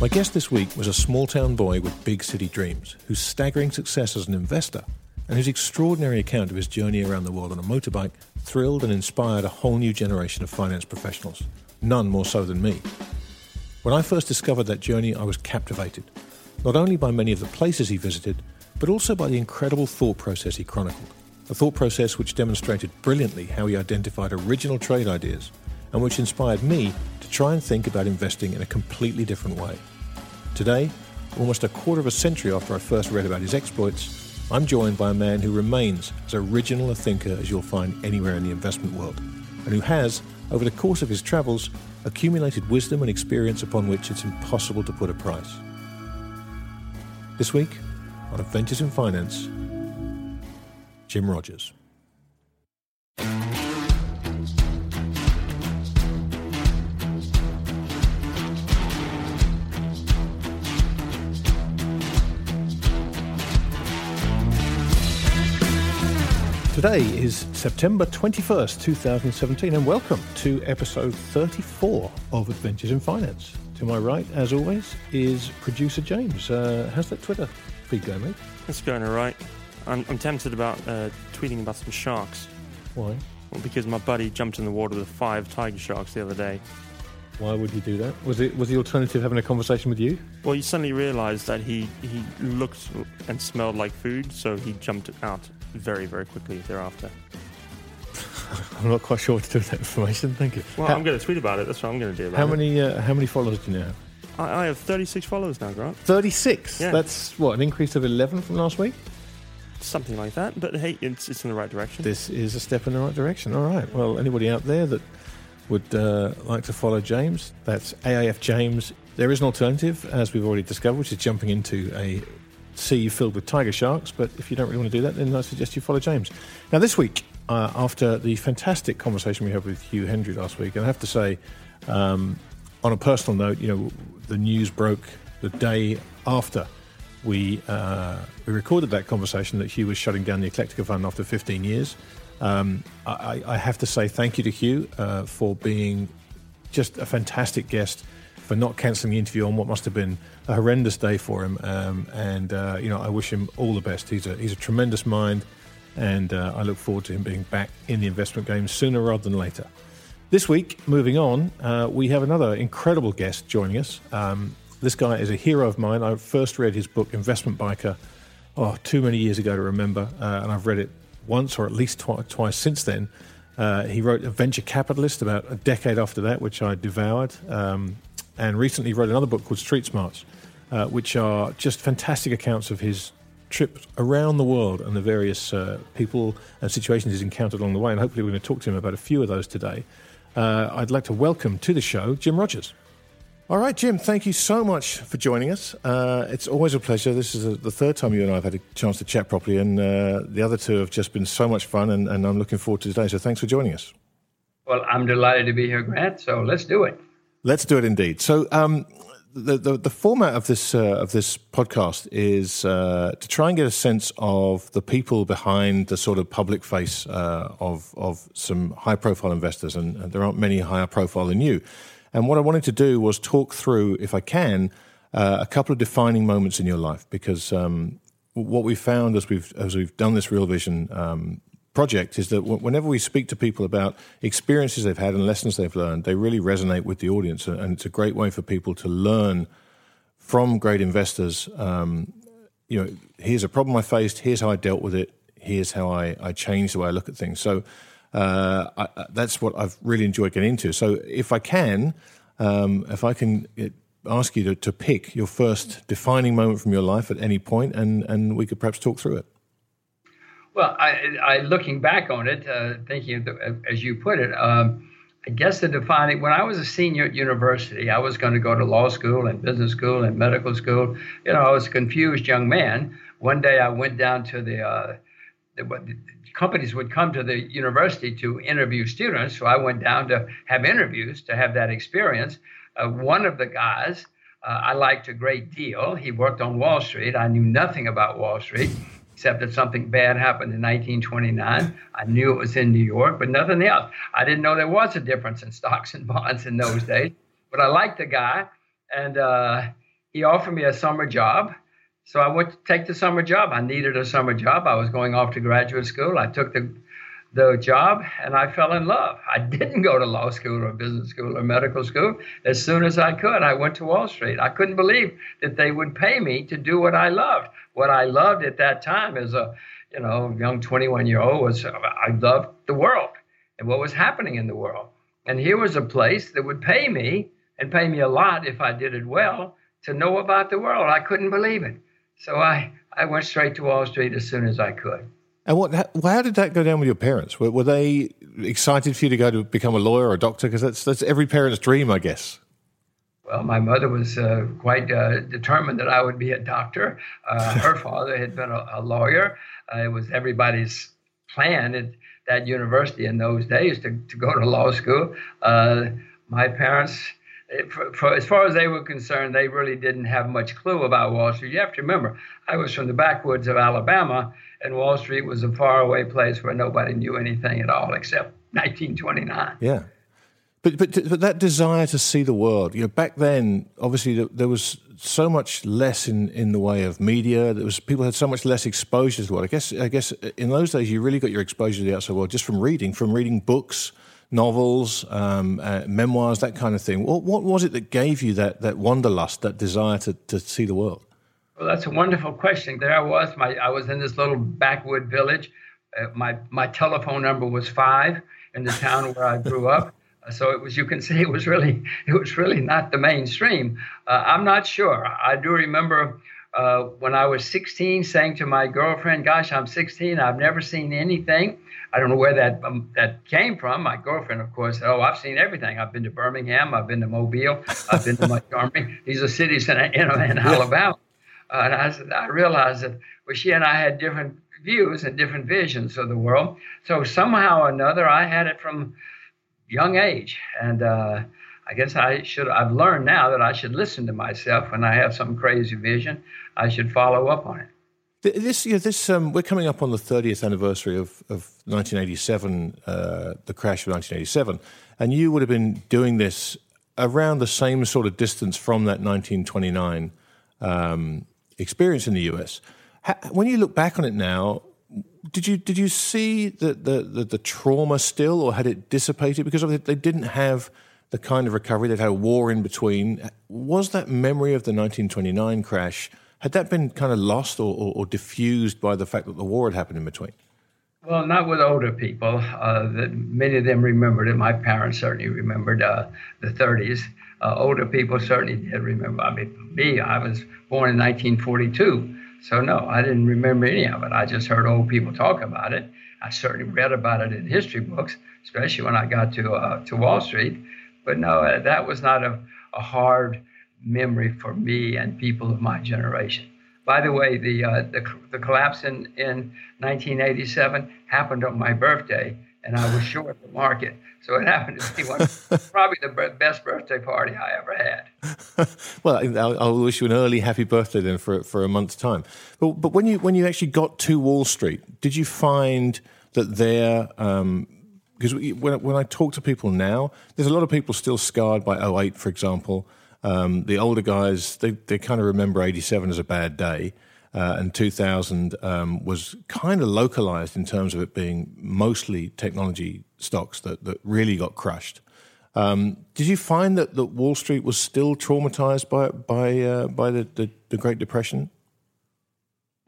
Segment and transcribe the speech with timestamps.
[0.00, 3.70] My guest this week was a small town boy with big city dreams, whose staggering
[3.70, 4.82] success as an investor
[5.28, 8.10] and whose extraordinary account of his journey around the world on a motorbike
[8.40, 11.44] thrilled and inspired a whole new generation of finance professionals,
[11.80, 12.82] none more so than me.
[13.84, 16.04] When I first discovered that journey, I was captivated,
[16.64, 18.42] not only by many of the places he visited,
[18.80, 21.14] but also by the incredible thought process he chronicled.
[21.50, 25.52] A thought process which demonstrated brilliantly how he identified original trade ideas
[25.92, 29.78] and which inspired me to try and think about investing in a completely different way.
[30.54, 30.88] Today,
[31.36, 34.96] almost a quarter of a century after I first read about his exploits, I'm joined
[34.96, 38.52] by a man who remains as original a thinker as you'll find anywhere in the
[38.52, 41.70] investment world, and who has, over the course of his travels,
[42.04, 45.52] accumulated wisdom and experience upon which it's impossible to put a price.
[47.36, 47.76] This week,
[48.30, 49.48] on Adventures in Finance,
[51.08, 51.72] Jim Rogers.
[66.74, 73.56] Today is September 21st, 2017, and welcome to episode 34 of Adventures in Finance.
[73.76, 76.50] To my right, as always, is producer James.
[76.50, 77.46] Uh, how's that Twitter
[77.84, 78.34] feed going, mate?
[78.66, 79.36] It's going all right.
[79.86, 82.48] I'm, I'm tempted about uh, tweeting about some sharks.
[82.96, 83.16] Why?
[83.52, 86.60] Well, because my buddy jumped in the water with five tiger sharks the other day.
[87.38, 88.14] Why would he do that?
[88.24, 90.18] Was it was the alternative having a conversation with you?
[90.42, 92.88] Well, you suddenly realised that he, he looked
[93.28, 97.10] and smelled like food, so he jumped out very, very quickly thereafter.
[98.78, 100.34] I'm not quite sure what to do with that information.
[100.34, 100.62] Thank you.
[100.76, 101.66] Well, how, I'm going to tweet about it.
[101.66, 102.50] That's what I'm going to do about how it.
[102.50, 103.96] many uh, how many followers do you now have?
[104.38, 105.96] I, I have 36 followers now, Grant.
[105.96, 106.80] 36.
[106.80, 106.90] Yeah.
[106.90, 108.94] That's what an increase of 11 from last week.
[109.80, 110.58] Something like that.
[110.58, 112.04] But hey, it's, it's in the right direction.
[112.04, 113.54] This is a step in the right direction.
[113.54, 113.92] All right.
[113.94, 115.02] Well, anybody out there that
[115.68, 118.92] would uh, like to follow James, that's AAF James.
[119.16, 122.22] There is an alternative, as we've already discovered, which is jumping into a
[122.74, 124.10] sea filled with tiger sharks.
[124.10, 126.30] But if you don't really want to do that, then I suggest you follow James.
[126.72, 130.76] Now, this week, uh, after the fantastic conversation we had with Hugh Hendry last week,
[130.76, 131.38] and I have to say,
[131.88, 132.38] um,
[132.82, 133.90] on a personal note, you know,
[134.28, 135.06] the news broke
[135.40, 136.66] the day after
[137.24, 141.24] we uh, we recorded that conversation that Hugh was shutting down the Eclectica Fund after
[141.24, 141.96] 15 years.
[142.40, 146.08] Um, I, I have to say thank you to Hugh uh, for being
[146.72, 148.04] just a fantastic guest,
[148.36, 150.18] for not cancelling the interview on what must have been
[150.48, 151.58] a horrendous day for him.
[151.62, 154.08] Um, and uh, you know, I wish him all the best.
[154.08, 155.44] He's a he's a tremendous mind,
[155.96, 159.24] and uh, I look forward to him being back in the investment game sooner rather
[159.24, 159.66] than later.
[160.30, 164.00] This week, moving on, uh, we have another incredible guest joining us.
[164.10, 166.02] Um, this guy is a hero of mine.
[166.02, 167.96] I first read his book, Investment Biker,
[168.56, 170.90] oh, too many years ago to remember, uh, and I've read it
[171.26, 173.08] once or at least twi- twice since then.
[173.56, 177.96] Uh, he wrote Adventure Capitalist about a decade after that, which I devoured, um,
[178.38, 180.24] and recently wrote another book called Street Smarts,
[180.70, 183.12] uh, which are just fantastic accounts of his
[183.50, 187.78] trips around the world and the various uh, people and situations he's encountered along the
[187.78, 187.92] way.
[187.92, 189.84] And hopefully, we're going to talk to him about a few of those today.
[190.36, 192.74] Uh, I'd like to welcome to the show Jim Rogers.
[193.50, 195.74] All right, Jim, thank you so much for joining us.
[195.84, 197.12] Uh, it's always a pleasure.
[197.12, 199.28] This is a, the third time you and I have had a chance to chat
[199.28, 202.38] properly, and uh, the other two have just been so much fun, and, and I'm
[202.38, 203.06] looking forward to today.
[203.06, 203.92] So thanks for joining us.
[204.66, 206.20] Well, I'm delighted to be here, Grant.
[206.20, 206.98] So let's do it.
[207.46, 208.22] Let's do it indeed.
[208.22, 208.86] So, um,
[209.34, 213.56] the, the, the format of this uh, of this podcast is uh, to try and
[213.56, 218.30] get a sense of the people behind the sort of public face uh, of of
[218.32, 221.60] some high profile investors, and, and there aren't many higher profile than you.
[222.14, 224.70] And what I wanted to do was talk through, if I can,
[225.12, 228.00] uh, a couple of defining moments in your life, because um,
[228.32, 231.40] what we've found as we've as we've done this Real Vision um,
[231.74, 235.76] project is that whenever we speak to people about experiences they've had and lessons they've
[235.76, 238.88] learned, they really resonate with the audience, and it's a great way for people to
[238.88, 239.46] learn
[240.18, 241.48] from great investors.
[241.56, 242.12] Um,
[242.68, 244.20] you know, here's a problem I faced.
[244.20, 245.12] Here's how I dealt with it.
[245.38, 247.40] Here's how I, I changed the way I look at things.
[247.40, 247.62] So
[248.14, 250.72] uh, I, that's what I've really enjoyed getting into.
[250.72, 251.92] So if I can,
[252.38, 253.46] um, if I can
[254.06, 257.74] ask you to, to pick your first defining moment from your life at any point,
[257.74, 259.26] and, and we could perhaps talk through it.
[260.54, 264.88] Well, I, I looking back on it, uh, thinking the, as you put it, um,
[265.26, 268.38] I guess the defining when I was a senior at university, I was going to
[268.38, 270.96] go to law school and business school and medical school.
[271.24, 272.96] You know, I was a confused young man.
[273.18, 274.96] One day, I went down to the, uh,
[275.56, 275.96] the, the
[276.34, 280.64] companies would come to the university to interview students, so I went down to have
[280.64, 282.38] interviews to have that experience.
[282.76, 284.06] Uh, one of the guys
[284.46, 285.94] uh, I liked a great deal.
[285.94, 287.16] He worked on Wall Street.
[287.16, 288.70] I knew nothing about Wall Street
[289.24, 291.74] except that something bad happened in 1929.
[291.94, 293.90] I knew it was in New York, but nothing else.
[294.12, 297.12] I didn't know there was a difference in stocks and bonds in those days,
[297.50, 298.44] but I liked the guy,
[298.94, 299.62] and uh,
[300.12, 301.54] he offered me a summer job.
[302.04, 303.48] So I went to take the summer job.
[303.50, 304.66] I needed a summer job.
[304.66, 306.18] I was going off to graduate school.
[306.18, 306.68] I took the
[307.34, 309.18] the job and I fell in love.
[309.34, 312.18] I didn't go to law school or business school or medical school.
[312.44, 314.38] As soon as I could, I went to Wall Street.
[314.38, 317.48] I couldn't believe that they would pay me to do what I loved.
[317.72, 319.54] What I loved at that time as a
[319.92, 323.10] you know young 21 year old was I loved the world
[323.58, 324.88] and what was happening in the world.
[325.26, 328.60] And here was a place that would pay me and pay me a lot if
[328.60, 330.88] I did it well to know about the world.
[330.88, 331.76] I couldn't believe it.
[332.18, 335.08] So I, I went straight to Wall Street as soon as I could.
[335.46, 335.74] And what?
[335.74, 337.38] How, how did that go down with your parents?
[337.38, 340.46] Were, were, they excited for you to go to become a lawyer or a doctor?
[340.46, 342.38] Because that's that's every parent's dream, I guess.
[343.24, 346.98] Well, my mother was uh, quite uh, determined that I would be a doctor.
[347.28, 349.38] Uh, her father had been a, a lawyer.
[349.74, 350.90] Uh, it was everybody's
[351.34, 351.90] plan at
[352.26, 355.14] that university in those days to, to go to law school.
[355.42, 355.86] Uh,
[356.28, 356.98] my parents
[357.52, 360.82] Uh, for, for, as far as they were concerned, they really didn't have much clue
[360.82, 361.52] about Wall Street.
[361.52, 362.18] You have to remember,
[362.48, 364.32] I was from the backwoods of Alabama,
[364.62, 369.56] and Wall Street was a faraway place where nobody knew anything at all except 1929.
[369.60, 369.84] Yeah.
[370.62, 374.48] But, but, but that desire to see the world, you know, back then, obviously, there
[374.48, 377.52] was so much less in, in the way of media.
[377.52, 379.44] There was people had so much less exposure to the world.
[379.44, 381.94] I guess I guess uh, in those days, you really got your exposure to the
[381.94, 383.92] outside world just from reading, from reading books,
[384.34, 387.04] novels, um, uh, memoirs, that kind of thing.
[387.06, 390.64] What, what, was it that gave you that, that wanderlust, that desire to, to see
[390.64, 391.02] the world?
[391.58, 392.78] Well, that's a wonderful question.
[392.78, 393.34] There I was.
[393.36, 395.52] My, I was in this little backwood village.
[395.96, 398.20] Uh, my, my telephone number was five
[398.54, 399.94] in the town where I grew up.
[400.26, 402.98] Uh, so it was, you can see, it was really, it was really not the
[402.98, 403.78] mainstream.
[404.06, 405.06] Uh, I'm not sure.
[405.06, 406.20] I do remember
[406.54, 410.20] uh, when I was 16 saying to my girlfriend, "Gosh, I'm 16.
[410.20, 411.58] I've never seen anything."
[411.94, 413.82] I don't know where that um, that came from.
[413.82, 415.78] My girlfriend, of course, said, "Oh, I've seen everything.
[415.78, 416.74] I've been to Birmingham.
[416.74, 417.62] I've been to Mobile.
[417.90, 418.98] I've been to Montgomery.
[419.06, 420.96] These are cities in, in, in Alabama."
[421.50, 425.16] Uh, and I, said, I realized that well, she and I had different views and
[425.16, 426.56] different visions of the world.
[426.84, 428.94] So somehow or another, I had it from
[429.68, 431.22] young age, and uh,
[431.68, 432.48] I guess I should.
[432.48, 436.24] I've learned now that I should listen to myself when I have some crazy vision.
[436.56, 437.68] I should follow up on it.
[438.24, 443.34] This, yeah, this um, we're coming up on the 30th anniversary of, of 1987, uh,
[443.44, 444.60] the crash of 1987,
[444.98, 446.56] and you would have been doing this
[446.96, 450.10] around the same sort of distance from that 1929
[450.62, 451.26] um,
[451.58, 452.62] experience in the US.
[453.30, 454.62] when you look back on it now,
[455.30, 459.44] did you did you see the, the, the, the trauma still, or had it dissipated?
[459.44, 460.70] Because they didn't have
[461.10, 463.28] the kind of recovery; they'd had a war in between.
[463.50, 466.10] Was that memory of the 1929 crash?
[466.44, 469.44] Had that been kind of lost or, or, or diffused by the fact that the
[469.44, 470.32] war had happened in between?
[471.08, 472.36] Well, not with older people.
[472.36, 474.36] Uh, that many of them remembered it.
[474.36, 476.08] My parents certainly remembered uh,
[476.42, 477.00] the 30s.
[477.40, 479.22] Uh, older people certainly did remember.
[479.22, 484.02] I mean, me, I was born in 1942, so no, I didn't remember any of
[484.02, 484.12] it.
[484.12, 485.90] I just heard old people talk about it.
[486.22, 489.96] I certainly read about it in history books, especially when I got to uh, to
[489.96, 490.58] Wall Street.
[491.06, 492.38] But no, uh, that was not a,
[492.74, 493.40] a hard
[493.84, 496.50] memory for me and people of my generation.
[496.84, 502.36] By the way, the, uh, the, the, collapse in, in 1987 happened on my birthday,
[502.62, 503.96] and I was short the market.
[504.22, 505.18] So it happened to be one,
[505.72, 508.68] probably the best birthday party I ever had.
[509.02, 512.24] well, I'll, I'll, wish you an early happy birthday then for, for a month's time.
[512.58, 516.00] But, but when, you, when you actually got to Wall Street, did you find
[516.34, 517.66] that there, um,
[518.18, 521.64] because when, when I talk to people now, there's a lot of people still scarred
[521.64, 522.86] by 08, for example.
[523.24, 526.92] Um, the older guys, they, they kind of remember 87 as a bad day.
[527.34, 533.02] uh, and 2000 um, was kind of localized in terms of it being mostly technology
[533.18, 535.00] stocks that, that really got crushed.
[535.56, 540.10] Um, did you find that, that Wall Street was still traumatized by by uh, by
[540.10, 541.48] the, the, the, Great Depression?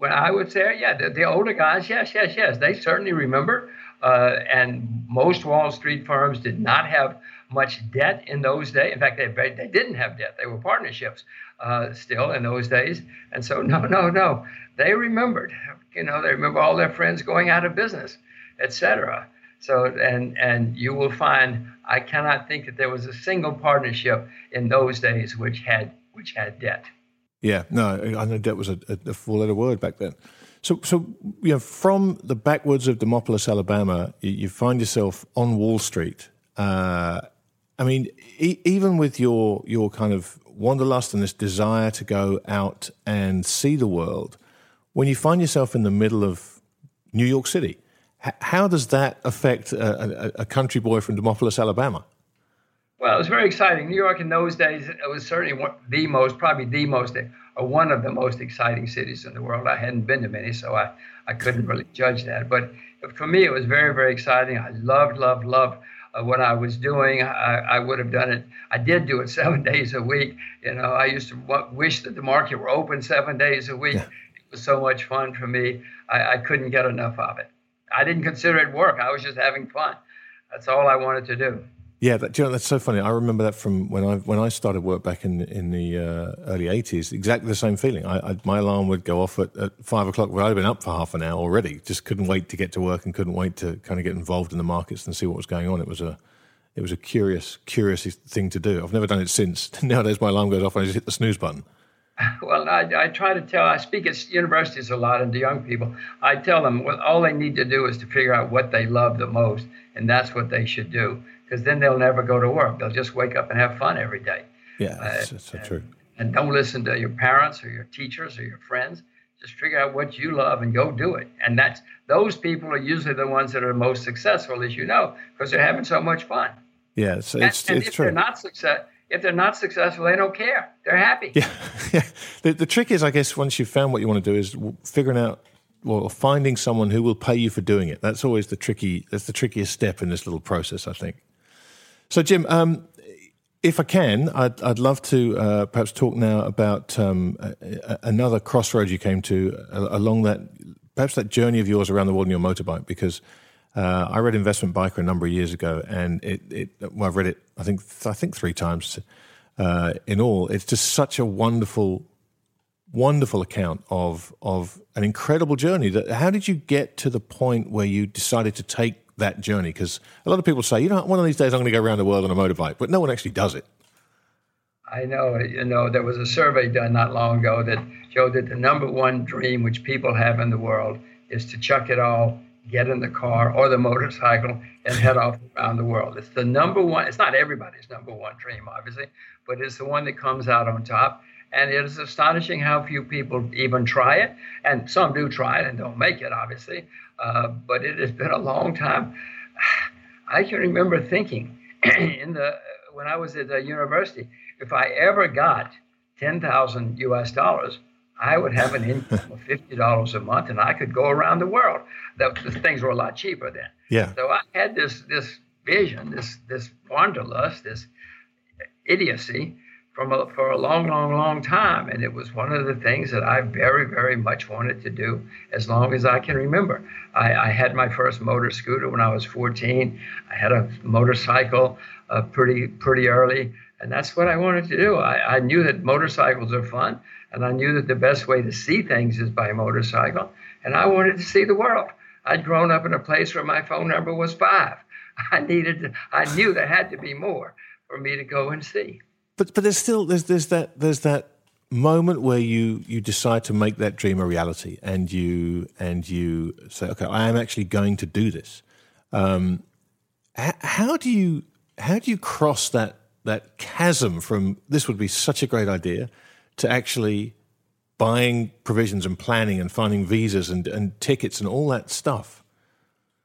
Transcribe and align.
Well, 0.01 0.13
I 0.13 0.33
would 0.33 0.51
say, 0.51 0.79
yeah, 0.81 0.97
the, 0.97 1.11
the 1.11 1.25
older 1.25 1.53
guys, 1.53 1.89
yes, 1.89 2.13
yes, 2.13 2.35
yes, 2.37 2.59
they 2.59 2.75
certainly 2.75 3.13
remember. 3.13 3.71
Uh, 4.03 4.41
and 4.53 5.07
most 5.09 5.45
Wall 5.45 5.71
Street 5.71 6.07
firms 6.07 6.41
did 6.41 6.61
not 6.61 6.87
have 6.89 7.19
much 7.51 7.81
debt 7.91 8.25
in 8.27 8.43
those 8.43 8.73
days. 8.73 8.93
In 8.93 9.01
fact, 9.01 9.19
they, 9.19 9.27
they 9.27 9.69
didn't 9.69 9.95
have 9.95 10.19
debt. 10.19 10.37
They 10.39 10.47
were 10.47 10.59
partnerships 10.59 11.25
uh, 11.61 11.93
still 11.93 12.33
in 12.33 12.43
those 12.43 12.69
days. 12.69 13.03
And 13.33 13.45
so, 13.45 13.63
no, 13.63 13.81
no, 13.81 14.11
no. 14.11 14.47
They 14.77 14.93
remembered. 14.93 15.53
You 15.95 16.05
know, 16.05 16.23
they 16.23 16.31
remember 16.31 16.61
all 16.61 16.77
their 16.77 16.91
friends 16.91 17.23
going 17.23 17.49
out 17.49 17.65
of 17.65 17.75
business, 17.75 18.19
etc. 18.61 19.29
So, 19.61 19.87
and 19.87 20.37
and 20.37 20.77
you 20.77 20.93
will 20.93 21.11
find 21.11 21.67
I 21.89 22.01
cannot 22.01 22.49
think 22.49 22.67
that 22.67 22.77
there 22.77 22.91
was 22.91 23.07
a 23.07 23.15
single 23.15 23.53
partnership 23.53 24.29
in 24.53 24.69
those 24.69 25.01
days 25.01 25.37
which 25.37 25.61
had 25.61 25.93
which 26.13 26.35
had 26.37 26.59
debt. 26.59 26.85
Yeah, 27.41 27.65
no, 27.71 28.17
I 28.19 28.25
know 28.25 28.39
debt 28.39 28.57
was 28.57 28.69
a, 28.69 28.79
a 28.89 29.15
four-letter 29.15 29.55
word 29.55 29.79
back 29.81 29.99
then. 29.99 30.15
So, 30.63 30.81
so 30.83 31.07
you 31.43 31.53
know, 31.53 31.59
from 31.59 32.19
the 32.25 32.35
backwoods 32.35 32.89
of 32.89 32.99
Demopolis, 32.99 33.49
Alabama, 33.49 34.15
you, 34.21 34.33
you 34.33 34.49
find 34.49 34.81
yourself 34.81 35.25
on 35.37 35.57
Wall 35.57 35.79
Street. 35.79 36.29
Uh, 36.57 37.21
I 37.79 37.85
mean, 37.85 38.09
e- 38.39 38.61
even 38.65 38.97
with 38.97 39.21
your 39.21 39.63
your 39.67 39.91
kind 39.91 40.13
of 40.13 40.39
wanderlust 40.47 41.13
and 41.15 41.23
this 41.23 41.33
desire 41.33 41.91
to 41.91 42.05
go 42.05 42.41
out 42.49 42.91
and 43.05 43.45
see 43.45 43.77
the 43.77 43.87
world, 43.87 44.39
when 44.95 45.09
you 45.09 45.15
find 45.15 45.41
yourself 45.41 45.75
in 45.75 45.83
the 45.83 45.91
middle 45.91 46.25
of 46.25 46.63
New 47.13 47.27
York 47.27 47.47
City, 47.47 47.79
h- 48.25 48.35
how 48.41 48.67
does 48.67 48.87
that 48.89 49.19
affect 49.25 49.73
a, 49.73 50.27
a, 50.27 50.33
a, 50.37 50.45
country 50.47 50.81
boy 50.81 51.01
from 51.01 51.17
Demopolis, 51.17 51.59
Alabama? 51.59 52.05
Well, 52.99 53.15
it 53.15 53.19
was 53.19 53.29
very 53.29 53.47
exciting. 53.47 53.91
New 53.91 53.97
York 53.97 54.21
in 54.21 54.31
those 54.31 54.57
days, 54.57 54.89
it 54.89 54.97
was 55.11 55.27
certainly 55.27 55.53
one, 55.53 55.73
the 55.91 56.07
most, 56.07 56.39
probably 56.39 56.65
the 56.65 56.87
most, 56.87 57.15
or 57.57 57.67
one 57.67 57.93
of 57.93 58.03
the 58.03 58.11
most 58.11 58.41
exciting 58.41 58.87
cities 58.87 59.27
in 59.27 59.35
the 59.35 59.43
world. 59.43 59.69
I 59.69 59.77
hadn't 59.77 60.07
been 60.07 60.23
to 60.23 60.29
many, 60.29 60.55
so 60.55 60.75
I, 60.75 60.93
I 61.27 61.35
couldn't 61.35 61.67
really 61.67 61.87
judge 61.93 62.25
that. 62.25 62.49
But 62.49 62.73
for 63.15 63.27
me, 63.27 63.45
it 63.45 63.53
was 63.53 63.67
very, 63.67 63.95
very 63.95 64.13
exciting. 64.13 64.57
I 64.57 64.71
loved, 64.71 65.19
loved, 65.19 65.45
loved 65.45 65.77
uh, 65.77 65.81
what 66.23 66.41
I 66.41 66.55
was 66.55 66.77
doing. 66.77 67.23
I, 67.23 67.59
I, 67.71 67.79
would 67.79 67.99
have 67.99 68.11
done 68.11 68.31
it. 68.33 68.45
I 68.71 68.79
did 68.79 69.07
do 69.07 69.21
it 69.21 69.29
seven 69.41 69.63
days 69.63 69.95
a 69.95 70.03
week. 70.03 70.37
You 70.63 70.75
know, 70.75 70.93
I 70.93 71.07
used 71.07 71.29
to 71.29 71.37
w- 71.37 71.69
wish 71.73 72.03
that 72.03 72.15
the 72.15 72.23
market 72.23 72.57
were 72.57 72.71
open 72.71 73.03
seven 73.03 73.39
days 73.39 73.69
a 73.69 73.77
week. 73.77 73.95
Yeah. 73.95 74.03
It 74.03 74.51
was 74.51 74.63
so 74.63 74.81
much 74.81 75.05
fun 75.05 75.35
for 75.35 75.47
me. 75.47 75.83
I, 76.09 76.35
I 76.35 76.37
couldn't 76.39 76.71
get 76.71 76.87
enough 76.87 77.19
of 77.19 77.39
it. 77.39 77.51
I 77.97 78.05
didn't 78.05 78.25
consider 78.25 78.59
it 78.59 78.75
work. 78.75 78.99
I 79.01 79.11
was 79.11 79.23
just 79.23 79.37
having 79.37 79.69
fun. 79.69 79.97
That's 80.51 80.69
all 80.69 80.89
I 80.89 80.97
wanted 80.97 81.27
to 81.27 81.37
do. 81.37 81.65
Yeah, 81.99 82.19
that, 82.19 82.37
you 82.37 82.45
know, 82.45 82.51
that's 82.51 82.67
so 82.67 82.79
funny. 82.79 83.01
I 83.01 83.09
remember 83.09 83.45
that 83.45 83.55
from 83.55 83.89
when 83.89 84.05
I 84.05 84.17
when 84.17 84.39
I 84.39 84.51
started 84.51 84.83
work 84.83 85.03
back 85.03 85.25
in 85.25 85.41
in 85.41 85.71
the 85.71 85.97
uh, 85.97 86.51
early 86.51 86.67
'80s. 86.67 87.11
Exactly 87.11 87.49
the 87.49 87.55
same 87.55 87.77
feeling. 87.77 88.05
I, 88.05 88.19
I, 88.19 88.37
my 88.45 88.59
alarm 88.59 88.89
would 88.89 89.03
go 89.03 89.23
off 89.23 89.39
at, 89.39 89.57
at 89.57 89.73
five 89.83 90.07
o'clock. 90.07 90.31
Well, 90.31 90.47
I'd 90.47 90.55
been 90.55 90.67
up 90.67 90.83
for 90.83 90.91
half 90.91 91.15
an 91.15 91.23
hour 91.23 91.39
already. 91.39 91.81
Just 91.87 92.05
couldn't 92.05 92.27
wait 92.27 92.51
to 92.51 92.57
get 92.57 92.73
to 92.73 92.83
work 92.83 93.07
and 93.07 93.15
couldn't 93.15 93.33
wait 93.33 93.57
to 93.57 93.77
kind 93.77 93.99
of 93.99 94.05
get 94.05 94.15
involved 94.15 94.53
in 94.53 94.59
the 94.59 94.65
markets 94.65 95.07
and 95.07 95.17
see 95.17 95.25
what 95.25 95.39
was 95.39 95.47
going 95.47 95.69
on. 95.69 95.81
It 95.81 95.89
was 95.89 96.03
a 96.03 96.19
it 96.75 96.83
was 96.83 96.93
a 96.93 96.99
curious 96.99 97.57
curious 97.65 98.05
thing 98.05 98.51
to 98.51 98.61
do. 98.61 98.85
I've 98.85 98.93
never 98.93 99.07
done 99.07 99.21
it 99.21 99.31
since. 99.31 99.71
Nowadays, 99.83 100.21
my 100.21 100.29
alarm 100.29 100.51
goes 100.51 100.63
off 100.63 100.77
and 100.77 100.83
I 100.83 100.85
just 100.85 100.95
hit 100.95 101.07
the 101.07 101.13
snooze 101.13 101.39
button. 101.39 101.65
Well, 102.41 102.67
I, 102.67 102.89
I 102.97 103.09
try 103.09 103.35
to 103.35 103.43
tell. 103.43 103.65
I 103.65 103.77
speak 103.77 104.07
at 104.07 104.31
universities 104.31 104.89
a 104.89 104.97
lot 104.97 105.21
and 105.21 105.31
to 105.35 105.39
young 105.39 105.65
people. 105.65 105.95
I 106.23 106.37
tell 106.37 106.63
them 106.63 106.83
well, 106.83 106.99
all 107.01 107.21
they 107.21 107.35
need 107.35 107.57
to 107.57 107.65
do 107.65 107.85
is 107.85 107.99
to 107.99 108.07
figure 108.07 108.33
out 108.33 108.51
what 108.51 108.71
they 108.71 108.87
love 108.87 109.19
the 109.19 109.27
most, 109.27 109.67
and 109.95 110.09
that's 110.09 110.35
what 110.35 110.49
they 110.49 110.65
should 110.65 110.91
do 110.91 111.23
because 111.47 111.63
then 111.63 111.79
they'll 111.79 111.99
never 111.99 112.23
go 112.23 112.41
to 112.41 112.51
work. 112.51 112.79
They'll 112.79 112.91
just 112.91 113.15
wake 113.15 113.37
up 113.37 113.51
and 113.51 113.59
have 113.59 113.79
fun 113.79 113.99
every 113.99 114.21
day. 114.21 114.45
Yeah, 114.79 114.99
that's, 115.01 115.33
uh, 115.33 115.39
so 115.39 115.59
true. 115.59 115.83
And 116.19 116.33
don't 116.33 116.51
listen 116.51 116.85
to 116.87 116.99
your 116.99 117.11
parents 117.11 117.63
or 117.63 117.71
your 117.71 117.85
teachers 117.85 118.39
or 118.39 118.43
your 118.43 118.59
friends. 118.59 119.03
Just 119.41 119.55
figure 119.55 119.79
out 119.79 119.95
what 119.95 120.19
you 120.19 120.33
love 120.33 120.63
and 120.63 120.75
go 120.75 120.91
do 120.91 121.15
it. 121.15 121.29
And 121.45 121.59
that's 121.59 121.83
those 122.09 122.37
people 122.37 122.69
are 122.71 122.79
usually 122.79 123.15
the 123.15 123.27
ones 123.27 123.53
that 123.53 123.63
are 123.63 123.75
most 123.75 124.03
successful, 124.03 124.63
as 124.63 124.75
you 124.75 124.87
know, 124.87 125.15
because 125.33 125.51
they're 125.51 125.65
having 125.65 125.85
so 125.85 126.01
much 126.01 126.25
fun. 126.25 126.51
Yeah, 126.95 127.17
it's, 127.17 127.35
it's, 127.35 127.69
and, 127.69 127.77
and 127.77 127.87
if 127.87 127.95
true. 127.95 128.07
They're 128.07 128.13
not 128.13 128.39
success, 128.39 128.81
if 129.11 129.23
they're 129.23 129.33
not 129.33 129.57
successful, 129.57 130.07
they 130.07 130.17
don't 130.17 130.35
care. 130.35 130.73
They're 130.85 130.97
happy. 130.97 131.33
Yeah, 131.35 131.51
yeah. 131.93 132.03
The, 132.43 132.55
the 132.55 132.67
trick 132.67 132.91
is, 132.91 133.03
I 133.03 133.11
guess, 133.11 133.37
once 133.37 133.59
you've 133.59 133.69
found 133.69 133.93
what 133.93 134.01
you 134.01 134.09
want 134.09 134.25
to 134.25 134.31
do, 134.31 134.37
is 134.37 134.57
figuring 134.85 135.19
out 135.19 135.45
well, 135.85 136.09
finding 136.09 136.57
someone 136.57 136.91
who 136.91 137.03
will 137.03 137.15
pay 137.15 137.37
you 137.37 137.49
for 137.49 137.61
doing 137.61 137.89
it. 137.89 138.01
That's 138.01 138.25
always 138.25 138.49
the 138.49 138.57
tricky. 138.57 139.07
That's 139.11 139.27
the 139.27 139.33
trickiest 139.33 139.73
step 139.73 140.03
in 140.03 140.09
this 140.09 140.27
little 140.27 140.41
process, 140.41 140.89
I 140.89 140.93
think. 140.93 141.23
So, 142.09 142.23
Jim, 142.23 142.47
um, 142.49 142.89
if 143.63 143.81
I 143.81 143.83
can, 143.83 144.29
I'd, 144.29 144.63
I'd 144.63 144.79
love 144.79 145.03
to 145.03 145.39
uh, 145.39 145.67
perhaps 145.67 145.93
talk 145.93 146.15
now 146.15 146.41
about 146.41 146.99
um, 146.99 147.37
another 148.03 148.39
crossroad 148.39 148.89
you 148.89 148.99
came 148.99 149.23
to 149.23 149.57
uh, 149.73 149.89
along 149.91 150.23
that, 150.23 150.41
perhaps 150.95 151.17
that 151.17 151.29
journey 151.29 151.59
of 151.59 151.69
yours 151.69 151.91
around 151.91 152.07
the 152.07 152.15
world 152.15 152.27
in 152.27 152.31
your 152.31 152.41
motorbike, 152.41 152.87
because 152.87 153.21
uh, 153.75 154.09
I 154.11 154.21
read 154.21 154.35
Investment 154.35 154.75
Biker 154.75 154.99
a 154.99 155.03
number 155.03 155.27
of 155.27 155.33
years 155.33 155.53
ago, 155.53 155.83
and 155.87 156.23
it, 156.25 156.41
it 156.51 156.71
well, 156.93 157.09
I've 157.09 157.17
read 157.17 157.27
it, 157.27 157.43
I 157.59 157.63
think, 157.63 157.81
I 158.07 158.13
think 158.13 158.37
three 158.37 158.55
times 158.55 158.99
uh, 159.59 159.95
in 160.07 160.21
all. 160.21 160.49
It's 160.49 160.65
just 160.65 160.93
such 160.93 161.19
a 161.19 161.25
wonderful, 161.25 162.07
wonderful 162.93 163.43
account 163.43 163.85
of 163.91 164.35
of 164.41 164.81
an 164.95 165.05
incredible 165.05 165.57
journey. 165.57 165.91
That 165.91 166.11
how 166.11 166.31
did 166.31 166.49
you 166.49 166.55
get 166.55 166.97
to 166.99 167.11
the 167.11 167.21
point 167.21 167.71
where 167.71 167.87
you 167.87 168.07
decided 168.07 168.55
to 168.57 168.63
take 168.63 168.95
that 169.17 169.41
journey? 169.41 169.71
Because 169.71 170.01
a 170.25 170.31
lot 170.31 170.39
of 170.39 170.45
people 170.45 170.63
say, 170.63 170.81
you 170.81 170.89
know, 170.89 171.05
one 171.05 171.19
of 171.19 171.25
these 171.25 171.37
days 171.37 171.53
I'm 171.53 171.61
going 171.61 171.73
to 171.73 171.79
go 171.79 171.83
around 171.83 171.99
the 171.99 172.05
world 172.05 172.25
on 172.25 172.31
a 172.31 172.35
motorbike, 172.35 172.77
but 172.79 172.91
no 172.91 173.01
one 173.01 173.11
actually 173.11 173.33
does 173.33 173.55
it. 173.55 173.65
I 174.93 175.05
know, 175.05 175.37
you 175.39 175.65
know, 175.65 175.91
there 175.91 176.03
was 176.03 176.17
a 176.17 176.27
survey 176.27 176.69
done 176.69 176.93
not 176.93 177.13
long 177.13 177.41
ago 177.41 177.63
that 177.65 177.85
showed 178.13 178.35
that 178.35 178.49
the 178.49 178.55
number 178.55 178.91
one 178.91 179.25
dream 179.25 179.63
which 179.63 179.83
people 179.83 180.15
have 180.15 180.39
in 180.39 180.51
the 180.51 180.59
world 180.59 180.99
is 181.29 181.45
to 181.47 181.59
chuck 181.59 181.91
it 181.91 181.99
all, 181.99 182.39
get 182.71 182.89
in 182.89 183.01
the 183.01 183.09
car 183.09 183.53
or 183.53 183.69
the 183.69 183.79
motorcycle, 183.79 184.61
and 184.85 184.95
head 184.95 185.17
off 185.17 185.39
around 185.57 185.77
the 185.77 185.85
world. 185.85 186.17
It's 186.17 186.29
the 186.29 186.45
number 186.45 186.81
one, 186.81 187.09
it's 187.09 187.19
not 187.19 187.35
everybody's 187.35 187.91
number 187.91 188.13
one 188.13 188.35
dream, 188.39 188.69
obviously, 188.69 189.07
but 189.47 189.61
it's 189.61 189.79
the 189.79 189.85
one 189.85 190.05
that 190.05 190.17
comes 190.17 190.49
out 190.49 190.69
on 190.69 190.85
top. 190.85 191.23
And 191.53 191.71
it 191.71 191.85
is 191.85 191.99
astonishing 191.99 192.61
how 192.61 192.83
few 192.85 193.03
people 193.03 193.49
even 193.55 193.85
try 193.85 194.17
it. 194.17 194.33
And 194.65 194.91
some 194.91 195.15
do 195.15 195.29
try 195.29 195.61
it 195.61 195.67
and 195.67 195.79
don't 195.79 195.97
make 195.97 196.21
it, 196.21 196.33
obviously. 196.33 196.87
Uh, 197.19 197.49
but 197.49 197.85
it 197.85 197.99
has 197.99 198.13
been 198.13 198.31
a 198.31 198.39
long 198.39 198.75
time. 198.75 199.15
I 200.29 200.43
can 200.45 200.59
remember 200.59 201.01
thinking 201.01 201.59
in 201.85 202.33
the 202.35 202.59
when 202.93 203.07
I 203.07 203.17
was 203.17 203.37
at 203.37 203.49
the 203.49 203.59
university, 203.59 204.29
if 204.59 204.73
I 204.73 204.87
ever 204.89 205.29
got 205.29 205.71
10,000 206.19 206.99
US 206.99 207.31
dollars, 207.31 207.79
I 208.21 208.39
would 208.39 208.55
have 208.55 208.75
an 208.75 208.85
income 208.85 209.21
of 209.33 209.41
fifty 209.43 209.77
dollars 209.77 210.15
a 210.15 210.21
month, 210.21 210.49
and 210.49 210.59
I 210.61 210.73
could 210.73 210.95
go 210.95 211.09
around 211.09 211.39
the 211.41 211.47
world. 211.47 211.83
The, 212.19 212.35
things 212.63 212.83
were 212.83 212.91
a 212.91 212.95
lot 212.95 213.17
cheaper 213.17 213.51
then. 213.51 213.69
Yeah. 213.91 214.15
So 214.15 214.29
I 214.29 214.41
had 214.53 214.75
this 214.75 215.03
this 215.09 215.39
vision, 215.65 216.11
this 216.11 216.39
this 216.49 216.71
wanderlust, 216.91 217.65
this 217.65 217.87
idiocy 218.87 219.57
from 219.97 220.13
a, 220.13 220.27
for 220.35 220.51
a 220.51 220.59
long, 220.59 220.87
long, 220.87 221.15
long 221.15 221.43
time. 221.43 221.89
And 221.89 222.05
it 222.05 222.13
was 222.13 222.35
one 222.35 222.53
of 222.53 222.67
the 222.67 222.75
things 222.75 223.11
that 223.13 223.25
I 223.25 223.41
very, 223.41 223.87
very 223.87 224.15
much 224.15 224.47
wanted 224.47 224.83
to 224.83 224.91
do 224.91 225.27
as 225.53 225.71
long 225.71 225.95
as 225.95 226.05
I 226.05 226.19
can 226.19 226.37
remember. 226.37 226.87
I, 227.15 227.33
I 227.33 227.51
had 227.51 227.75
my 227.75 227.89
first 227.89 228.21
motor 228.21 228.51
scooter 228.51 228.91
when 228.91 229.01
I 229.01 229.09
was 229.09 229.25
14. 229.25 229.99
I 230.31 230.35
had 230.37 230.53
a 230.53 230.71
motorcycle 230.83 231.79
uh, 232.11 232.23
pretty, 232.23 232.69
pretty 232.69 233.09
early. 233.09 233.55
And 233.81 233.91
that's 233.91 234.15
what 234.15 234.29
I 234.29 234.37
wanted 234.37 234.69
to 234.69 234.77
do. 234.77 234.97
I, 234.97 235.37
I 235.37 235.41
knew 235.41 235.63
that 235.63 235.83
motorcycles 235.83 236.53
are 236.53 236.65
fun, 236.65 237.01
and 237.33 237.45
I 237.45 237.53
knew 237.53 237.75
that 237.75 237.89
the 237.89 237.95
best 237.95 238.29
way 238.29 238.43
to 238.43 238.53
see 238.53 238.83
things 238.83 239.19
is 239.19 239.31
by 239.31 239.53
motorcycle. 239.53 240.31
And 240.63 240.75
I 240.75 240.87
wanted 240.87 241.17
to 241.17 241.23
see 241.23 241.45
the 241.45 241.55
world. 241.55 241.89
I'd 242.25 242.45
grown 242.45 242.71
up 242.71 242.85
in 242.85 242.93
a 242.93 242.99
place 242.99 243.35
where 243.35 243.45
my 243.45 243.63
phone 243.63 243.89
number 243.89 244.15
was 244.15 244.35
five. 244.35 244.77
I 245.33 245.41
needed 245.41 245.81
to, 245.81 245.93
I 246.13 246.35
knew 246.35 246.53
there 246.53 246.67
had 246.67 246.91
to 246.91 246.99
be 246.99 247.15
more 247.15 247.55
for 247.89 247.99
me 247.99 248.17
to 248.17 248.25
go 248.25 248.51
and 248.51 248.63
see. 248.63 249.01
But 249.37 249.55
but 249.55 249.63
there's 249.63 249.79
still 249.79 250.07
there's 250.07 250.25
there's 250.25 250.47
that 250.47 250.79
there's 250.79 251.01
that 251.01 251.29
moment 251.71 252.23
where 252.23 252.39
you 252.39 252.83
you 252.87 253.01
decide 253.01 253.45
to 253.45 253.53
make 253.53 253.77
that 253.77 253.97
dream 253.97 254.21
a 254.21 254.27
reality 254.27 254.79
and 254.83 255.11
you 255.11 255.67
and 255.79 256.09
you 256.09 256.55
say 256.69 256.89
okay 256.89 257.05
I 257.05 257.29
am 257.29 257.37
actually 257.37 257.65
going 257.65 257.97
to 257.99 258.07
do 258.07 258.31
this. 258.31 258.63
Um, 259.13 259.63
how 260.37 260.97
do 260.97 261.11
you 261.11 261.43
how 261.79 261.99
do 261.99 262.11
you 262.11 262.19
cross 262.19 262.69
that 262.71 262.97
that 263.25 263.59
chasm 263.59 264.21
from 264.21 264.59
this 264.69 264.89
would 264.89 264.99
be 264.99 265.09
such 265.09 265.43
a 265.43 265.47
great 265.47 265.69
idea 265.69 266.09
to 266.57 266.71
actually 266.71 267.35
buying 267.99 268.53
provisions 268.65 269.05
and 269.05 269.19
planning 269.19 269.61
and 269.61 269.73
finding 269.73 270.05
visas 270.07 270.49
and, 270.51 270.67
and 270.69 270.99
tickets 271.01 271.41
and 271.41 271.49
all 271.49 271.69
that 271.69 271.91
stuff? 271.91 272.43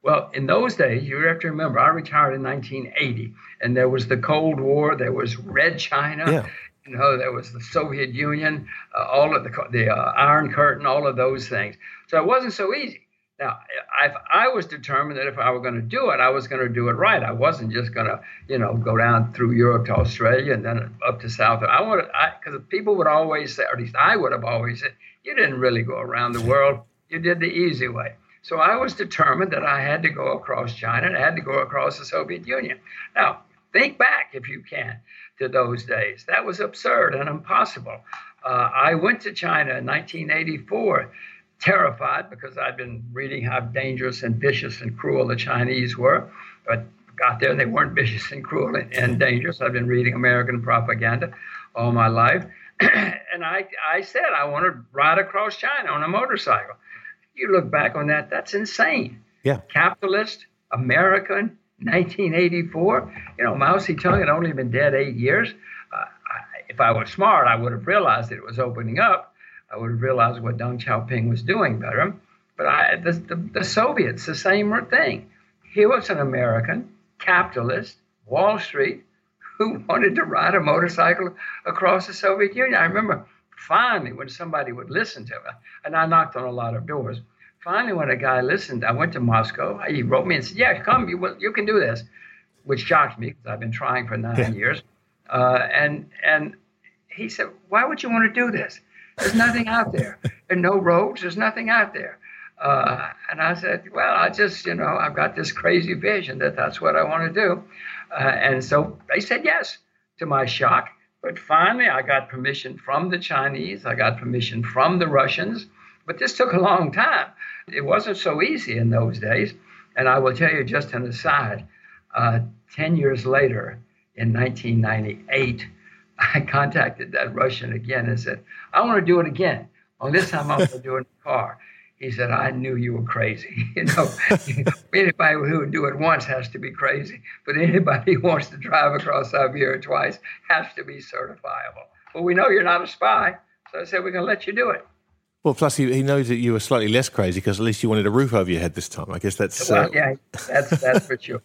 Well, 0.03 0.31
in 0.33 0.47
those 0.47 0.75
days, 0.75 1.03
you 1.03 1.27
have 1.27 1.39
to 1.39 1.49
remember, 1.49 1.79
I 1.79 1.89
retired 1.89 2.33
in 2.33 2.41
1980, 2.41 3.33
and 3.61 3.77
there 3.77 3.89
was 3.89 4.07
the 4.07 4.17
Cold 4.17 4.59
War, 4.59 4.95
there 4.95 5.11
was 5.11 5.37
Red 5.37 5.77
China. 5.77 6.31
Yeah. 6.31 6.47
You 6.87 6.97
know, 6.97 7.15
there 7.17 7.31
was 7.31 7.53
the 7.53 7.61
Soviet 7.61 8.09
Union, 8.09 8.67
uh, 8.97 9.03
all 9.03 9.35
of 9.35 9.43
the 9.43 9.51
the 9.71 9.89
uh, 9.89 10.13
Iron 10.17 10.51
Curtain, 10.51 10.87
all 10.87 11.05
of 11.05 11.15
those 11.15 11.47
things. 11.47 11.75
So 12.07 12.17
it 12.17 12.25
wasn't 12.25 12.53
so 12.53 12.73
easy. 12.73 13.01
Now, 13.41 13.57
I, 13.91 14.11
I 14.31 14.47
was 14.49 14.67
determined 14.67 15.19
that 15.19 15.27
if 15.27 15.39
I 15.39 15.49
were 15.49 15.61
going 15.61 15.75
to 15.75 15.81
do 15.81 16.11
it, 16.11 16.19
I 16.19 16.29
was 16.29 16.47
going 16.47 16.61
to 16.61 16.71
do 16.71 16.89
it 16.89 16.93
right. 16.93 17.23
I 17.23 17.31
wasn't 17.31 17.71
just 17.71 17.91
going 17.91 18.05
to, 18.05 18.21
you 18.47 18.59
know, 18.59 18.75
go 18.75 18.97
down 18.97 19.33
through 19.33 19.53
Europe 19.53 19.87
to 19.87 19.95
Australia 19.95 20.53
and 20.53 20.63
then 20.63 20.95
up 21.07 21.21
to 21.21 21.29
South. 21.29 21.63
I 21.63 21.81
wanted, 21.81 22.05
because 22.43 22.61
people 22.69 22.95
would 22.97 23.07
always 23.07 23.55
say, 23.55 23.63
or 23.63 23.73
at 23.73 23.79
least 23.79 23.95
I 23.95 24.15
would 24.15 24.31
have 24.31 24.43
always 24.43 24.81
said, 24.81 24.93
you 25.23 25.35
didn't 25.35 25.59
really 25.59 25.81
go 25.81 25.97
around 25.97 26.33
the 26.33 26.41
world. 26.51 26.81
You 27.09 27.17
did 27.17 27.39
the 27.39 27.47
easy 27.47 27.87
way. 27.87 28.13
So 28.43 28.57
I 28.57 28.75
was 28.77 28.93
determined 28.95 29.51
that 29.51 29.63
I 29.63 29.81
had 29.81 30.03
to 30.03 30.09
go 30.09 30.33
across 30.33 30.73
China 30.73 31.07
and 31.07 31.17
I 31.17 31.19
had 31.19 31.35
to 31.35 31.41
go 31.41 31.59
across 31.59 31.99
the 31.99 32.05
Soviet 32.05 32.47
Union. 32.47 32.79
Now, 33.15 33.41
think 33.71 33.97
back, 33.97 34.31
if 34.33 34.49
you 34.49 34.63
can, 34.67 34.97
to 35.39 35.47
those 35.47 35.85
days. 35.85 36.25
That 36.27 36.45
was 36.45 36.59
absurd 36.59 37.15
and 37.15 37.29
impossible. 37.29 37.99
Uh, 38.43 38.69
I 38.73 38.95
went 38.95 39.21
to 39.21 39.33
China 39.33 39.77
in 39.77 39.85
1984 39.85 41.11
terrified 41.59 42.29
because 42.29 42.57
I'd 42.57 42.75
been 42.75 43.03
reading 43.13 43.43
how 43.43 43.59
dangerous 43.59 44.23
and 44.23 44.35
vicious 44.35 44.81
and 44.81 44.97
cruel 44.97 45.27
the 45.27 45.35
Chinese 45.35 45.95
were. 45.95 46.29
But 46.65 46.85
got 47.15 47.39
there, 47.39 47.55
they 47.55 47.65
weren't 47.65 47.93
vicious 47.95 48.31
and 48.31 48.43
cruel 48.43 48.75
and, 48.75 48.91
and 48.93 49.19
dangerous. 49.19 49.61
I've 49.61 49.73
been 49.73 49.87
reading 49.87 50.15
American 50.15 50.61
propaganda 50.61 51.33
all 51.75 51.91
my 51.91 52.07
life. 52.07 52.45
and 52.79 53.43
I, 53.43 53.67
I 53.87 54.01
said, 54.01 54.25
I 54.35 54.45
want 54.45 54.65
to 54.65 54.83
ride 54.91 55.19
across 55.19 55.55
China 55.55 55.91
on 55.91 56.03
a 56.03 56.07
motorcycle. 56.07 56.75
You 57.33 57.51
look 57.51 57.71
back 57.71 57.95
on 57.95 58.07
that, 58.07 58.29
that's 58.29 58.53
insane. 58.53 59.21
Yeah. 59.43 59.61
Capitalist, 59.73 60.45
American, 60.71 61.57
1984. 61.79 63.13
You 63.37 63.43
know, 63.43 63.55
Mao 63.55 63.77
Zedong 63.77 64.19
had 64.19 64.29
only 64.29 64.51
been 64.53 64.71
dead 64.71 64.93
eight 64.93 65.15
years. 65.15 65.49
Uh, 65.91 65.95
I, 65.97 66.61
if 66.69 66.79
I 66.79 66.91
was 66.91 67.09
smart, 67.09 67.47
I 67.47 67.55
would 67.55 67.71
have 67.71 67.87
realized 67.87 68.29
that 68.29 68.35
it 68.35 68.45
was 68.45 68.59
opening 68.59 68.99
up 68.99 69.31
I 69.71 69.77
would 69.77 69.91
have 69.91 70.01
realized 70.01 70.41
what 70.41 70.57
Deng 70.57 70.83
Xiaoping 70.83 71.29
was 71.29 71.43
doing 71.43 71.79
better. 71.79 72.13
But 72.57 72.65
I, 72.67 72.95
the, 72.97 73.13
the, 73.13 73.35
the 73.35 73.63
Soviets, 73.63 74.25
the 74.25 74.35
same 74.35 74.73
thing. 74.87 75.31
He 75.73 75.85
was 75.85 76.09
an 76.09 76.19
American 76.19 76.89
capitalist, 77.19 77.95
Wall 78.25 78.59
Street, 78.59 79.03
who 79.57 79.83
wanted 79.89 80.15
to 80.15 80.23
ride 80.23 80.55
a 80.55 80.59
motorcycle 80.59 81.35
across 81.65 82.07
the 82.07 82.13
Soviet 82.13 82.55
Union. 82.55 82.75
I 82.75 82.85
remember 82.85 83.25
finally 83.67 84.13
when 84.13 84.29
somebody 84.29 84.71
would 84.71 84.89
listen 84.89 85.25
to 85.25 85.33
me, 85.33 85.51
and 85.85 85.95
I 85.95 86.05
knocked 86.05 86.35
on 86.35 86.43
a 86.43 86.51
lot 86.51 86.75
of 86.75 86.85
doors. 86.85 87.21
Finally, 87.63 87.93
when 87.93 88.09
a 88.09 88.15
guy 88.15 88.41
listened, 88.41 88.83
I 88.83 88.91
went 88.91 89.13
to 89.13 89.19
Moscow. 89.19 89.79
He 89.87 90.03
wrote 90.03 90.25
me 90.25 90.35
and 90.35 90.45
said, 90.45 90.57
"Yeah, 90.57 90.81
come, 90.81 91.07
you 91.09 91.35
you 91.39 91.51
can 91.51 91.65
do 91.65 91.79
this," 91.79 92.03
which 92.63 92.81
shocked 92.81 93.19
me 93.19 93.29
because 93.29 93.45
I've 93.47 93.59
been 93.59 93.71
trying 93.71 94.07
for 94.07 94.17
nine 94.17 94.53
years. 94.55 94.81
Uh, 95.29 95.67
and 95.73 96.09
and 96.25 96.55
he 97.07 97.29
said, 97.29 97.47
"Why 97.69 97.85
would 97.85 98.01
you 98.03 98.09
want 98.09 98.33
to 98.33 98.41
do 98.41 98.51
this?" 98.51 98.79
There's 99.17 99.35
nothing 99.35 99.67
out 99.67 99.91
there. 99.91 100.19
There 100.23 100.57
are 100.57 100.61
no 100.61 100.77
roads. 100.77 101.21
There's 101.21 101.37
nothing 101.37 101.69
out 101.69 101.93
there. 101.93 102.17
Uh, 102.61 103.09
and 103.31 103.41
I 103.41 103.55
said, 103.55 103.91
well, 103.91 104.13
I 104.13 104.29
just, 104.29 104.65
you 104.65 104.75
know, 104.75 104.97
I've 104.99 105.15
got 105.15 105.35
this 105.35 105.51
crazy 105.51 105.95
vision 105.95 106.37
that 106.39 106.55
that's 106.55 106.79
what 106.79 106.95
I 106.95 107.03
want 107.03 107.33
to 107.33 107.41
do. 107.41 107.63
Uh, 108.11 108.23
and 108.23 108.63
so 108.63 108.97
they 109.11 109.19
said 109.19 109.43
yes 109.43 109.79
to 110.19 110.25
my 110.25 110.45
shock. 110.45 110.89
But 111.21 111.37
finally, 111.37 111.87
I 111.87 112.01
got 112.01 112.29
permission 112.29 112.77
from 112.77 113.09
the 113.09 113.19
Chinese. 113.19 113.85
I 113.85 113.95
got 113.95 114.17
permission 114.17 114.63
from 114.63 114.99
the 114.99 115.07
Russians. 115.07 115.67
But 116.05 116.17
this 116.17 116.35
took 116.35 116.53
a 116.53 116.59
long 116.59 116.91
time. 116.91 117.27
It 117.67 117.85
wasn't 117.85 118.17
so 118.17 118.41
easy 118.41 118.77
in 118.77 118.89
those 118.89 119.19
days. 119.19 119.53
And 119.95 120.09
I 120.09 120.19
will 120.19 120.35
tell 120.35 120.51
you 120.51 120.63
just 120.63 120.93
an 120.93 121.05
aside 121.05 121.67
uh, 122.15 122.39
10 122.73 122.95
years 122.95 123.25
later, 123.25 123.79
in 124.15 124.33
1998, 124.33 125.67
I 126.19 126.41
contacted 126.41 127.11
that 127.13 127.33
Russian 127.33 127.73
again 127.73 128.07
and 128.07 128.19
said, 128.19 128.43
I 128.73 128.81
want 128.81 128.99
to 128.99 129.05
do 129.05 129.19
it 129.19 129.27
again. 129.27 129.67
Well, 129.99 130.11
this 130.11 130.31
time 130.31 130.49
I'm 130.51 130.57
going 130.57 130.69
to 130.69 130.79
do 130.79 130.95
it 130.95 130.99
in 130.99 131.05
a 131.21 131.23
car. 131.23 131.59
He 132.01 132.09
said, 132.09 132.31
I 132.31 132.49
knew 132.49 132.77
you 132.77 132.93
were 132.93 133.03
crazy. 133.03 133.67
You 133.75 133.85
know, 133.85 134.09
anybody 134.93 135.35
who 135.35 135.59
would 135.59 135.71
do 135.71 135.85
it 135.85 135.97
once 135.97 136.25
has 136.25 136.49
to 136.49 136.59
be 136.59 136.71
crazy, 136.71 137.21
but 137.45 137.55
anybody 137.55 138.13
who 138.15 138.21
wants 138.21 138.47
to 138.49 138.57
drive 138.57 138.93
across 138.95 139.31
Siberia 139.31 139.79
twice 139.79 140.19
has 140.49 140.65
to 140.75 140.83
be 140.83 140.95
certifiable. 140.95 141.85
Well, 142.13 142.23
we 142.23 142.33
know 142.33 142.49
you're 142.49 142.63
not 142.63 142.83
a 142.83 142.87
spy, 142.87 143.35
so 143.71 143.79
I 143.79 143.83
said, 143.85 144.03
we're 144.03 144.11
going 144.11 144.23
to 144.23 144.27
let 144.27 144.47
you 144.47 144.53
do 144.53 144.71
it. 144.71 144.85
Well, 145.43 145.53
plus 145.53 145.77
he, 145.77 145.93
he 145.93 146.01
knows 146.01 146.27
that 146.27 146.35
you 146.35 146.53
were 146.53 146.59
slightly 146.59 146.87
less 146.87 147.07
crazy 147.07 147.39
because 147.39 147.59
at 147.59 147.63
least 147.63 147.83
you 147.83 147.89
wanted 147.89 148.07
a 148.07 148.11
roof 148.11 148.33
over 148.33 148.49
your 148.49 148.59
head 148.59 148.73
this 148.73 148.89
time. 148.89 149.11
I 149.11 149.19
guess 149.19 149.35
that's 149.35 149.69
well, 149.69 149.85
uh... 149.85 149.89
yeah, 149.93 150.15
that's 150.47 150.81
that's 150.81 151.05
for 151.05 151.17
sure. 151.19 151.41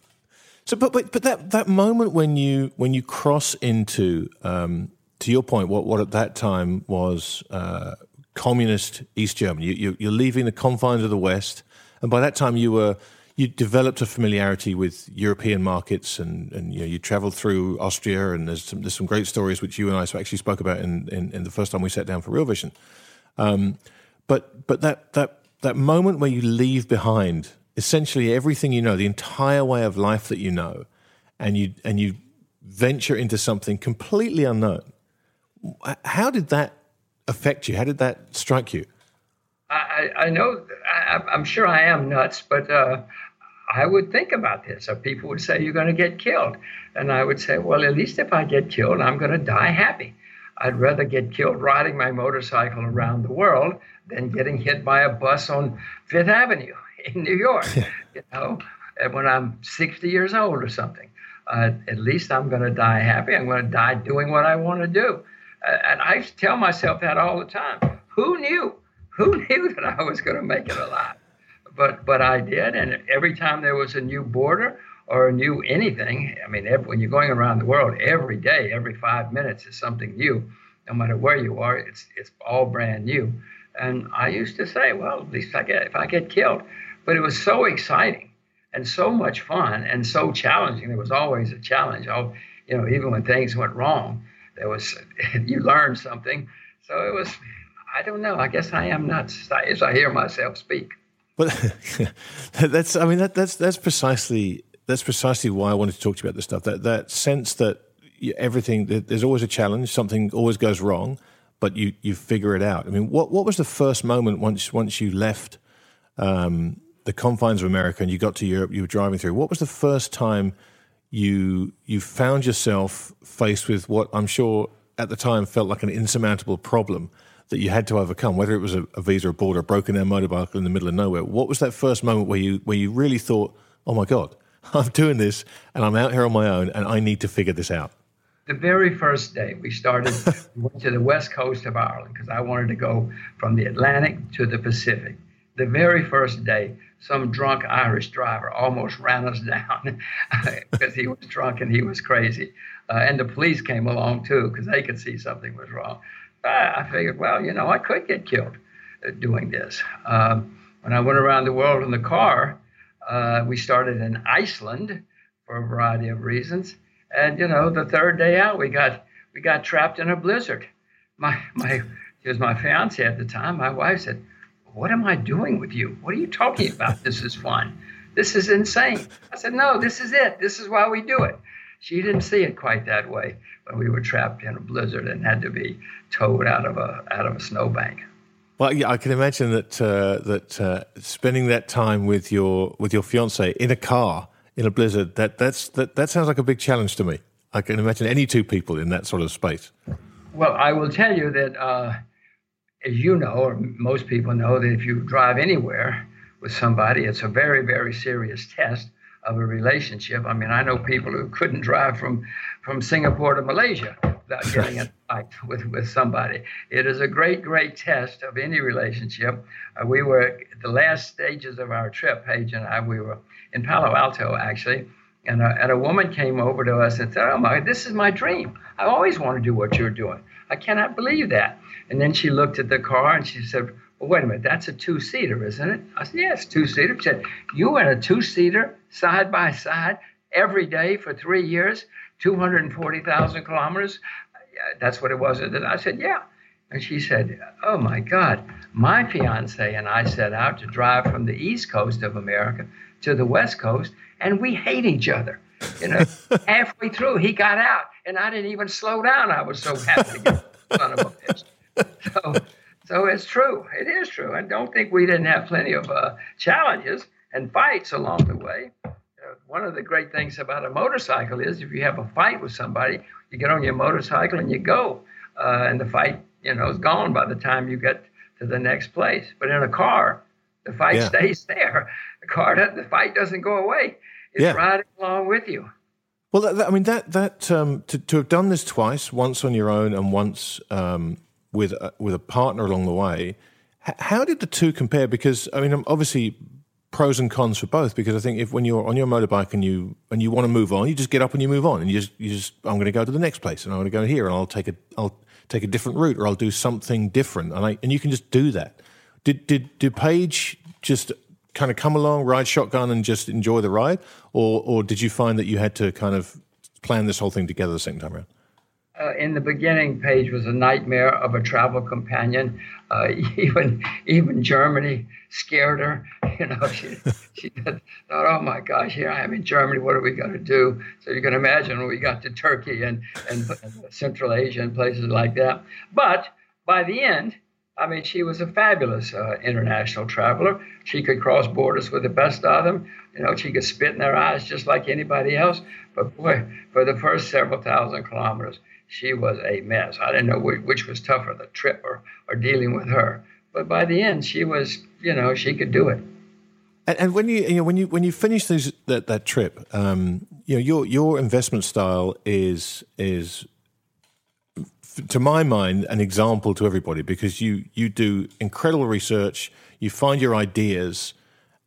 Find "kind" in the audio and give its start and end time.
311.53-311.71, 315.91-316.15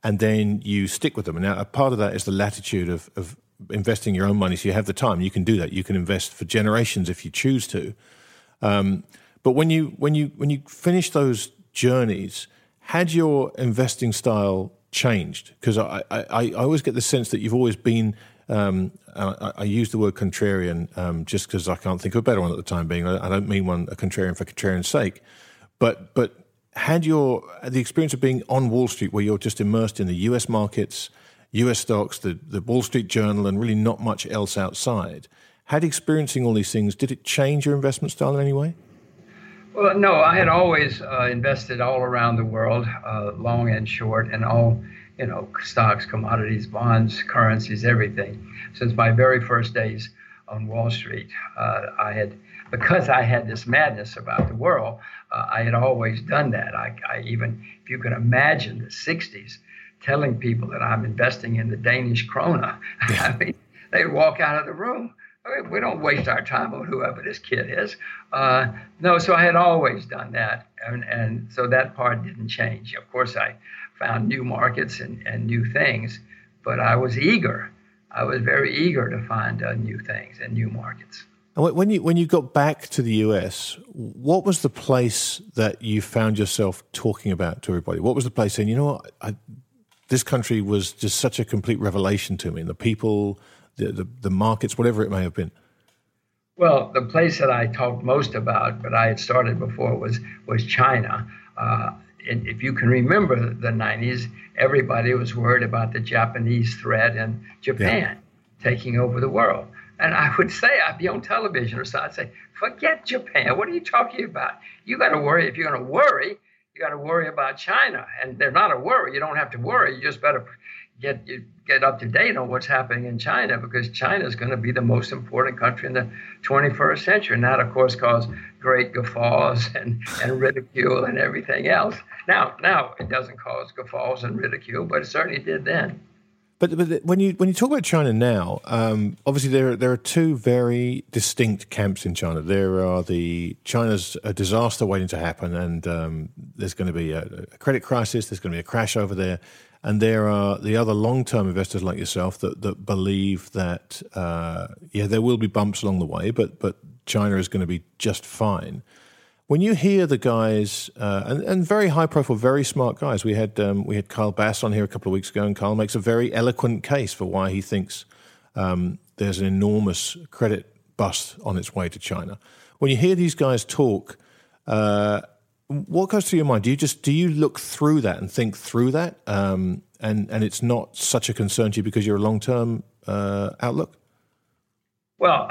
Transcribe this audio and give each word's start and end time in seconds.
and 0.02 0.20
then 0.20 0.62
you 0.64 0.87
stick 0.87 1.16
with 1.16 1.26
them. 1.26 1.37
And 1.37 1.44
now, 1.44 1.59
a 1.59 1.66
part 1.66 1.92
of 1.92 1.98
that 1.98 2.14
is 2.14 2.24
the 2.24 2.33
latitude 2.33 2.88
of, 2.88 3.11
of 3.14 3.37
investing 3.70 4.14
your 4.14 4.27
own 4.27 4.37
money, 4.37 4.57
so 4.57 4.68
you 4.68 4.73
have 4.73 4.87
the 4.87 4.92
time. 4.92 5.20
You 5.20 5.31
can 5.31 5.44
do 5.44 5.57
that. 5.59 5.73
You 5.73 5.85
can 5.85 5.96
invest 5.96 6.33
for 6.33 6.44
generations 6.44 7.11
if 7.11 7.25
you 7.25 7.31
choose 7.31 7.66
to. 7.68 7.94
Um, 8.62 9.05
but 9.42 9.53
when 9.53 9.70
you 9.70 9.94
when 9.96 10.14
you 10.14 10.33
when 10.37 10.51
you 10.51 10.62
finish 10.68 11.11
those 11.11 11.51
journeys, 11.73 12.46
had 12.81 13.12
your 13.12 13.53
investing 13.57 14.12
style 14.12 14.73
changed? 14.90 15.55
Because 15.61 15.79
I, 15.79 16.03
I, 16.11 16.25
I 16.31 16.53
always 16.53 16.83
get 16.83 16.94
the 16.94 17.01
sense 17.01 17.31
that 17.31 17.40
you've 17.40 17.55
always 17.55 17.77
been. 17.77 18.16
Um, 18.49 18.92
I, 19.14 19.53
I, 19.59 19.64
use 19.64 19.90
the 19.90 19.99
word 19.99 20.14
contrarian 20.14 20.96
um, 20.99 21.25
just 21.25 21.46
because 21.46 21.68
I 21.68 21.77
can't 21.77 22.01
think 22.01 22.16
of 22.16 22.18
a 22.18 22.23
better 22.23 22.40
one 22.40 22.51
at 22.51 22.57
the 22.57 22.64
time 22.64 22.88
being. 22.88 23.07
I, 23.07 23.27
I 23.27 23.29
don't 23.29 23.49
mean 23.49 23.64
one 23.64 23.87
a 23.92 23.96
contrarian 23.96 24.37
for 24.37 24.44
contrarian's 24.44 24.88
sake, 24.88 25.23
but 25.79 26.14
but 26.14 26.35
had 26.75 27.07
your 27.07 27.44
the 27.64 27.79
experience 27.79 28.12
of 28.12 28.20
being 28.20 28.42
on 28.49 28.68
Wall 28.70 28.88
Street 28.88 29.12
where 29.12 29.23
you're 29.23 29.38
just 29.38 29.61
immersed 29.61 30.01
in 30.01 30.09
the 30.09 30.14
U.S. 30.14 30.49
markets, 30.49 31.11
US 31.53 31.81
stocks, 31.81 32.19
the, 32.19 32.39
the 32.47 32.61
Wall 32.61 32.83
Street 32.83 33.09
Journal, 33.09 33.47
and 33.47 33.61
really 33.61 33.75
not 33.75 34.01
much 34.01 34.27
else 34.27 34.57
outside. 34.57 35.29
Had 35.65 35.85
experiencing 35.85 36.45
all 36.45 36.55
these 36.55 36.73
things, 36.73 36.95
did 36.95 37.11
it 37.11 37.25
change 37.25 37.67
your 37.67 37.75
investment 37.75 38.13
style 38.13 38.35
in 38.37 38.41
any 38.41 38.53
way? 38.53 38.75
Well, 39.75 39.97
no, 39.97 40.15
I 40.15 40.37
had 40.37 40.49
always 40.49 41.01
uh, 41.01 41.29
invested 41.31 41.81
all 41.81 42.01
around 42.01 42.37
the 42.37 42.45
world, 42.45 42.87
uh, 43.07 43.33
long 43.37 43.71
and 43.71 43.89
short, 43.89 44.33
and 44.33 44.45
all, 44.45 44.83
you 45.17 45.27
know, 45.27 45.49
stocks, 45.63 46.05
commodities, 46.07 46.67
bonds, 46.67 47.23
currencies, 47.23 47.85
everything. 47.85 48.53
Since 48.75 48.95
my 48.95 49.13
very 49.13 49.41
first 49.41 49.73
days 49.73 50.11
on 50.49 50.67
Wall 50.67 50.91
Street, 50.91 51.29
uh, 51.57 51.83
I 52.01 52.13
had, 52.13 52.37
because 52.73 53.09
I 53.09 53.23
had 53.23 53.49
this 53.49 53.67
madness 53.67 54.17
about 54.17 54.49
the 54.49 54.57
world, 54.57 54.99
uh, 55.31 55.47
I 55.53 55.63
had 55.63 55.75
always 55.75 56.21
done 56.21 56.51
that. 56.51 56.75
I, 56.75 56.97
I 57.09 57.21
even, 57.21 57.65
if 57.85 57.91
you 57.91 57.99
can 57.99 58.13
imagine 58.13 58.79
the 58.79 58.87
60s, 58.87 59.59
telling 60.03 60.39
people 60.39 60.69
that 60.69 60.83
I'm 60.83 61.05
investing 61.05 61.57
in 61.57 61.69
the 61.69 61.77
Danish 61.77 62.29
krona. 62.29 62.79
I 63.01 63.37
mean, 63.39 63.55
they'd 63.93 64.07
walk 64.07 64.41
out 64.41 64.59
of 64.59 64.67
the 64.67 64.73
room. 64.73 65.15
we 65.71 65.81
don't 65.81 66.01
waste 66.01 66.29
our 66.29 66.43
time 66.43 66.75
on 66.75 66.87
whoever 66.87 67.23
this 67.23 67.39
kid 67.39 67.67
is. 67.71 67.97
Uh, 68.33 68.69
no, 69.01 69.19
so 69.19 69.35
I 69.35 69.43
had 69.43 69.57
always 69.57 70.07
done 70.07 70.33
that, 70.33 70.67
and, 70.87 71.05
and 71.05 71.53
so 71.53 71.67
that 71.69 71.95
part 71.95 72.23
didn't 72.23 72.49
change. 72.49 72.95
Of 72.95 73.11
course, 73.11 73.37
I 73.37 73.57
found 73.99 74.29
new 74.29 74.45
markets 74.45 75.01
and, 75.01 75.27
and 75.27 75.47
new 75.47 75.65
things, 75.73 76.21
but 76.65 76.81
I 76.81 76.97
was 76.97 77.19
eager. 77.19 77.71
I 78.11 78.25
was 78.25 78.43
very 78.43 78.77
eager 78.77 79.09
to 79.09 79.27
find 79.27 79.63
uh, 79.63 79.75
new 79.75 79.99
things 79.99 80.39
and 80.43 80.53
new 80.53 80.69
markets. 80.69 81.25
When 81.57 81.91
you 81.91 82.03
when 82.03 82.17
you 82.17 82.27
got 82.27 82.55
back 82.55 82.89
to 82.91 83.03
the 83.03 83.15
US, 83.27 83.77
what 83.93 84.45
was 84.45 84.63
the 84.63 84.71
place 84.71 85.43
that 85.55 85.83
you 85.83 86.01
found 86.01 86.39
yourself 86.39 86.83
talking 86.93 87.33
about 87.33 87.63
to 87.63 87.73
everybody? 87.73 88.01
What 88.01 88.15
was 88.15 88.25
the 88.25 88.31
place 88.31 88.55
saying, 88.55 88.69
you 88.69 88.77
know 88.77 88.85
what, 88.85 89.13
I, 89.21 89.35
this 90.11 90.23
country 90.23 90.61
was 90.61 90.92
just 90.92 91.18
such 91.18 91.38
a 91.38 91.44
complete 91.44 91.79
revelation 91.79 92.37
to 92.37 92.51
me, 92.51 92.61
and 92.61 92.68
the 92.68 92.75
people, 92.75 93.38
the, 93.77 93.92
the, 93.92 94.09
the 94.20 94.31
markets, 94.31 94.77
whatever 94.77 95.03
it 95.03 95.11
may 95.11 95.23
have 95.23 95.33
been? 95.33 95.53
Well, 96.57 96.90
the 96.92 97.03
place 97.03 97.38
that 97.38 97.51
I 97.51 97.68
talked 97.68 98.03
most 98.03 98.35
about, 98.35 98.83
but 98.83 98.92
I 98.92 99.07
had 99.07 99.18
started 99.18 99.59
before, 99.59 99.96
was 99.96 100.20
was 100.46 100.66
China. 100.66 101.27
Uh, 101.57 101.92
and 102.29 102.46
if 102.46 102.62
you 102.62 102.75
can 102.75 102.88
remember 102.88 103.55
the 103.55 103.68
90s, 103.68 104.27
everybody 104.59 105.14
was 105.14 105.35
worried 105.35 105.62
about 105.62 105.92
the 105.92 106.01
Japanese 106.01 106.75
threat 106.75 107.16
and 107.16 107.42
Japan 107.62 108.18
yeah. 108.18 108.70
taking 108.70 108.99
over 108.99 109.20
the 109.20 109.29
world. 109.29 109.68
And 109.99 110.12
I 110.14 110.35
would 110.37 110.51
say, 110.51 110.68
I'd 110.87 110.99
be 110.99 111.09
on 111.09 111.23
television 111.23 111.79
or 111.79 111.85
so, 111.85 112.01
I'd 112.01 112.14
say, 112.14 112.31
forget 112.53 113.07
Japan. 113.07 113.57
What 113.57 113.68
are 113.68 113.73
you 113.73 113.81
talking 113.81 114.25
about? 114.25 114.59
You 114.85 114.99
got 114.99 115.11
to 115.11 115.18
worry. 115.18 115.49
If 115.49 115.57
you're 115.57 115.70
going 115.70 115.83
to 115.83 115.90
worry, 115.90 116.37
you 116.81 116.87
got 116.87 116.93
to 116.93 116.99
worry 116.99 117.29
about 117.29 117.59
China. 117.59 118.07
And 118.23 118.38
they're 118.38 118.51
not 118.51 118.73
a 118.73 118.79
worry. 118.79 119.12
You 119.12 119.21
don't 119.21 119.37
have 119.37 119.51
to 119.51 119.59
worry. 119.59 119.97
You 119.97 120.03
just 120.03 120.23
better 120.23 120.47
get 121.01 121.27
get 121.66 121.85
up 121.85 121.99
to 122.01 122.07
date 122.07 122.37
on 122.37 122.49
what's 122.49 122.66
happening 122.66 123.05
in 123.05 123.19
China 123.19 123.59
because 123.59 123.90
China 123.90 124.27
is 124.27 124.35
going 124.35 124.51
to 124.51 124.57
be 124.57 124.73
the 124.73 124.81
most 124.81 125.12
important 125.12 125.59
country 125.59 125.87
in 125.87 125.93
the 125.93 126.09
21st 126.43 127.05
century. 127.05 127.35
And 127.35 127.45
that, 127.45 127.61
of 127.61 127.73
course, 127.73 127.95
caused 127.95 128.31
great 128.61 128.95
guffaws 128.95 129.69
and, 129.75 130.03
and 130.23 130.40
ridicule 130.40 131.05
and 131.05 131.19
everything 131.19 131.69
else. 131.69 131.97
Now, 132.27 132.57
now 132.62 132.95
it 132.99 133.11
doesn't 133.11 133.38
cause 133.38 133.73
guffaws 133.73 134.25
and 134.25 134.38
ridicule, 134.38 134.87
but 134.87 135.03
it 135.03 135.07
certainly 135.07 135.40
did 135.40 135.66
then. 135.66 136.01
But, 136.61 136.77
but 136.77 137.05
when 137.07 137.20
you 137.20 137.33
when 137.33 137.49
you 137.49 137.55
talk 137.55 137.70
about 137.70 137.85
China 137.85 138.12
now, 138.12 138.61
um, 138.66 139.16
obviously 139.25 139.51
there 139.51 139.75
there 139.77 139.90
are 139.90 139.96
two 139.96 140.37
very 140.37 141.05
distinct 141.11 141.70
camps 141.70 142.05
in 142.05 142.14
China. 142.14 142.42
There 142.42 142.85
are 142.85 143.03
the 143.03 143.57
China's 143.64 144.14
a 144.25 144.35
disaster 144.35 144.85
waiting 144.85 145.09
to 145.09 145.18
happen, 145.18 145.55
and 145.55 145.87
um, 145.87 146.29
there's 146.37 146.75
going 146.75 146.87
to 146.87 146.92
be 146.92 147.12
a, 147.12 147.23
a, 147.23 147.59
credit 147.59 147.83
crisis. 147.83 148.29
There's 148.29 148.40
going 148.40 148.53
to 148.53 148.57
be 148.57 148.61
a 148.61 148.62
crash 148.62 148.94
over 148.94 149.14
there, 149.14 149.40
and 149.83 150.03
there 150.03 150.29
are 150.29 150.59
the 150.59 150.77
other 150.77 150.92
long 150.92 151.25
term 151.25 151.49
investors 151.49 151.83
like 151.83 151.96
yourself 151.96 152.37
that 152.40 152.61
that 152.61 152.85
believe 152.85 153.51
that 153.53 154.03
uh, 154.12 154.68
yeah 154.92 155.07
there 155.07 155.23
will 155.23 155.38
be 155.38 155.46
bumps 155.46 155.83
along 155.83 155.99
the 155.99 156.05
way, 156.05 156.31
but 156.31 156.59
but 156.59 156.77
China 157.07 157.37
is 157.37 157.49
going 157.49 157.62
to 157.62 157.66
be 157.66 157.85
just 157.96 158.27
fine. 158.27 158.83
When 159.51 159.61
you 159.61 159.75
hear 159.75 160.07
the 160.07 160.17
guys, 160.17 160.91
uh, 160.97 161.25
and, 161.27 161.43
and, 161.43 161.67
very 161.67 161.89
high 161.89 162.07
profile, 162.07 162.37
very 162.37 162.63
smart 162.63 163.01
guys, 163.01 163.25
we 163.25 163.35
had 163.35 163.59
um, 163.59 163.85
we 163.85 163.97
had 163.97 164.09
Kyle 164.09 164.31
Bass 164.31 164.63
on 164.63 164.73
here 164.73 164.85
a 164.85 164.87
couple 164.87 165.11
of 165.11 165.13
weeks 165.13 165.29
ago, 165.29 165.45
and 165.45 165.57
Kyle 165.57 165.75
makes 165.75 165.97
a 165.97 165.99
very 165.99 166.33
eloquent 166.33 166.85
case 166.85 167.13
for 167.13 167.25
why 167.25 167.51
he 167.51 167.61
thinks 167.61 168.05
um, 168.55 169.01
there's 169.17 169.41
an 169.41 169.49
enormous 169.49 170.17
credit 170.31 170.73
bust 170.97 171.35
on 171.45 171.57
its 171.57 171.75
way 171.75 171.89
to 171.89 171.99
China. 171.99 172.39
When 172.79 172.93
you 172.93 172.97
hear 172.97 173.17
these 173.17 173.35
guys 173.35 173.65
talk, 173.65 174.19
uh, 174.69 175.23
what 175.67 176.11
goes 176.11 176.31
through 176.31 176.37
your 176.37 176.47
mind? 176.47 176.63
Do 176.63 176.71
you 176.71 176.77
just 176.77 177.03
do 177.03 177.11
you 177.13 177.29
look 177.29 177.59
through 177.59 178.03
that 178.03 178.19
and 178.19 178.31
think 178.31 178.57
through 178.57 178.93
that, 178.93 179.19
um, 179.27 179.83
and 179.99 180.31
and 180.31 180.45
it's 180.45 180.63
not 180.63 180.97
such 180.97 181.29
a 181.29 181.35
concern 181.35 181.73
to 181.73 181.79
you 181.79 181.83
because 181.83 182.07
you're 182.07 182.19
a 182.19 182.21
long 182.21 182.39
term 182.39 182.85
uh, 183.09 183.51
outlook? 183.59 183.99
Well, 185.19 185.51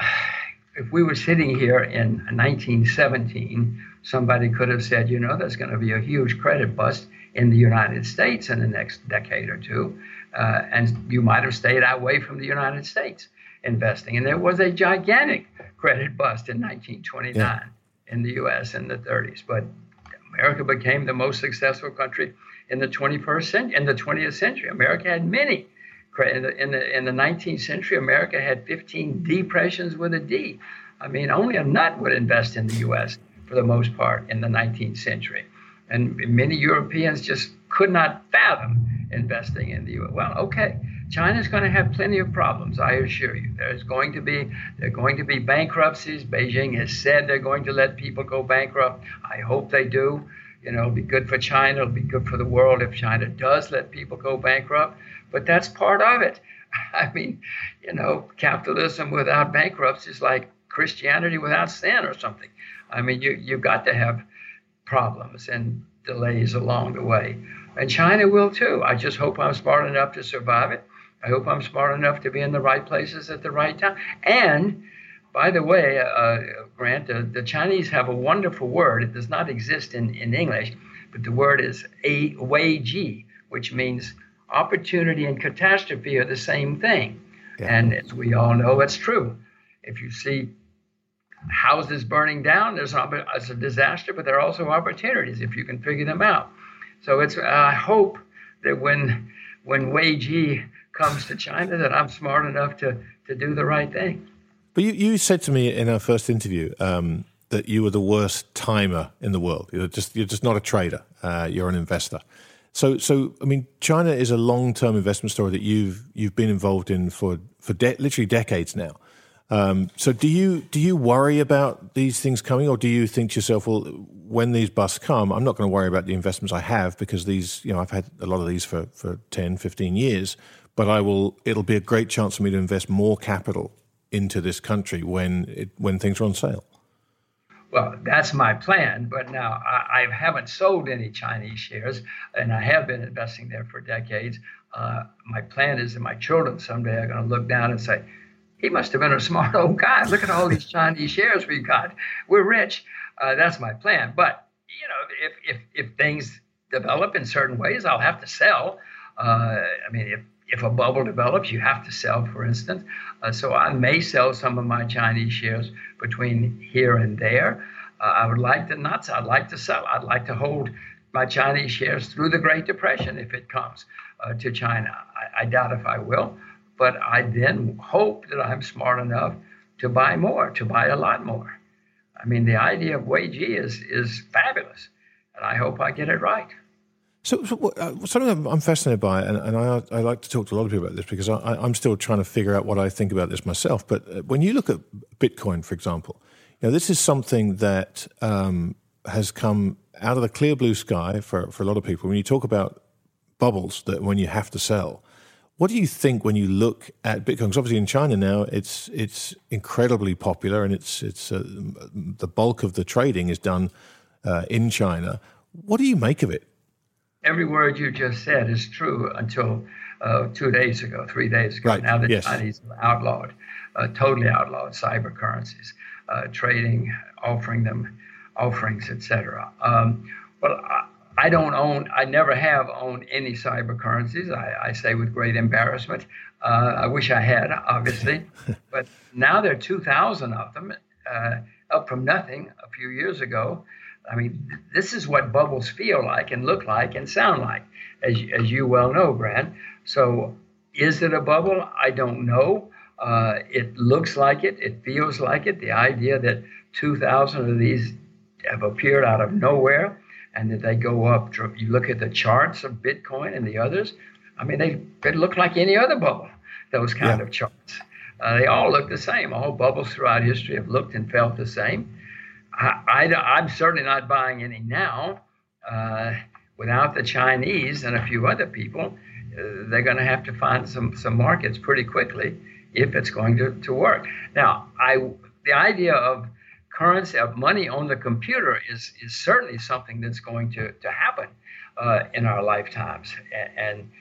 if 0.78 0.90
we 0.94 1.04
were 1.04 1.16
sitting 1.16 1.60
here 1.60 1.82
in 1.82 2.20
1917 2.32 3.88
somebody 4.04 4.50
could 4.50 4.70
have 4.70 4.84
said, 4.84 5.10
you 5.10 5.20
know, 5.20 5.38
there's 5.38 5.56
going 5.56 5.72
to 5.72 5.78
be 5.78 5.94
a 5.94 6.00
huge 6.00 6.40
credit 6.40 6.76
bust 6.76 7.08
in 7.36 7.50
the 7.50 7.58
United 7.58 8.06
States 8.06 8.50
in 8.50 8.60
the 8.60 8.68
next 8.68 9.08
decade 9.08 9.50
or 9.50 9.58
two. 9.58 10.00
Uh, 10.34 10.62
and 10.72 11.12
you 11.12 11.22
might 11.22 11.44
have 11.44 11.56
stayed 11.56 11.84
away 11.84 12.20
from 12.20 12.38
the 12.40 12.46
United 12.46 12.86
States 12.86 13.28
investing. 13.64 14.18
And 14.18 14.26
there 14.26 14.38
was 14.38 14.60
a 14.60 14.72
gigantic 14.72 15.48
credit 15.78 16.18
bust 16.18 16.50
in 16.50 16.62
1929 16.62 17.36
yeah. 17.36 17.60
in 18.08 18.24
the 18.24 18.34
US 18.34 18.74
in 18.74 18.88
the 18.88 18.98
30s. 18.98 19.44
But 19.46 19.64
America 20.34 20.64
became 20.64 21.06
the 21.06 21.14
most 21.14 21.40
successful 21.40 21.92
country 21.92 22.34
in 22.70 22.80
the 22.80 22.88
21st 22.88 23.44
century, 23.44 23.76
in 23.76 23.86
the 23.86 23.94
20th 23.94 24.34
century. 24.34 24.70
America 24.70 25.10
had 25.10 25.26
many. 25.26 25.68
In 26.20 26.42
the, 26.42 26.62
in 26.62 26.72
the, 26.72 26.98
in 26.98 27.06
the 27.06 27.12
19th 27.12 27.62
century, 27.62 27.98
America 27.98 28.42
had 28.42 28.66
15 28.66 29.24
depressions 29.24 29.96
with 29.96 30.14
a 30.14 30.20
D. 30.20 30.60
I 31.00 31.08
mean, 31.08 31.32
only 31.32 31.56
a 31.56 31.64
nut 31.64 31.98
would 32.00 32.12
invest 32.12 32.58
in 32.58 32.68
the 32.68 32.76
U.S 32.76 33.18
for 33.50 33.56
the 33.56 33.64
most 33.64 33.98
part 33.98 34.30
in 34.30 34.40
the 34.40 34.48
19th 34.48 34.98
century. 34.98 35.46
And 35.90 36.16
many 36.16 36.56
Europeans 36.56 37.22
just 37.22 37.50
could 37.68 37.92
not 37.92 38.22
fathom 38.32 39.08
investing 39.12 39.72
in 39.72 39.86
the 39.86 39.94
U.S. 39.94 40.12
Well, 40.14 40.34
okay, 40.38 40.78
China's 41.10 41.48
going 41.48 41.64
to 41.64 41.70
have 41.70 41.94
plenty 41.94 42.20
of 42.20 42.32
problems, 42.32 42.80
I 42.80 42.94
assure 42.94 43.36
you. 43.36 43.52
There's 43.58 43.82
going 43.82 44.14
to 44.14 44.22
be 44.22 44.52
there 44.78 44.92
going 44.92 45.18
to 45.18 45.24
be 45.24 45.40
bankruptcies. 45.40 46.24
Beijing 46.24 46.78
has 46.78 47.00
said 47.00 47.28
they're 47.28 47.40
going 47.40 47.64
to 47.64 47.74
let 47.74 47.98
people 47.98 48.24
go 48.24 48.44
bankrupt. 48.44 49.04
I 49.24 49.40
hope 49.40 49.72
they 49.72 49.86
do. 49.86 50.30
You 50.62 50.72
know, 50.72 50.82
it'll 50.82 50.92
be 50.92 51.02
good 51.02 51.28
for 51.28 51.40
China. 51.40 51.82
It'll 51.82 51.94
be 51.94 52.02
good 52.02 52.28
for 52.28 52.38
the 52.38 52.46
world 52.46 52.84
if 52.84 52.94
China 52.94 53.28
does 53.28 53.72
let 53.72 53.90
people 53.90 54.18
go 54.18 54.38
bankrupt. 54.38 54.98
But 55.32 55.46
that's 55.48 55.68
part 55.68 56.02
of 56.02 56.22
it. 56.22 56.40
I 56.94 57.12
mean, 57.14 57.42
you 57.82 57.94
know, 57.94 58.30
capitalism 58.38 59.10
without 59.10 59.52
bankruptcy 59.52 60.12
is 60.12 60.22
like 60.22 60.52
Christianity 60.68 61.40
without 61.40 61.72
sin 61.72 62.06
or 62.06 62.18
something. 62.18 62.50
I 62.92 63.02
mean, 63.02 63.22
you, 63.22 63.32
you've 63.32 63.62
got 63.62 63.86
to 63.86 63.94
have 63.94 64.22
problems 64.86 65.48
and 65.48 65.84
delays 66.06 66.54
along 66.54 66.94
the 66.94 67.04
way. 67.04 67.38
And 67.78 67.90
China 67.90 68.28
will 68.28 68.50
too. 68.50 68.82
I 68.84 68.96
just 68.96 69.18
hope 69.18 69.40
I'm 69.40 69.54
smart 69.54 69.88
enough 69.88 70.14
to 70.14 70.24
survive 70.24 70.72
it. 70.72 70.84
I 71.24 71.28
hope 71.28 71.48
I'm 71.48 71.62
smart 71.62 71.96
enough 71.96 72.22
to 72.22 72.32
be 72.32 72.42
in 72.42 72.52
the 72.52 72.62
right 72.62 72.86
places 72.86 73.30
at 73.30 73.44
the 73.44 73.52
right 73.52 73.78
time. 73.78 73.98
And 74.24 74.84
by 75.34 75.52
the 75.52 75.62
way, 75.62 76.00
uh, 76.00 76.38
Grant, 76.76 77.10
uh, 77.10 77.22
the 77.32 77.44
Chinese 77.44 77.90
have 77.90 78.10
a 78.10 78.16
wonderful 78.16 78.68
word. 78.68 79.04
It 79.04 79.14
does 79.14 79.30
not 79.30 79.50
exist 79.50 79.94
in, 79.94 80.16
in 80.16 80.34
English, 80.34 80.74
but 81.12 81.24
the 81.24 81.32
word 81.32 81.62
is 81.62 81.86
a 82.04 82.36
wei 82.36 82.80
ji, 82.80 83.26
which 83.50 83.74
means 83.74 84.14
opportunity 84.50 85.26
and 85.26 85.40
catastrophe 85.40 86.18
are 86.18 86.26
the 86.26 86.38
same 86.38 86.80
thing. 86.80 87.22
Yeah. 87.60 87.78
And 87.78 87.94
as 87.94 88.14
we 88.14 88.34
all 88.34 88.56
know, 88.56 88.80
it's 88.80 88.98
true. 88.98 89.38
If 89.84 90.02
you 90.02 90.10
see 90.12 90.50
houses 91.48 92.04
burning 92.04 92.44
down. 92.44 92.76
There's 92.76 92.94
it's 93.36 93.50
a 93.50 93.56
disaster, 93.56 94.14
but 94.14 94.26
there 94.26 94.36
are 94.36 94.42
also 94.42 94.70
opportunities 94.70 95.42
if 95.42 95.56
you 95.56 95.64
can 95.64 95.80
figure 95.82 96.06
them 96.06 96.22
out. 96.22 96.52
So 97.02 97.20
it's 97.22 97.38
I 97.38 97.74
hope 97.74 98.18
that 98.64 98.80
when 98.80 99.32
when 99.64 99.92
Wei 99.92 100.18
Ji 100.18 100.64
comes 100.94 101.26
to 101.28 101.36
China, 101.36 101.78
that 101.78 101.94
I'm 101.94 102.10
smart 102.10 102.46
enough 102.46 102.78
to 102.78 102.98
to 103.28 103.36
do 103.36 103.54
the 103.54 103.66
right 103.66 103.92
thing. 103.92 104.28
But 104.74 104.84
you, 104.84 104.92
you 104.92 105.18
said 105.18 105.42
to 105.44 105.52
me 105.52 105.74
in 105.74 105.90
our 105.90 106.00
first 106.00 106.30
interview 106.30 106.74
um, 106.80 107.26
that 107.50 107.68
you 107.68 107.84
were 107.84 107.90
the 107.90 108.02
worst 108.02 108.54
timer 108.54 109.12
in 109.22 109.32
the 109.32 109.40
world. 109.40 109.70
You're 109.74 109.88
just 109.88 110.16
you're 110.16 110.26
just 110.26 110.44
not 110.44 110.56
a 110.56 110.60
trader. 110.60 111.04
Uh, 111.24 111.48
you're 111.50 111.70
an 111.70 111.76
investor. 111.76 112.20
So 112.74 112.98
so 112.98 113.34
I 113.42 113.46
mean, 113.46 113.68
China 113.80 114.12
is 114.12 114.32
a 114.32 114.38
long 114.38 114.74
term 114.74 114.96
investment 114.96 115.32
story 115.32 115.52
that 115.52 115.62
you've 115.62 116.04
you've 116.14 116.36
been 116.36 116.50
involved 116.50 116.92
in 116.92 117.10
for 117.10 117.40
for 117.60 117.74
de- 117.74 117.96
literally 117.98 118.26
decades 118.26 118.76
now. 118.76 118.92
Um, 119.52 119.90
so 119.96 120.14
do 120.14 120.28
you 120.28 120.62
do 120.62 120.80
you 120.80 120.96
worry 120.96 121.40
about 121.40 121.96
these 121.96 122.20
things 122.20 122.42
coming, 122.42 122.68
or 122.68 122.78
do 122.78 122.88
you 122.88 123.08
think 123.08 123.32
to 123.32 123.38
yourself, 123.38 123.66
well, 123.66 123.82
when 124.30 124.52
these 124.52 124.70
busts 124.70 125.00
come, 125.00 125.32
I'm 125.32 125.44
not 125.44 125.56
going 125.56 125.68
to 125.68 125.74
worry 125.74 125.88
about 125.88 126.06
the 126.06 126.14
investments 126.14 126.54
I 126.54 126.60
have 126.60 126.98
because 127.00 127.26
these, 127.26 127.66
you 127.66 127.74
know, 127.74 127.80
I've 127.80 127.90
had 127.90 128.06
a 128.22 128.28
lot 128.28 128.40
of 128.40 128.48
these 128.48 128.64
for, 128.64 128.86
for 128.94 129.20
10, 129.32 129.58
15 129.58 129.96
years, 129.96 130.38
but 130.76 130.88
I 130.88 131.02
will, 131.02 131.36
it'll 131.46 131.64
be 131.64 131.76
a 131.76 131.80
great 131.82 132.10
chance 132.10 132.38
for 132.38 132.44
me 132.44 132.52
to 132.52 132.58
invest 132.58 132.90
more 132.90 133.18
capital 133.18 133.72
into 134.12 134.40
this 134.40 134.60
country 134.60 135.02
when 135.02 135.46
it, 135.50 135.70
when 135.78 135.98
things 135.98 136.22
are 136.22 136.26
on 136.26 136.36
sale. 136.36 136.64
Well, 137.72 137.96
that's 138.04 138.34
my 138.34 138.54
plan. 138.54 139.10
But 139.10 139.32
now 139.32 139.62
I, 139.68 140.04
I, 140.04 140.12
haven't 140.12 140.50
sold 140.50 140.90
any 140.90 141.10
Chinese 141.10 141.60
shares, 141.60 142.02
and 142.36 142.52
I 142.52 142.62
have 142.62 142.88
been 142.88 143.02
investing 143.02 143.50
there 143.50 143.66
for 143.66 143.82
decades. 143.82 144.40
Uh, 144.74 145.04
my 145.26 145.42
plan 145.42 145.80
is 145.80 145.94
that 145.96 146.00
my 146.00 146.16
children 146.16 146.60
someday 146.60 146.98
are 146.98 147.08
going 147.08 147.24
to 147.24 147.30
look 147.30 147.48
down 147.48 147.72
and 147.72 147.82
say, 147.82 148.04
he 148.60 148.70
must 148.70 148.92
have 148.92 149.02
been 149.02 149.14
a 149.14 149.20
smart 149.20 149.56
old 149.56 149.78
guy. 149.78 150.08
Look 150.10 150.24
at 150.24 150.30
all 150.30 150.48
these 150.50 150.66
Chinese 150.66 151.12
shares 151.12 151.48
we've 151.48 151.66
got. 151.66 151.96
We're 152.28 152.44
rich. 152.44 152.84
Uh, 153.20 153.36
that's 153.36 153.60
my 153.60 153.74
plan. 153.74 154.14
But 154.16 154.48
you 154.68 154.88
know, 154.88 155.28
if 155.28 155.56
if 155.56 155.86
if 155.86 155.98
things 155.98 156.40
develop 156.72 157.16
in 157.16 157.26
certain 157.26 157.58
ways, 157.58 157.86
I'll 157.86 158.00
have 158.00 158.22
to 158.22 158.28
sell. 158.28 158.80
Uh, 159.18 159.62
I 159.88 159.92
mean, 159.92 160.08
if 160.08 160.20
if 160.52 160.64
a 160.64 160.70
bubble 160.70 161.04
develops, 161.04 161.52
you 161.52 161.60
have 161.60 161.86
to 161.86 161.92
sell, 161.92 162.26
for 162.34 162.46
instance. 162.46 162.84
Uh, 163.22 163.32
so 163.32 163.54
I 163.54 163.74
may 163.74 164.02
sell 164.02 164.34
some 164.34 164.58
of 164.58 164.66
my 164.66 164.84
Chinese 164.86 165.34
shares 165.34 165.72
between 166.00 166.60
here 166.72 166.98
and 166.98 167.18
there. 167.18 167.66
Uh, 168.00 168.04
I 168.06 168.26
would 168.28 168.40
like 168.40 168.68
to 168.70 168.76
not. 168.76 169.10
I'd 169.10 169.26
like 169.26 169.50
to 169.50 169.58
sell. 169.58 169.86
I'd 169.86 170.04
like 170.04 170.26
to 170.28 170.36
hold 170.36 170.70
my 171.14 171.26
Chinese 171.26 171.72
shares 171.72 172.08
through 172.08 172.30
the 172.30 172.38
Great 172.38 172.66
Depression 172.66 173.18
if 173.18 173.34
it 173.34 173.50
comes 173.50 173.86
uh, 174.20 174.34
to 174.36 174.52
China. 174.52 174.90
I, 175.16 175.42
I 175.44 175.46
doubt 175.46 175.72
if 175.72 175.86
I 175.86 175.98
will. 175.98 176.38
But 176.80 176.96
I 177.02 177.22
then 177.24 177.78
hope 177.78 178.28
that 178.30 178.40
I'm 178.40 178.64
smart 178.64 179.00
enough 179.00 179.34
to 179.80 179.90
buy 179.90 180.16
more, 180.16 180.50
to 180.52 180.66
buy 180.66 180.88
a 180.88 180.96
lot 180.96 181.26
more. 181.26 181.60
I 182.22 182.26
mean, 182.26 182.46
the 182.46 182.56
idea 182.56 182.98
of 182.98 183.06
wage 183.06 183.38
is 183.38 183.82
is 183.82 184.24
fabulous, 184.34 184.90
and 185.36 185.46
I 185.46 185.56
hope 185.56 185.80
I 185.80 185.92
get 185.92 186.10
it 186.10 186.22
right. 186.22 186.50
So, 187.24 187.44
so 187.44 187.74
uh, 187.78 188.06
something 188.06 188.48
I'm 188.48 188.62
fascinated 188.62 189.02
by, 189.02 189.22
and, 189.22 189.38
and 189.38 189.58
I, 189.58 189.84
I, 189.92 190.00
like 190.00 190.22
to 190.22 190.30
talk 190.30 190.48
to 190.48 190.56
a 190.56 190.58
lot 190.58 190.66
of 190.66 190.72
people 190.72 190.86
about 190.86 190.96
this 190.96 191.06
because 191.06 191.28
I, 191.28 191.64
am 191.64 191.76
still 191.76 191.98
trying 191.98 192.20
to 192.20 192.24
figure 192.24 192.56
out 192.56 192.66
what 192.66 192.80
I 192.80 192.88
think 192.88 193.12
about 193.12 193.30
this 193.30 193.46
myself. 193.46 193.86
But 193.86 194.08
uh, 194.08 194.22
when 194.22 194.42
you 194.42 194.54
look 194.54 194.70
at 194.70 194.80
Bitcoin, 195.20 195.64
for 195.64 195.74
example, 195.74 196.22
you 196.62 196.68
know, 196.68 196.72
this 196.72 196.90
is 196.90 196.98
something 196.98 197.58
that 197.58 198.08
um, 198.22 198.76
has 199.06 199.32
come 199.32 199.78
out 200.02 200.16
of 200.16 200.24
the 200.24 200.30
clear 200.30 200.56
blue 200.56 200.74
sky 200.74 201.20
for, 201.20 201.52
for 201.52 201.64
a 201.64 201.66
lot 201.66 201.76
of 201.76 201.84
people. 201.84 202.08
When 202.08 202.18
you 202.18 202.24
talk 202.24 202.46
about 202.46 202.84
bubbles 203.38 203.84
that 203.84 204.02
when 204.02 204.18
you 204.18 204.28
have 204.28 204.50
to 204.52 204.60
sell, 204.60 205.04
what 205.60 205.70
do 205.70 205.76
you 205.76 205.88
think 205.88 206.24
when 206.24 206.38
you 206.38 206.48
look 206.48 206.90
at 207.04 207.26
Bitcoin? 207.26 207.50
Because 207.50 207.58
obviously 207.58 207.78
in 207.78 207.86
China 207.86 208.16
now 208.16 208.44
it's 208.44 208.90
it's 208.94 209.36
incredibly 209.52 210.16
popular, 210.16 210.64
and 210.64 210.74
it's 210.74 211.04
it's 211.04 211.34
uh, 211.34 211.44
the 211.94 212.30
bulk 212.30 212.64
of 212.64 212.74
the 212.74 212.86
trading 212.86 213.28
is 213.28 213.38
done 213.38 213.70
uh, 214.24 214.46
in 214.50 214.70
China. 214.70 215.20
What 215.66 215.78
do 215.78 215.84
you 215.84 215.98
make 215.98 216.24
of 216.24 216.32
it? 216.32 216.48
Every 217.26 217.44
word 217.44 217.78
you 217.78 217.92
just 217.92 218.24
said 218.24 218.50
is 218.50 218.70
true 218.70 219.12
until 219.16 219.62
uh, 220.00 220.30
two 220.34 220.50
days 220.50 220.82
ago, 220.82 221.06
three 221.10 221.28
days 221.28 221.58
ago. 221.58 221.72
Right. 221.72 221.84
Now 221.84 221.98
the 221.98 222.08
yes. 222.08 222.24
Chinese 222.24 222.62
outlawed, 222.82 223.34
uh, 223.76 223.88
totally 223.88 224.30
outlawed 224.30 224.72
cyber 224.72 225.14
currencies, 225.14 225.74
uh, 226.08 226.28
trading, 226.32 226.96
offering 227.22 227.66
them 227.66 228.00
offerings, 228.38 228.90
etc. 228.90 229.52
Um, 229.62 230.10
well, 230.42 230.54
I, 230.64 230.86
I, 231.24 231.30
don't 231.30 231.54
own, 231.54 231.90
I 231.96 232.06
never 232.06 232.36
have 232.36 232.70
owned 232.70 233.06
any 233.12 233.34
cyber 233.34 233.78
currencies. 233.80 234.30
I, 234.32 234.70
I 234.70 234.72
say 234.74 234.96
with 234.96 235.14
great 235.14 235.36
embarrassment. 235.36 236.06
Uh, 236.42 236.74
I 236.78 236.88
wish 236.88 237.12
I 237.12 237.20
had, 237.20 237.52
obviously, 237.52 238.26
but 238.72 238.88
now 239.14 239.42
there 239.42 239.52
are 239.52 239.56
2,000 239.56 240.34
of 240.34 240.54
them, 240.54 240.74
uh, 241.10 241.36
up 241.72 241.88
from 241.90 242.06
nothing 242.06 242.52
a 242.64 242.70
few 242.70 242.90
years 242.90 243.22
ago. 243.22 243.66
I 244.10 244.16
mean, 244.16 244.48
th- 244.50 244.62
this 244.74 244.94
is 244.94 245.08
what 245.08 245.32
bubbles 245.32 245.70
feel 245.70 246.04
like 246.04 246.32
and 246.32 246.46
look 246.46 246.66
like 246.66 246.96
and 246.96 247.10
sound 247.10 247.42
like, 247.42 247.64
as, 248.02 248.18
as 248.34 248.50
you 248.50 248.66
well 248.66 248.94
know, 248.94 249.14
Brad. 249.14 249.54
So, 249.86 250.36
is 250.74 251.02
it 251.02 251.14
a 251.14 251.22
bubble? 251.22 251.68
I 251.82 251.92
don't 251.92 252.26
know. 252.26 252.70
Uh, 252.98 253.40
it 253.50 253.78
looks 253.78 254.16
like 254.18 254.44
it. 254.44 254.58
It 254.60 254.84
feels 254.84 255.20
like 255.20 255.48
it. 255.48 255.60
The 255.60 255.72
idea 255.72 256.20
that 256.20 256.44
2,000 256.74 257.52
of 257.52 257.60
these 257.60 257.94
have 258.50 258.64
appeared 258.64 259.04
out 259.04 259.22
of 259.22 259.34
nowhere 259.34 260.00
and 260.40 260.52
that 260.52 260.62
they 260.62 260.76
go 260.76 261.06
up. 261.06 261.36
You 261.58 261.70
look 261.70 261.90
at 261.90 262.00
the 262.00 262.10
charts 262.10 262.64
of 262.64 262.74
Bitcoin 262.76 263.36
and 263.36 263.46
the 263.46 263.58
others. 263.58 263.94
I 264.38 264.46
mean, 264.46 264.58
they, 264.58 264.82
they 265.02 265.12
look 265.12 265.36
like 265.36 265.58
any 265.58 265.76
other 265.76 265.98
bubble, 265.98 266.30
those 266.72 266.94
kind 266.94 267.20
yeah. 267.20 267.26
of 267.26 267.32
charts. 267.32 267.74
Uh, 268.22 268.38
they 268.38 268.46
all 268.46 268.72
look 268.72 268.90
the 268.90 268.98
same. 268.98 269.34
All 269.34 269.52
bubbles 269.52 269.94
throughout 269.94 270.24
history 270.24 270.56
have 270.56 270.70
looked 270.70 270.96
and 270.96 271.12
felt 271.12 271.36
the 271.36 271.46
same. 271.46 271.94
I, 272.54 273.06
am 273.38 273.50
certainly 273.50 273.84
not 273.84 274.08
buying 274.08 274.44
any 274.44 274.60
now. 274.60 275.22
Uh, 275.70 276.14
without 276.58 276.96
the 276.96 277.04
Chinese 277.04 277.84
and 277.84 277.96
a 277.96 278.06
few 278.06 278.28
other 278.28 278.48
people, 278.48 278.86
uh, 279.38 279.70
they're 279.70 279.82
going 279.82 279.98
to 279.98 280.06
have 280.06 280.24
to 280.24 280.34
find 280.34 280.68
some, 280.68 280.96
some 280.96 281.16
markets 281.16 281.58
pretty 281.58 281.84
quickly 281.84 282.38
if 282.74 282.96
it's 282.96 283.10
going 283.10 283.38
to, 283.38 283.52
to 283.62 283.74
work. 283.74 284.06
Now, 284.36 284.70
I 284.80 284.98
the 285.46 285.54
idea 285.54 285.94
of 285.94 286.28
currency 286.80 287.18
of 287.18 287.38
money 287.38 287.68
on 287.68 287.88
the 287.88 287.96
computer 287.96 288.58
is 288.72 288.94
is 289.04 289.14
certainly 289.14 289.58
something 289.58 290.00
that's 290.00 290.22
going 290.22 290.50
to 290.54 290.72
to 290.86 290.90
happen 290.90 291.28
uh, 291.78 292.04
in 292.14 292.26
our 292.26 292.42
lifetimes. 292.42 293.14
And, 293.38 293.50
and, 293.58 293.92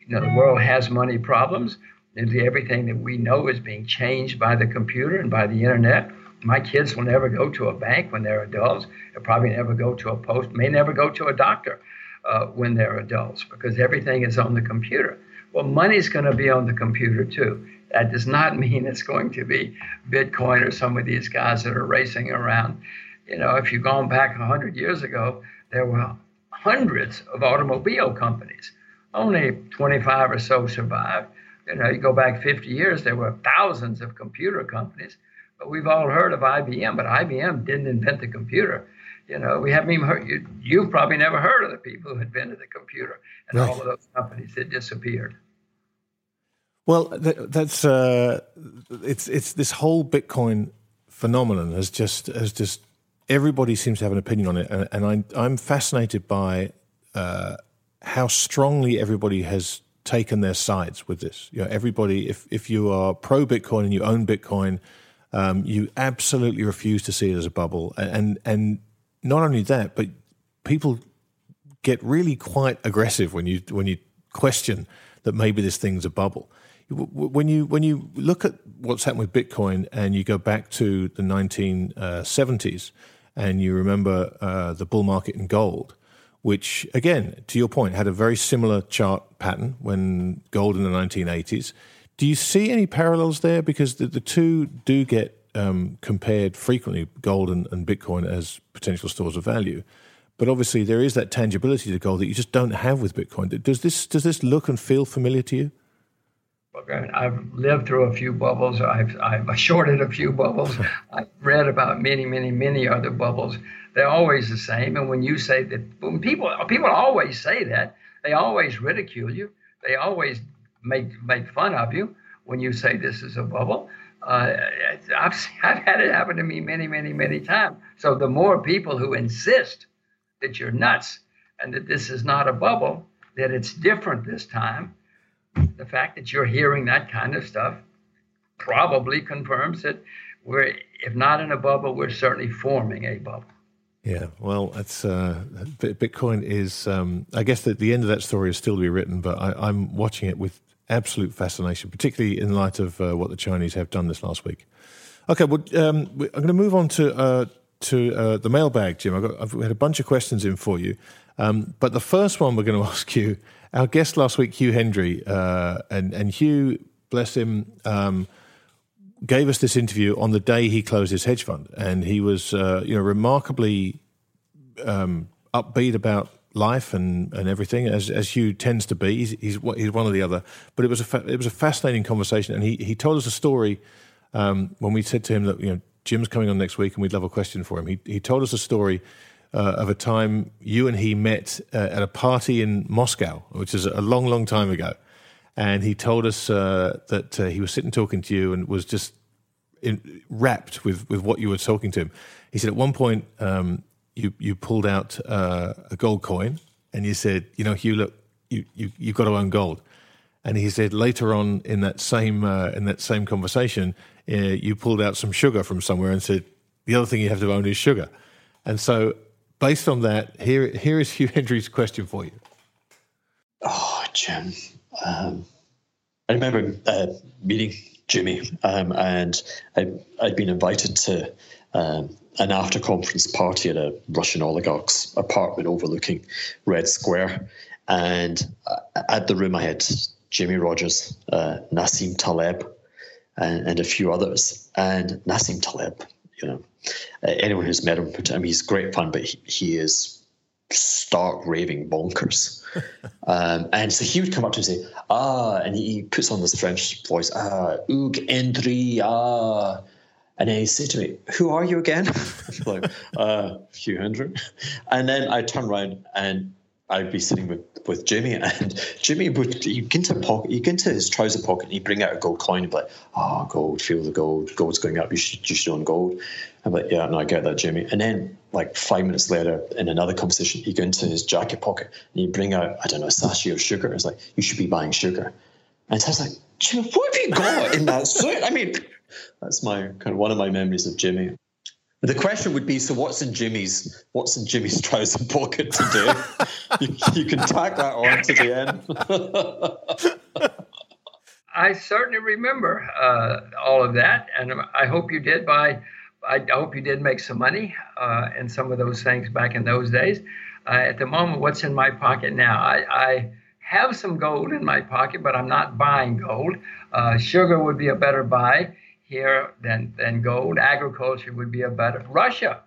you 0.00 0.14
know, 0.14 0.20
the 0.20 0.34
world 0.34 0.60
has 0.60 0.90
money 0.90 1.18
problems. 1.18 1.76
Everything 2.16 2.86
that 2.86 2.98
we 2.98 3.16
know 3.16 3.48
is 3.48 3.58
being 3.60 3.86
changed 3.86 4.38
by 4.38 4.56
the 4.56 4.66
computer 4.66 5.16
and 5.16 5.30
by 5.30 5.46
the 5.46 5.60
internet. 5.66 6.10
My 6.42 6.60
kids 6.60 6.96
will 6.96 7.04
never 7.04 7.28
go 7.28 7.50
to 7.50 7.68
a 7.68 7.74
bank 7.74 8.12
when 8.12 8.22
they're 8.22 8.42
adults. 8.42 8.86
They'll 9.12 9.22
probably 9.22 9.50
never 9.50 9.74
go 9.74 9.94
to 9.94 10.10
a 10.10 10.16
post, 10.16 10.50
may 10.50 10.68
never 10.68 10.92
go 10.92 11.08
to 11.10 11.26
a 11.26 11.32
doctor 11.32 11.80
uh, 12.28 12.46
when 12.46 12.74
they're 12.74 12.98
adults 12.98 13.44
because 13.44 13.78
everything 13.78 14.24
is 14.24 14.38
on 14.38 14.54
the 14.54 14.60
computer. 14.62 15.18
Well, 15.52 15.64
money's 15.64 16.08
going 16.08 16.24
to 16.24 16.34
be 16.34 16.50
on 16.50 16.66
the 16.66 16.72
computer 16.72 17.24
too. 17.24 17.66
That 17.92 18.10
does 18.10 18.26
not 18.26 18.58
mean 18.58 18.86
it's 18.86 19.02
going 19.02 19.32
to 19.32 19.44
be 19.44 19.76
Bitcoin 20.10 20.66
or 20.66 20.70
some 20.70 20.96
of 20.96 21.04
these 21.04 21.28
guys 21.28 21.62
that 21.64 21.76
are 21.76 21.84
racing 21.86 22.30
around. 22.30 22.80
You 23.26 23.38
know, 23.38 23.56
if 23.56 23.70
you've 23.70 23.82
gone 23.82 24.08
back 24.08 24.38
100 24.38 24.74
years 24.76 25.02
ago, 25.02 25.42
there 25.70 25.86
were 25.86 26.16
hundreds 26.50 27.22
of 27.32 27.42
automobile 27.42 28.12
companies. 28.12 28.72
Only 29.14 29.58
25 29.70 30.30
or 30.30 30.38
so 30.38 30.66
survived. 30.66 31.28
You 31.66 31.76
know, 31.76 31.90
you 31.90 31.98
go 31.98 32.12
back 32.12 32.42
50 32.42 32.66
years, 32.66 33.02
there 33.02 33.16
were 33.16 33.36
thousands 33.44 34.00
of 34.00 34.14
computer 34.14 34.64
companies. 34.64 35.16
But 35.58 35.70
we've 35.70 35.86
all 35.86 36.08
heard 36.08 36.32
of 36.32 36.40
IBM, 36.40 36.96
but 36.96 37.06
IBM 37.06 37.64
didn't 37.64 37.86
invent 37.86 38.20
the 38.20 38.26
computer. 38.26 38.86
You 39.28 39.38
know, 39.38 39.60
we 39.60 39.70
haven't 39.70 39.92
even 39.92 40.06
heard, 40.06 40.26
you, 40.26 40.46
you've 40.60 40.90
probably 40.90 41.16
never 41.18 41.40
heard 41.40 41.64
of 41.64 41.70
the 41.70 41.78
people 41.78 42.14
who 42.14 42.20
invented 42.20 42.58
the 42.58 42.66
computer 42.66 43.20
and 43.50 43.60
right. 43.60 43.68
all 43.68 43.78
of 43.80 43.86
those 43.86 44.08
companies 44.14 44.54
that 44.56 44.70
disappeared. 44.70 45.36
Well, 46.86 47.04
that's 47.16 47.84
uh, 47.84 48.40
it's 48.90 49.28
it's 49.28 49.52
this 49.52 49.70
whole 49.70 50.04
Bitcoin 50.04 50.70
phenomenon 51.08 51.72
has 51.72 51.90
just 51.90 52.26
has 52.26 52.52
just 52.52 52.84
everybody 53.28 53.76
seems 53.76 54.00
to 54.00 54.04
have 54.04 54.12
an 54.12 54.18
opinion 54.18 54.48
on 54.48 54.56
it, 54.56 54.68
and, 54.68 54.88
and 54.90 55.06
I, 55.06 55.40
I'm 55.40 55.56
fascinated 55.56 56.26
by 56.26 56.72
uh, 57.14 57.56
how 58.02 58.26
strongly 58.26 58.98
everybody 58.98 59.42
has 59.42 59.80
taken 60.04 60.40
their 60.40 60.54
sides 60.54 61.06
with 61.06 61.20
this. 61.20 61.48
You 61.52 61.62
know, 61.62 61.68
everybody, 61.70 62.28
if 62.28 62.48
if 62.50 62.68
you 62.68 62.90
are 62.90 63.14
pro 63.14 63.46
Bitcoin 63.46 63.84
and 63.84 63.94
you 63.94 64.02
own 64.02 64.26
Bitcoin, 64.26 64.80
um, 65.32 65.62
you 65.64 65.88
absolutely 65.96 66.64
refuse 66.64 67.02
to 67.04 67.12
see 67.12 67.30
it 67.30 67.36
as 67.36 67.46
a 67.46 67.50
bubble, 67.50 67.94
and 67.96 68.38
and 68.44 68.80
not 69.22 69.44
only 69.44 69.62
that, 69.62 69.94
but 69.94 70.08
people 70.64 70.98
get 71.82 72.02
really 72.02 72.34
quite 72.34 72.78
aggressive 72.84 73.32
when 73.32 73.46
you 73.46 73.62
when 73.70 73.86
you 73.86 73.98
question 74.32 74.88
that 75.22 75.32
maybe 75.32 75.62
this 75.62 75.76
thing's 75.76 76.04
a 76.04 76.10
bubble 76.10 76.50
when 76.94 77.48
you 77.48 77.66
when 77.66 77.82
you 77.82 78.10
look 78.14 78.44
at 78.44 78.54
what's 78.80 79.04
happened 79.04 79.20
with 79.20 79.32
Bitcoin 79.32 79.86
and 79.92 80.14
you 80.14 80.24
go 80.24 80.38
back 80.38 80.70
to 80.70 81.08
the 81.08 81.22
1970s 81.22 82.90
and 83.36 83.60
you 83.60 83.74
remember 83.74 84.36
uh, 84.40 84.72
the 84.72 84.84
bull 84.84 85.02
market 85.02 85.34
in 85.34 85.46
gold, 85.46 85.94
which 86.42 86.86
again, 86.94 87.42
to 87.46 87.58
your 87.58 87.68
point, 87.68 87.94
had 87.94 88.06
a 88.06 88.12
very 88.12 88.36
similar 88.36 88.82
chart 88.82 89.38
pattern 89.38 89.76
when 89.80 90.42
gold 90.50 90.76
in 90.76 90.84
the 90.84 90.90
1980s. 90.90 91.72
Do 92.16 92.26
you 92.26 92.34
see 92.34 92.70
any 92.70 92.86
parallels 92.86 93.40
there? 93.40 93.62
Because 93.62 93.96
the, 93.96 94.06
the 94.06 94.20
two 94.20 94.66
do 94.66 95.04
get 95.04 95.38
um, 95.54 95.98
compared 96.00 96.56
frequently, 96.56 97.08
gold 97.20 97.50
and, 97.50 97.66
and 97.72 97.86
Bitcoin 97.86 98.26
as 98.30 98.60
potential 98.72 99.08
stores 99.08 99.36
of 99.36 99.44
value. 99.44 99.82
But 100.38 100.48
obviously, 100.48 100.82
there 100.82 101.00
is 101.00 101.14
that 101.14 101.30
tangibility 101.30 101.92
to 101.92 101.98
gold 101.98 102.20
that 102.20 102.26
you 102.26 102.34
just 102.34 102.52
don't 102.52 102.70
have 102.70 103.00
with 103.00 103.14
Bitcoin. 103.14 103.62
Does 103.62 103.82
this 103.82 104.06
does 104.06 104.24
this 104.24 104.42
look 104.42 104.68
and 104.68 104.80
feel 104.80 105.04
familiar 105.04 105.42
to 105.42 105.56
you? 105.56 105.72
I've 106.74 107.52
lived 107.52 107.86
through 107.86 108.04
a 108.04 108.14
few 108.14 108.32
bubbles. 108.32 108.80
I've, 108.80 109.14
I've 109.20 109.58
shorted 109.58 110.00
a 110.00 110.08
few 110.08 110.32
bubbles. 110.32 110.76
I've 111.12 111.28
read 111.40 111.68
about 111.68 112.00
many, 112.00 112.24
many, 112.24 112.50
many 112.50 112.88
other 112.88 113.10
bubbles. 113.10 113.58
They're 113.94 114.08
always 114.08 114.48
the 114.48 114.56
same. 114.56 114.96
And 114.96 115.08
when 115.08 115.22
you 115.22 115.36
say 115.36 115.64
that, 115.64 115.80
when 116.00 116.20
people 116.20 116.50
people 116.68 116.88
always 116.88 117.40
say 117.40 117.64
that, 117.64 117.96
they 118.24 118.32
always 118.32 118.80
ridicule 118.80 119.30
you. 119.30 119.50
They 119.86 119.96
always 119.96 120.40
make 120.82 121.08
make 121.22 121.48
fun 121.50 121.74
of 121.74 121.92
you 121.92 122.14
when 122.44 122.60
you 122.60 122.72
say 122.72 122.96
this 122.96 123.22
is 123.22 123.36
a 123.36 123.42
bubble. 123.42 123.90
Uh, 124.22 124.54
I've 125.18 125.34
I've 125.62 125.82
had 125.84 126.00
it 126.00 126.12
happen 126.12 126.36
to 126.36 126.42
me 126.42 126.60
many, 126.60 126.86
many, 126.86 127.12
many 127.12 127.40
times. 127.40 127.76
So 127.98 128.14
the 128.14 128.28
more 128.28 128.62
people 128.62 128.96
who 128.96 129.12
insist 129.12 129.86
that 130.40 130.58
you're 130.58 130.70
nuts 130.72 131.18
and 131.60 131.74
that 131.74 131.86
this 131.86 132.08
is 132.08 132.24
not 132.24 132.48
a 132.48 132.52
bubble, 132.52 133.06
that 133.36 133.50
it's 133.50 133.74
different 133.74 134.24
this 134.24 134.46
time 134.46 134.94
the 135.54 135.86
fact 135.86 136.16
that 136.16 136.32
you're 136.32 136.46
hearing 136.46 136.84
that 136.86 137.10
kind 137.10 137.34
of 137.34 137.46
stuff 137.46 137.76
probably 138.58 139.20
confirms 139.20 139.82
that 139.82 140.02
we're, 140.44 140.74
if 141.00 141.14
not 141.14 141.40
in 141.40 141.52
a 141.52 141.56
bubble, 141.56 141.94
we're 141.94 142.10
certainly 142.10 142.48
forming 142.48 143.04
a 143.04 143.18
bubble. 143.18 143.44
Yeah, 144.04 144.26
well, 144.40 144.68
that's 144.68 145.04
uh, 145.04 145.44
Bitcoin 145.78 146.42
is. 146.42 146.88
Um, 146.88 147.26
I 147.34 147.44
guess 147.44 147.62
that 147.62 147.78
the 147.78 147.92
end 147.92 148.02
of 148.02 148.08
that 148.08 148.22
story 148.22 148.50
is 148.50 148.56
still 148.56 148.74
to 148.74 148.80
be 148.80 148.88
written, 148.88 149.20
but 149.20 149.38
I, 149.38 149.68
am 149.68 149.94
watching 149.94 150.28
it 150.28 150.38
with 150.38 150.60
absolute 150.88 151.32
fascination, 151.32 151.88
particularly 151.88 152.40
in 152.40 152.52
light 152.52 152.80
of 152.80 153.00
uh, 153.00 153.16
what 153.16 153.30
the 153.30 153.36
Chinese 153.36 153.74
have 153.74 153.90
done 153.90 154.08
this 154.08 154.24
last 154.24 154.44
week. 154.44 154.66
Okay, 155.28 155.44
well, 155.44 155.62
um, 155.76 156.08
I'm 156.10 156.28
going 156.30 156.48
to 156.48 156.52
move 156.52 156.74
on 156.74 156.88
to 156.88 157.14
uh, 157.16 157.44
to 157.80 158.14
uh, 158.16 158.36
the 158.38 158.50
mailbag, 158.50 158.98
Jim. 158.98 159.14
I've, 159.14 159.22
got, 159.22 159.40
I've 159.40 159.52
had 159.52 159.70
a 159.70 159.76
bunch 159.76 160.00
of 160.00 160.06
questions 160.06 160.44
in 160.44 160.56
for 160.56 160.80
you, 160.80 160.96
um, 161.38 161.74
but 161.78 161.92
the 161.92 162.00
first 162.00 162.40
one 162.40 162.56
we're 162.56 162.64
going 162.64 162.82
to 162.82 162.88
ask 162.88 163.14
you 163.14 163.36
our 163.72 163.86
guest 163.86 164.16
last 164.16 164.38
week, 164.38 164.54
Hugh 164.54 164.72
Hendry, 164.72 165.22
uh, 165.26 165.78
and 165.90 166.12
and 166.12 166.30
Hugh, 166.30 166.78
bless 167.10 167.36
him, 167.36 167.72
um, 167.84 168.28
gave 169.24 169.48
us 169.48 169.58
this 169.58 169.76
interview 169.76 170.18
on 170.18 170.30
the 170.30 170.40
day 170.40 170.68
he 170.68 170.82
closed 170.82 171.10
his 171.10 171.24
hedge 171.24 171.44
fund, 171.44 171.68
and 171.76 172.04
he 172.04 172.20
was 172.20 172.52
uh, 172.52 172.82
you 172.84 172.94
know 172.94 173.00
remarkably 173.00 174.00
um, 174.84 175.28
upbeat 175.54 175.94
about 175.94 176.30
life 176.54 176.92
and, 176.92 177.32
and 177.32 177.48
everything, 177.48 177.86
as 177.86 178.10
as 178.10 178.30
Hugh 178.30 178.52
tends 178.52 178.86
to 178.86 178.94
be. 178.94 179.16
He's, 179.16 179.30
he's 179.30 179.58
he's 179.76 179.90
one 179.90 180.06
or 180.06 180.10
the 180.10 180.22
other, 180.22 180.42
but 180.76 180.84
it 180.84 180.88
was 180.88 181.00
a 181.00 181.04
fa- 181.04 181.24
it 181.26 181.36
was 181.36 181.46
a 181.46 181.50
fascinating 181.50 182.02
conversation, 182.02 182.54
and 182.54 182.62
he 182.62 182.76
he 182.76 182.94
told 182.94 183.16
us 183.16 183.26
a 183.26 183.30
story 183.30 183.80
um, 184.34 184.76
when 184.78 184.92
we 184.92 185.02
said 185.02 185.24
to 185.24 185.32
him 185.32 185.44
that 185.44 185.60
you 185.60 185.70
know 185.70 185.80
Jim's 186.04 186.28
coming 186.28 186.48
on 186.48 186.58
next 186.58 186.78
week 186.78 186.94
and 186.94 187.02
we'd 187.02 187.12
love 187.12 187.22
a 187.24 187.28
question 187.28 187.64
for 187.64 187.78
him, 187.78 187.86
he 187.86 187.98
he 188.04 188.20
told 188.20 188.42
us 188.42 188.52
a 188.52 188.58
story. 188.58 189.00
Uh, 189.54 189.74
of 189.76 189.90
a 189.90 189.94
time 189.94 190.50
you 190.60 190.88
and 190.88 190.96
he 190.96 191.14
met 191.14 191.60
uh, 191.74 191.76
at 191.76 192.02
a 192.02 192.06
party 192.06 192.62
in 192.62 192.86
Moscow, 192.88 193.42
which 193.50 193.74
is 193.74 193.84
a 193.84 194.00
long, 194.00 194.24
long 194.24 194.46
time 194.46 194.70
ago. 194.70 194.94
And 195.58 195.82
he 195.82 195.94
told 195.94 196.24
us 196.24 196.48
uh, 196.48 197.00
that 197.08 197.38
uh, 197.38 197.44
he 197.48 197.60
was 197.60 197.70
sitting 197.70 197.90
talking 197.90 198.22
to 198.22 198.34
you 198.34 198.54
and 198.54 198.66
was 198.66 198.86
just 198.86 199.12
in, 199.82 200.22
wrapped 200.30 200.86
with, 200.86 201.06
with 201.10 201.20
what 201.20 201.38
you 201.38 201.50
were 201.50 201.58
talking 201.58 201.90
to 201.90 202.00
him. 202.00 202.10
He 202.50 202.58
said 202.58 202.68
at 202.68 202.76
one 202.76 202.94
point 202.94 203.26
um, 203.40 203.82
you 204.16 204.32
you 204.38 204.54
pulled 204.54 204.86
out 204.86 205.20
uh, 205.26 205.74
a 205.90 205.96
gold 205.96 206.22
coin 206.22 206.58
and 206.94 207.04
you 207.04 207.12
said, 207.12 207.44
you 207.56 207.64
know, 207.64 207.74
Hugh, 207.74 207.96
look, 207.96 208.14
you, 208.48 208.64
you 208.74 208.90
you've 208.96 209.16
got 209.16 209.24
to 209.24 209.36
own 209.36 209.50
gold. 209.50 209.82
And 210.46 210.56
he 210.56 210.70
said 210.70 210.94
later 210.94 211.34
on 211.34 211.60
in 211.66 211.82
that 211.82 212.00
same 212.00 212.42
uh, 212.42 212.70
in 212.70 212.86
that 212.86 213.02
same 213.02 213.26
conversation, 213.26 213.94
you 214.26 214.74
pulled 214.76 215.02
out 215.02 215.18
some 215.18 215.30
sugar 215.30 215.62
from 215.62 215.82
somewhere 215.82 216.10
and 216.10 216.22
said 216.22 216.44
the 216.86 216.94
other 216.94 217.06
thing 217.06 217.20
you 217.20 217.28
have 217.28 217.40
to 217.40 217.52
own 217.52 217.66
is 217.66 217.76
sugar. 217.76 218.08
And 218.64 218.80
so, 218.80 219.14
based 219.62 219.88
on 219.88 220.00
that, 220.00 220.38
here 220.40 220.66
here 220.66 220.98
is 221.00 221.12
Hugh 221.12 221.28
Hendry's 221.28 221.68
question 221.68 222.04
for 222.04 222.24
you. 222.24 222.32
Oh, 223.62 224.04
Jim, 224.12 224.52
um, 225.06 225.44
I 226.28 226.32
remember 226.32 226.76
uh, 226.84 227.06
meeting 227.44 227.72
Jimmy, 228.08 228.50
um, 228.64 228.92
and 228.92 229.40
I, 229.76 229.86
had 230.20 230.34
been 230.34 230.48
invited 230.48 230.96
to 230.96 231.32
um, 231.74 232.14
an 232.40 232.50
after 232.50 232.80
conference 232.80 233.28
party 233.28 233.70
at 233.70 233.76
a 233.76 233.94
Russian 234.08 234.42
oligarch's 234.42 235.14
apartment 235.16 235.68
overlooking 235.68 236.26
Red 236.66 236.88
Square. 236.88 237.48
And 237.86 238.44
uh, 238.66 239.02
at 239.08 239.28
the 239.28 239.36
room, 239.36 239.54
I 239.54 239.62
had 239.62 239.84
Jimmy 240.30 240.56
Rogers, 240.56 241.16
uh, 241.32 241.58
Nassim 241.72 242.16
Taleb, 242.18 242.66
and, 243.36 243.68
and, 243.68 243.78
a 243.78 243.84
few 243.84 244.12
others. 244.12 244.68
And 244.76 245.22
Nassim 245.24 245.62
Taleb, 245.62 246.04
you 246.42 246.48
know, 246.48 246.62
anyone 247.22 247.64
who's 247.64 247.84
met 247.84 247.98
him, 247.98 248.12
I 248.30 248.34
mean, 248.34 248.44
he's 248.44 248.62
great 248.62 248.94
fun, 248.94 249.10
but 249.10 249.22
he, 249.22 249.38
he 249.44 249.76
is 249.76 250.22
stark 250.70 251.46
raving 251.46 251.88
bonkers. 251.88 252.62
um, 253.26 253.68
and 253.72 253.92
so 253.92 254.04
he 254.04 254.20
would 254.20 254.32
come 254.32 254.44
up 254.44 254.52
to 254.52 254.60
me 254.60 254.74
and 254.74 254.84
say, 254.84 254.94
ah, 255.10 255.56
and 255.56 255.76
he 255.76 256.02
puts 256.02 256.30
on 256.30 256.40
this 256.40 256.58
French 256.58 257.06
voice, 257.06 257.30
ah, 257.34 257.76
Oug 257.90 258.18
Endry, 258.28 259.00
ah. 259.02 259.80
And 260.38 260.48
then 260.48 260.58
he 260.58 260.66
said 260.66 260.90
to 260.90 260.98
me, 260.98 261.18
Who 261.36 261.50
are 261.50 261.64
you 261.64 261.78
again? 261.78 262.06
like, 262.66 262.90
uh, 263.16 263.58
Hugh 263.74 263.98
Hendry. 263.98 264.32
And 264.90 265.08
then 265.08 265.28
I 265.28 265.42
turn 265.42 265.66
around 265.66 266.04
and 266.14 266.52
I'd 266.88 267.12
be 267.12 267.20
sitting 267.20 267.46
with, 267.46 267.60
with 267.86 268.04
Jimmy, 268.04 268.34
and 268.60 268.80
Jimmy 269.00 269.28
would 269.28 269.64
you 269.64 269.82
get 269.82 270.08
into 270.08 270.26
pocket, 270.26 270.50
you 270.50 270.60
get 270.60 270.72
into 270.72 270.90
his 270.90 271.08
trouser 271.08 271.42
pocket, 271.42 271.64
and 271.64 271.72
he'd 271.72 271.84
bring 271.84 272.02
out 272.02 272.12
a 272.12 272.16
gold 272.16 272.38
coin 272.38 272.62
and 272.62 272.70
be 272.70 272.76
like, 272.76 272.90
"Oh, 273.14 273.46
gold, 273.48 273.82
feel 273.82 274.02
the 274.02 274.10
gold, 274.10 274.54
gold's 274.56 274.78
going 274.78 274.98
up. 274.98 275.10
You 275.10 275.16
should 275.16 275.48
you 275.48 275.56
should 275.56 275.72
own 275.72 275.84
gold." 275.84 276.20
I'm 276.64 276.72
like, 276.72 276.86
"Yeah, 276.90 277.06
no, 277.06 277.18
I 277.18 277.24
get 277.24 277.44
that, 277.44 277.58
Jimmy." 277.58 277.86
And 277.90 278.00
then 278.00 278.38
like 278.52 278.76
five 278.76 279.04
minutes 279.04 279.30
later, 279.30 279.62
in 279.76 279.88
another 279.88 280.14
conversation, 280.14 280.62
he'd 280.62 280.76
go 280.76 280.82
into 280.82 281.06
his 281.06 281.24
jacket 281.24 281.60
pocket 281.60 281.90
and 282.14 282.20
he'd 282.20 282.32
bring 282.32 282.54
out 282.54 282.76
I 282.84 282.88
don't 282.88 283.00
know 283.00 283.06
a 283.06 283.10
sachet 283.10 283.50
of 283.50 283.60
sugar. 283.60 283.92
It's 283.92 284.04
like, 284.04 284.18
"You 284.36 284.42
should 284.42 284.58
be 284.58 284.66
buying 284.66 284.92
sugar." 284.92 285.32
And 285.88 286.02
I 286.02 286.08
was 286.08 286.20
like, 286.20 286.32
Jimmy, 286.58 286.90
what 286.92 287.14
have 287.14 287.22
you 287.22 287.30
got 287.30 287.74
in 287.74 287.86
that 287.86 288.06
suit? 288.06 288.42
I 288.42 288.50
mean, 288.50 288.74
that's 289.42 289.62
my 289.62 289.88
kind 289.98 290.08
of 290.08 290.16
one 290.16 290.30
of 290.30 290.38
my 290.38 290.48
memories 290.48 290.86
of 290.86 290.96
Jimmy. 290.96 291.36
The 292.02 292.14
question 292.14 292.52
would 292.54 292.66
be: 292.66 292.80
So, 292.80 292.94
what's 292.94 293.22
in 293.22 293.32
Jimmy's 293.32 294.04
what's 294.10 294.36
in 294.36 294.44
Jimmy's 294.44 294.80
trouser 294.80 295.24
pocket 295.24 295.72
today? 295.72 296.12
you, 296.80 296.96
you 297.14 297.24
can 297.24 297.38
tack 297.38 297.76
that 297.76 297.94
on 297.94 298.22
to 298.22 298.32
the 298.32 298.52
end. 300.36 300.52
I 301.54 301.74
certainly 301.74 302.18
remember 302.18 302.88
uh, 303.00 303.40
all 303.64 303.84
of 303.84 303.94
that, 303.94 304.26
and 304.36 304.52
I 304.74 304.86
hope 304.86 305.12
you 305.12 305.20
did 305.20 305.46
buy. 305.46 305.80
I 306.28 306.44
hope 306.50 306.74
you 306.74 306.80
did 306.80 307.00
make 307.00 307.20
some 307.20 307.38
money 307.38 307.74
uh, 307.96 308.30
in 308.38 308.48
some 308.48 308.72
of 308.72 308.78
those 308.78 309.04
things 309.04 309.28
back 309.28 309.54
in 309.54 309.64
those 309.64 309.90
days. 309.90 310.20
Uh, 310.66 310.70
at 310.70 310.98
the 310.98 311.06
moment, 311.06 311.40
what's 311.40 311.62
in 311.62 311.72
my 311.72 311.90
pocket 311.90 312.32
now? 312.32 312.58
I, 312.60 312.84
I, 312.90 313.30
have 313.58 313.96
some 313.96 314.18
gold 314.18 314.52
in 314.52 314.62
my 314.62 314.82
pocket, 314.82 315.22
but 315.22 315.34
I'm 315.34 315.48
not 315.48 315.78
buying 315.78 316.18
gold. 316.18 316.56
Uh, 316.92 317.16
sugar 317.16 317.62
would 317.62 317.78
be 317.78 317.88
a 317.88 317.94
better 317.94 318.22
buy 318.22 318.76
here 319.12 319.52
than, 319.62 319.92
than 319.98 320.22
gold. 320.22 320.58
Agriculture 320.58 321.32
would 321.34 321.52
be 321.52 321.62
a 321.62 321.68
better. 321.68 322.04
Russia, 322.08 322.60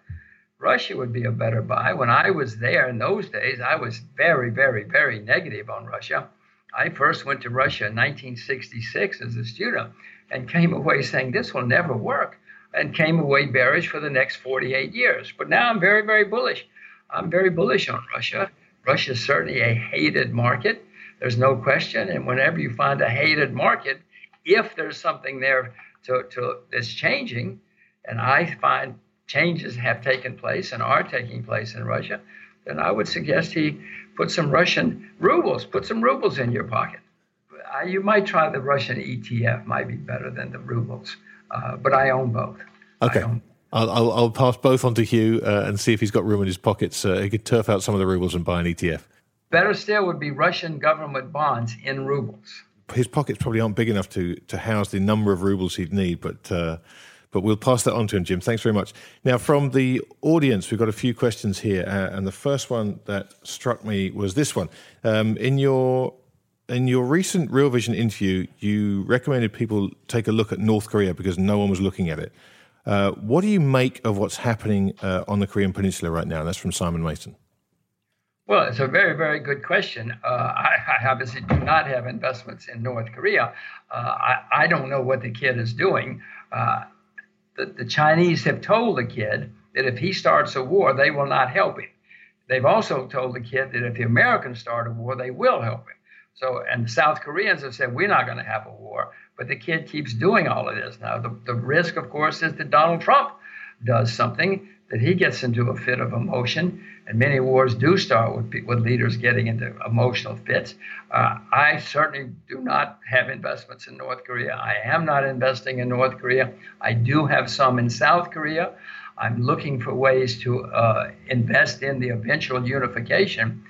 Russia 0.60 0.96
would 0.96 1.12
be 1.12 1.26
a 1.26 1.32
better 1.32 1.62
buy. 1.62 1.92
When 1.94 2.10
I 2.10 2.30
was 2.30 2.58
there 2.58 2.88
in 2.88 3.00
those 3.00 3.30
days, 3.30 3.60
I 3.60 3.76
was 3.76 4.00
very, 4.16 4.52
very, 4.52 4.84
very 4.84 5.20
negative 5.20 5.70
on 5.72 5.86
Russia. 5.86 6.30
I 6.78 6.90
first 6.90 7.26
went 7.26 7.42
to 7.42 7.50
Russia 7.50 7.88
in 7.88 7.96
1966 7.96 9.22
as 9.22 9.36
a 9.36 9.44
student 9.44 9.92
and 10.30 10.48
came 10.48 10.74
away 10.74 11.02
saying 11.02 11.32
this 11.32 11.54
will 11.54 11.66
never 11.66 11.98
work 11.98 12.38
and 12.76 12.94
came 12.94 13.20
away 13.20 13.48
bearish 13.48 13.88
for 13.88 14.00
the 14.00 14.10
next 14.10 14.36
48 14.38 14.94
years. 14.94 15.34
But 15.36 15.50
now 15.50 15.70
I'm 15.70 15.80
very, 15.80 16.06
very 16.06 16.26
bullish. 16.26 16.68
I'm 17.10 17.32
very 17.32 17.50
bullish 17.50 17.90
on 17.90 18.04
Russia. 18.14 18.52
Russia 18.86 19.14
is 19.14 19.26
certainly 19.26 19.62
a 19.62 19.74
hated 19.74 20.32
market. 20.32 20.86
There's 21.20 21.38
no 21.38 21.56
question. 21.56 22.10
And 22.10 22.28
whenever 22.28 22.60
you 22.60 22.70
find 22.76 23.02
a 23.02 23.10
hated 23.10 23.52
market, 23.54 24.02
if 24.46 24.76
there's 24.76 24.98
something 24.98 25.40
there 25.40 25.74
to, 26.06 26.24
to 26.32 26.58
that's 26.72 26.92
changing, 26.92 27.60
and 28.06 28.20
I 28.20 28.56
find 28.62 29.00
changes 29.28 29.76
have 29.76 30.04
taken 30.04 30.38
place 30.38 30.72
and 30.72 30.82
are 30.82 31.04
taking 31.04 31.44
place 31.44 31.76
in 31.76 31.84
Russia, 31.84 32.22
then 32.66 32.80
I 32.80 32.92
would 32.92 33.08
suggest 33.08 33.54
he 33.54 33.80
put 34.16 34.32
some 34.32 34.52
Russian 34.52 35.12
rubles, 35.20 35.66
put 35.66 35.86
some 35.86 36.02
rubles 36.02 36.40
in 36.40 36.52
your 36.52 36.66
pocket. 36.66 37.00
You 37.86 38.02
might 38.02 38.26
try 38.26 38.50
the 38.50 38.62
Russian 38.62 38.98
ETF, 38.98 39.66
might 39.66 39.88
be 39.88 39.96
better 39.96 40.30
than 40.30 40.52
the 40.52 40.60
rubles, 40.60 41.18
uh, 41.52 41.76
but 41.76 41.94
I 41.94 42.12
own 42.12 42.32
both. 42.32 42.58
Okay. 43.02 43.22
Own 43.22 43.42
I'll, 43.74 43.92
I'll, 43.92 44.12
I'll, 44.14 44.30
pass 44.32 44.56
both 44.56 44.86
on 44.86 44.94
to 44.94 45.04
Hugh 45.04 45.42
uh, 45.44 45.66
and 45.68 45.78
see 45.78 45.92
if 45.92 46.00
he's 46.00 46.12
got 46.12 46.24
room 46.24 46.40
in 46.40 46.48
his 46.48 46.58
pockets. 46.58 47.04
Uh, 47.04 47.16
he 47.18 47.30
could 47.30 47.44
turf 47.44 47.68
out 47.68 47.84
some 47.84 47.94
of 47.94 48.00
the 48.00 48.08
rubles 48.08 48.34
and 48.34 48.46
buy 48.46 48.62
an 48.62 48.68
ETF. 48.68 49.02
Better 49.50 49.74
still 49.74 50.06
would 50.06 50.20
be 50.20 50.32
Russian 50.32 50.80
government 50.80 51.34
bonds 51.34 51.76
in 51.84 52.06
rubles 52.06 52.64
his 52.94 53.08
pockets 53.08 53.40
probably 53.40 53.60
aren't 53.60 53.76
big 53.76 53.90
enough 53.90 54.10
to 54.10 54.36
to 54.36 54.58
house 54.58 54.90
the 54.90 55.00
number 55.00 55.32
of 55.32 55.42
rubles 55.42 55.76
he'd 55.76 55.94
need, 55.94 56.22
but. 56.22 56.52
Uh, 56.52 56.78
but 57.32 57.42
we'll 57.42 57.58
pass 57.58 57.84
that 57.84 57.94
on 57.94 58.08
to 58.08 58.16
him, 58.16 58.24
Jim. 58.24 58.40
Thanks 58.40 58.62
very 58.62 58.72
much. 58.72 58.94
Now, 59.26 59.38
from 59.38 59.72
the 59.72 60.02
audience, 60.22 60.72
we've 60.72 60.80
got 60.80 60.88
a 60.88 60.94
few 60.94 61.14
questions 61.14 61.60
here, 61.60 61.84
uh, 61.86 62.16
and 62.16 62.26
the 62.26 62.32
first 62.32 62.70
one 62.70 63.02
that 63.08 63.34
struck 63.44 63.84
me 63.84 64.10
was 64.10 64.36
this 64.36 64.56
one. 64.56 64.70
Um, 65.04 65.36
in 65.36 65.58
your 65.58 66.14
in 66.70 66.88
your 66.88 67.04
recent 67.04 67.52
Real 67.52 67.70
Vision 67.70 67.94
interview, 67.94 68.48
you 68.60 69.04
recommended 69.04 69.52
people 69.52 69.90
take 70.08 70.30
a 70.30 70.32
look 70.32 70.54
at 70.54 70.60
North 70.60 70.90
Korea 70.90 71.14
because 71.14 71.38
no 71.38 71.58
one 71.58 71.70
was 71.70 71.82
looking 71.82 72.10
at 72.10 72.20
it. 72.20 72.32
Uh, 72.86 73.12
what 73.12 73.42
do 73.42 73.48
you 73.48 73.60
make 73.60 74.00
of 74.06 74.18
what's 74.18 74.38
happening 74.38 74.94
uh, 75.02 75.26
on 75.28 75.40
the 75.40 75.48
Korean 75.48 75.74
Peninsula 75.74 76.12
right 76.12 76.28
now? 76.28 76.40
And 76.40 76.48
that's 76.48 76.58
from 76.58 76.72
Simon 76.72 77.04
Mason. 77.04 77.36
Well, 78.48 78.68
it's 78.68 78.80
a 78.80 78.88
very, 78.88 79.18
very 79.18 79.40
good 79.40 79.64
question. 79.64 80.14
Uh, 80.24 80.28
I, 80.28 80.76
I, 81.02 81.08
obviously 81.08 81.42
do 81.42 81.58
not 81.58 81.88
have 81.88 82.06
investments 82.06 82.68
in 82.68 82.84
North 82.84 83.12
Korea. 83.12 83.54
Uh, 83.90 83.96
I, 83.96 84.36
I, 84.52 84.68
don't 84.68 84.88
know 84.88 85.02
what 85.02 85.22
the 85.22 85.32
kid 85.32 85.58
is 85.58 85.74
doing. 85.74 86.22
Uh, 86.52 86.84
the, 87.58 87.66
the 87.66 87.86
Chinese 87.86 88.44
have 88.44 88.62
told 88.62 89.00
the 89.00 89.06
kid 89.06 89.52
that 89.74 89.86
if 89.86 89.98
he 89.98 90.14
starts 90.14 90.56
a 90.56 90.64
war, 90.64 90.94
they 90.94 91.10
will 91.10 91.26
not 91.26 91.50
help 91.50 91.80
him. 91.80 91.90
They've 92.48 92.66
also 92.66 93.08
told 93.08 93.34
the 93.34 93.42
kid 93.42 93.72
that 93.72 93.84
if 93.84 93.96
the 93.96 94.04
Americans 94.04 94.60
start 94.60 94.88
a 94.88 94.92
war, 94.92 95.16
they 95.16 95.32
will 95.32 95.64
help 95.64 95.80
him. 95.80 95.98
So, 96.36 96.62
and 96.70 96.86
the 96.86 96.90
South 96.90 97.22
Koreans 97.22 97.64
have 97.64 97.74
said, 97.74 97.96
we're 97.96 98.08
not 98.08 98.28
going 98.28 98.38
to 98.38 98.44
have 98.44 98.68
a 98.68 98.72
war. 98.72 99.14
But 99.40 99.48
the 99.48 99.56
kid 99.56 99.90
keeps 99.90 100.14
doing 100.14 100.48
all 100.48 100.70
of 100.70 100.76
this. 100.76 101.00
Now, 101.02 101.18
the, 101.18 101.36
the 101.46 101.56
risk, 101.56 101.96
of 101.96 102.12
course, 102.12 102.44
is 102.44 102.54
that 102.54 102.70
Donald 102.70 103.02
Trump 103.02 103.32
does 103.84 104.14
something 104.14 104.70
that 104.92 105.02
he 105.02 105.14
gets 105.14 105.44
into 105.44 105.70
a 105.70 105.76
fit 105.76 106.00
of 106.00 106.14
emotion, 106.14 106.84
and 107.08 107.18
many 107.18 107.40
wars 107.40 107.74
do 107.74 107.98
start 107.98 108.36
with, 108.36 108.54
with 108.66 108.80
leaders 108.80 109.18
getting 109.18 109.48
into 109.48 109.74
emotional 109.86 110.36
fits. 110.36 110.76
Uh, 111.12 111.38
I 111.52 111.80
certainly 111.80 112.32
do 112.48 112.60
not 112.62 113.00
have 113.10 113.30
investments 113.30 113.88
in 113.88 113.98
North 113.98 114.24
Korea. 114.24 114.56
I 114.56 114.76
am 114.84 115.06
not 115.06 115.24
investing 115.26 115.80
in 115.80 115.90
North 115.90 116.18
Korea. 116.18 116.52
I 116.82 116.94
do 116.94 117.26
have 117.26 117.50
some 117.50 117.80
in 117.80 117.90
South 117.90 118.32
Korea. 118.32 118.74
I'm 119.18 119.42
looking 119.42 119.82
for 119.82 119.94
ways 119.94 120.42
to 120.44 120.66
uh, 120.66 121.12
invest 121.28 121.82
in 121.82 122.00
the 122.00 122.10
eventual 122.10 122.68
unification. 122.68 123.64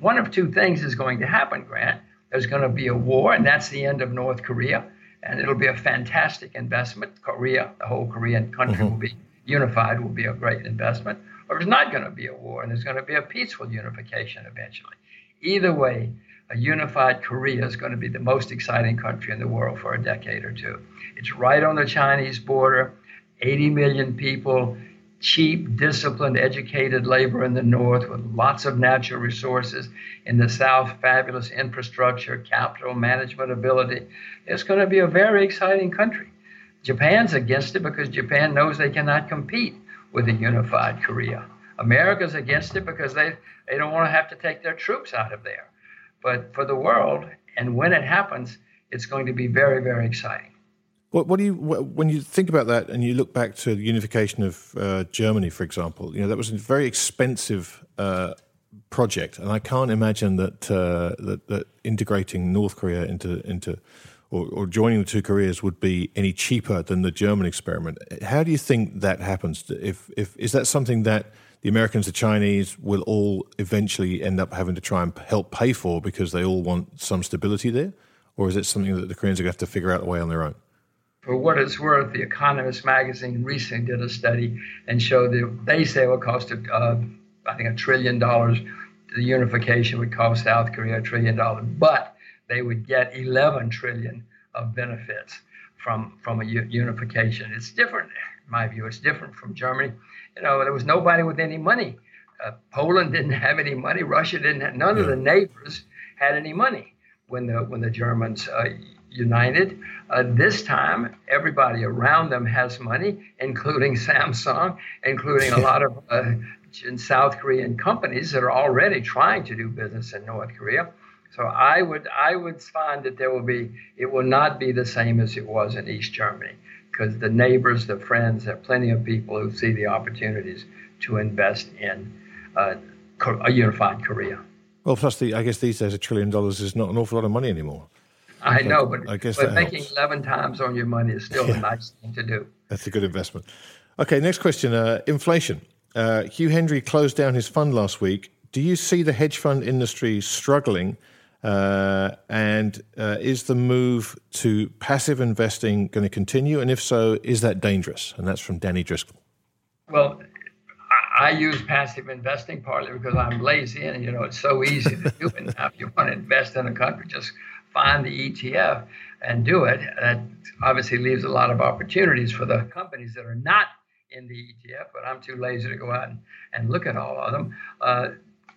One 0.00 0.18
of 0.18 0.30
two 0.30 0.50
things 0.50 0.82
is 0.82 0.94
going 0.94 1.20
to 1.20 1.26
happen, 1.26 1.64
Grant. 1.64 2.00
There's 2.30 2.46
going 2.46 2.62
to 2.62 2.68
be 2.68 2.88
a 2.88 2.94
war, 2.94 3.34
and 3.34 3.46
that's 3.46 3.68
the 3.68 3.84
end 3.84 4.02
of 4.02 4.10
North 4.10 4.42
Korea, 4.42 4.84
and 5.22 5.38
it'll 5.38 5.54
be 5.54 5.68
a 5.68 5.76
fantastic 5.76 6.54
investment. 6.54 7.22
Korea, 7.22 7.70
the 7.78 7.86
whole 7.86 8.06
Korean 8.06 8.52
country, 8.52 8.84
mm-hmm. 8.84 8.90
will 8.90 8.98
be 8.98 9.14
unified 9.44 10.00
will 10.00 10.10
be 10.10 10.26
a 10.26 10.32
great 10.32 10.66
investment, 10.66 11.18
or 11.48 11.58
there's 11.58 11.68
not 11.68 11.90
going 11.90 12.04
to 12.04 12.10
be 12.10 12.26
a 12.26 12.34
war 12.34 12.62
and 12.62 12.70
there's 12.70 12.84
going 12.84 12.96
to 12.96 13.02
be 13.02 13.14
a 13.14 13.22
peaceful 13.22 13.70
unification 13.70 14.44
eventually. 14.46 14.94
Either 15.42 15.72
way, 15.72 16.12
a 16.50 16.58
unified 16.58 17.22
Korea 17.22 17.66
is 17.66 17.76
going 17.76 17.92
to 17.92 17.98
be 17.98 18.08
the 18.08 18.18
most 18.18 18.52
exciting 18.52 18.96
country 18.96 19.32
in 19.32 19.38
the 19.38 19.48
world 19.48 19.78
for 19.78 19.94
a 19.94 20.02
decade 20.02 20.44
or 20.44 20.52
two. 20.52 20.80
It's 21.16 21.34
right 21.34 21.62
on 21.62 21.76
the 21.76 21.86
Chinese 21.86 22.38
border, 22.38 22.92
80 23.40 23.70
million 23.70 24.16
people, 24.16 24.76
cheap, 25.20 25.76
disciplined, 25.76 26.36
educated 26.36 27.06
labor 27.06 27.44
in 27.44 27.54
the 27.54 27.62
north 27.62 28.08
with 28.08 28.34
lots 28.34 28.64
of 28.64 28.78
natural 28.78 29.20
resources. 29.20 29.88
In 30.26 30.36
the 30.36 30.48
south, 30.48 31.00
fabulous 31.00 31.50
infrastructure, 31.50 32.38
capital 32.38 32.94
management 32.94 33.50
ability. 33.50 34.06
It's 34.46 34.64
going 34.64 34.80
to 34.80 34.86
be 34.86 34.98
a 34.98 35.06
very 35.06 35.44
exciting 35.44 35.90
country. 35.90 36.31
Japan's 36.82 37.34
against 37.34 37.76
it 37.76 37.82
because 37.82 38.08
Japan 38.08 38.54
knows 38.54 38.78
they 38.78 38.90
cannot 38.90 39.28
compete 39.28 39.74
with 40.12 40.28
a 40.28 40.32
unified 40.32 41.02
Korea. 41.02 41.46
America's 41.78 42.34
against 42.34 42.76
it 42.76 42.84
because 42.84 43.14
they, 43.14 43.36
they 43.68 43.78
don't 43.78 43.92
want 43.92 44.06
to 44.06 44.10
have 44.10 44.28
to 44.30 44.36
take 44.36 44.62
their 44.62 44.74
troops 44.74 45.14
out 45.14 45.32
of 45.32 45.42
there. 45.42 45.70
But 46.22 46.54
for 46.54 46.64
the 46.64 46.74
world, 46.74 47.24
and 47.56 47.76
when 47.76 47.92
it 47.92 48.04
happens, 48.04 48.58
it's 48.90 49.06
going 49.06 49.26
to 49.26 49.32
be 49.32 49.46
very, 49.46 49.82
very 49.82 50.06
exciting. 50.06 50.52
What, 51.10 51.26
what 51.26 51.38
do 51.38 51.44
you 51.44 51.54
when 51.54 52.08
you 52.08 52.22
think 52.22 52.48
about 52.48 52.68
that 52.68 52.88
and 52.88 53.04
you 53.04 53.14
look 53.14 53.34
back 53.34 53.54
to 53.56 53.74
the 53.74 53.82
unification 53.82 54.42
of 54.42 54.74
uh, 54.78 55.04
Germany, 55.04 55.50
for 55.50 55.62
example? 55.62 56.14
You 56.14 56.22
know 56.22 56.28
that 56.28 56.38
was 56.38 56.50
a 56.50 56.56
very 56.56 56.86
expensive 56.86 57.84
uh, 57.98 58.32
project, 58.88 59.38
and 59.38 59.52
I 59.52 59.58
can't 59.58 59.90
imagine 59.90 60.36
that, 60.36 60.70
uh, 60.70 61.14
that, 61.22 61.48
that 61.48 61.66
integrating 61.84 62.50
North 62.52 62.76
Korea 62.76 63.04
into 63.04 63.46
into 63.46 63.78
or, 64.32 64.46
or, 64.46 64.66
joining 64.66 64.98
the 64.98 65.04
two 65.04 65.20
Koreas 65.20 65.62
would 65.62 65.78
be 65.78 66.10
any 66.16 66.32
cheaper 66.32 66.82
than 66.82 67.02
the 67.02 67.10
German 67.10 67.46
experiment. 67.46 67.98
How 68.22 68.42
do 68.42 68.50
you 68.50 68.56
think 68.56 69.00
that 69.00 69.20
happens? 69.20 69.64
If 69.68 70.10
if 70.16 70.36
is 70.38 70.52
that 70.52 70.66
something 70.66 71.02
that 71.02 71.32
the 71.60 71.68
Americans, 71.68 72.06
the 72.06 72.12
Chinese 72.12 72.78
will 72.78 73.02
all 73.02 73.46
eventually 73.58 74.22
end 74.22 74.40
up 74.40 74.54
having 74.54 74.74
to 74.74 74.80
try 74.80 75.02
and 75.02 75.16
help 75.26 75.52
pay 75.52 75.72
for 75.74 76.00
because 76.00 76.32
they 76.32 76.44
all 76.44 76.62
want 76.62 77.00
some 77.00 77.22
stability 77.22 77.70
there, 77.70 77.92
or 78.36 78.48
is 78.48 78.56
it 78.56 78.64
something 78.64 78.96
that 78.96 79.08
the 79.08 79.14
Koreans 79.14 79.38
are 79.38 79.44
going 79.44 79.52
to 79.52 79.56
have 79.56 79.68
to 79.68 79.72
figure 79.72 79.92
out 79.92 80.02
a 80.02 80.06
way 80.06 80.18
on 80.18 80.30
their 80.30 80.42
own? 80.42 80.54
For 81.20 81.36
what 81.36 81.58
it's 81.58 81.78
worth, 81.78 82.12
The 82.12 82.22
Economist 82.22 82.84
magazine 82.84 83.44
recently 83.44 83.86
did 83.86 84.02
a 84.02 84.08
study 84.08 84.58
and 84.88 85.00
showed 85.00 85.30
that 85.32 85.58
they 85.66 85.84
say 85.84 86.04
it 86.04 86.08
will 86.08 86.18
cost, 86.18 86.50
uh, 86.50 86.96
I 87.46 87.54
think, 87.54 87.68
a 87.68 87.74
trillion 87.74 88.18
dollars. 88.18 88.58
The 89.14 89.22
unification 89.22 90.00
would 90.00 90.12
cost 90.12 90.42
South 90.42 90.72
Korea 90.72 90.98
a 90.98 91.02
trillion 91.02 91.36
dollars, 91.36 91.66
but 91.78 92.11
they 92.52 92.60
would 92.60 92.86
get 92.86 93.16
11 93.16 93.70
trillion 93.70 94.24
of 94.54 94.74
benefits 94.74 95.40
from 95.82 96.18
from 96.22 96.40
a 96.42 96.44
unification. 96.44 97.50
It's 97.56 97.72
different, 97.72 98.10
in 98.44 98.50
my 98.50 98.68
view. 98.68 98.86
It's 98.86 98.98
different 98.98 99.34
from 99.34 99.54
Germany. 99.54 99.92
You 100.36 100.42
know, 100.42 100.58
there 100.58 100.72
was 100.72 100.84
nobody 100.84 101.22
with 101.22 101.40
any 101.40 101.56
money. 101.56 101.96
Uh, 102.44 102.52
Poland 102.70 103.12
didn't 103.12 103.38
have 103.46 103.58
any 103.58 103.74
money. 103.74 104.02
Russia 104.02 104.38
didn't. 104.38 104.60
Have, 104.60 104.76
none 104.76 104.98
of 104.98 105.06
the 105.06 105.16
neighbors 105.16 105.84
had 106.16 106.34
any 106.34 106.52
money 106.52 106.94
when 107.28 107.46
the 107.46 107.58
when 107.70 107.80
the 107.80 107.90
Germans 107.90 108.48
uh, 108.48 108.64
united. 109.10 109.78
Uh, 110.10 110.24
this 110.26 110.62
time, 110.62 111.16
everybody 111.28 111.84
around 111.84 112.30
them 112.30 112.44
has 112.44 112.78
money, 112.78 113.12
including 113.40 113.94
Samsung, 113.96 114.76
including 115.04 115.52
a 115.52 115.58
lot 115.70 115.82
of 115.82 115.92
uh, 116.10 116.32
South 116.96 117.38
Korean 117.38 117.78
companies 117.78 118.32
that 118.32 118.42
are 118.42 118.52
already 118.52 119.00
trying 119.00 119.44
to 119.44 119.54
do 119.54 119.68
business 119.68 120.12
in 120.12 120.26
North 120.26 120.52
Korea. 120.58 120.92
So 121.34 121.44
I 121.44 121.80
would 121.80 122.06
I 122.08 122.36
would 122.36 122.60
find 122.60 123.02
that 123.04 123.16
there 123.16 123.30
will 123.30 123.42
be 123.42 123.70
it 123.96 124.10
will 124.12 124.22
not 124.22 124.60
be 124.60 124.72
the 124.72 124.84
same 124.84 125.18
as 125.20 125.36
it 125.36 125.46
was 125.46 125.76
in 125.76 125.88
East 125.88 126.12
Germany 126.12 126.52
because 126.90 127.18
the 127.18 127.30
neighbors, 127.30 127.86
the 127.86 127.98
friends, 127.98 128.44
there 128.44 128.54
are 128.54 128.58
plenty 128.58 128.90
of 128.90 129.02
people 129.02 129.40
who 129.40 129.50
see 129.50 129.72
the 129.72 129.86
opportunities 129.86 130.66
to 131.00 131.16
invest 131.16 131.68
in 131.80 132.12
uh, 132.56 132.74
a 133.44 133.50
unified 133.50 134.04
Korea. 134.04 134.38
Well, 134.84 134.96
plus 134.96 135.18
the 135.18 135.34
I 135.34 135.42
guess 135.42 135.58
these 135.58 135.78
days 135.78 135.94
a 135.94 135.98
trillion 135.98 136.28
dollars 136.28 136.60
is 136.60 136.76
not 136.76 136.90
an 136.90 136.98
awful 136.98 137.16
lot 137.16 137.24
of 137.24 137.30
money 137.30 137.48
anymore. 137.48 137.86
I 138.42 138.62
know, 138.62 138.84
but 138.84 139.08
I 139.08 139.16
guess 139.16 139.36
but 139.36 139.54
making 139.54 139.78
helps. 139.78 139.92
eleven 139.92 140.22
times 140.22 140.60
on 140.60 140.74
your 140.74 140.86
money 140.86 141.12
is 141.14 141.24
still 141.24 141.48
yeah. 141.48 141.56
a 141.56 141.60
nice 141.60 141.92
thing 142.02 142.12
to 142.14 142.22
do. 142.22 142.46
That's 142.68 142.86
a 142.86 142.90
good 142.90 143.04
investment. 143.04 143.46
Okay, 143.98 144.20
next 144.20 144.38
question: 144.38 144.74
uh, 144.74 145.00
inflation. 145.06 145.62
Uh, 145.94 146.24
Hugh 146.24 146.48
Hendry 146.48 146.80
closed 146.80 147.16
down 147.16 147.34
his 147.34 147.48
fund 147.48 147.74
last 147.74 148.00
week. 148.00 148.32
Do 148.50 148.60
you 148.60 148.76
see 148.76 149.02
the 149.02 149.12
hedge 149.12 149.38
fund 149.38 149.62
industry 149.62 150.20
struggling? 150.20 150.96
Uh, 151.42 152.12
and 152.28 152.82
uh, 152.96 153.16
is 153.20 153.44
the 153.44 153.54
move 153.54 154.16
to 154.30 154.68
passive 154.78 155.20
investing 155.20 155.88
going 155.88 156.04
to 156.04 156.10
continue? 156.10 156.60
And 156.60 156.70
if 156.70 156.80
so, 156.80 157.18
is 157.24 157.40
that 157.40 157.60
dangerous? 157.60 158.14
And 158.16 158.26
that's 158.26 158.40
from 158.40 158.58
Danny 158.58 158.84
Driscoll. 158.84 159.16
Well, 159.90 160.20
I 161.18 161.30
use 161.30 161.60
passive 161.62 162.08
investing 162.08 162.62
partly 162.62 162.92
because 162.92 163.14
I'm 163.16 163.42
lazy 163.42 163.86
and 163.86 164.02
you 164.02 164.12
know 164.12 164.22
it's 164.22 164.40
so 164.40 164.64
easy 164.64 164.96
to 164.96 165.10
do 165.20 165.26
it. 165.26 165.56
Now, 165.58 165.66
if 165.66 165.78
you 165.78 165.90
want 165.96 166.08
to 166.08 166.12
invest 166.14 166.56
in 166.56 166.66
a 166.66 166.72
country, 166.72 167.06
just 167.06 167.32
find 167.72 168.04
the 168.04 168.30
ETF 168.30 168.86
and 169.20 169.44
do 169.44 169.64
it. 169.64 169.80
That 170.00 170.20
obviously 170.62 170.98
leaves 170.98 171.24
a 171.24 171.28
lot 171.28 171.50
of 171.50 171.60
opportunities 171.60 172.32
for 172.32 172.44
the 172.44 172.62
companies 172.72 173.14
that 173.14 173.24
are 173.24 173.34
not 173.34 173.66
in 174.10 174.28
the 174.28 174.34
ETF, 174.34 174.86
but 174.92 175.04
I'm 175.04 175.20
too 175.20 175.36
lazy 175.36 175.68
to 175.68 175.76
go 175.76 175.90
out 175.90 176.08
and, 176.08 176.18
and 176.52 176.70
look 176.70 176.86
at 176.86 176.96
all 176.96 177.18
of 177.18 177.32
them. 177.32 177.56
Uh, 177.80 178.08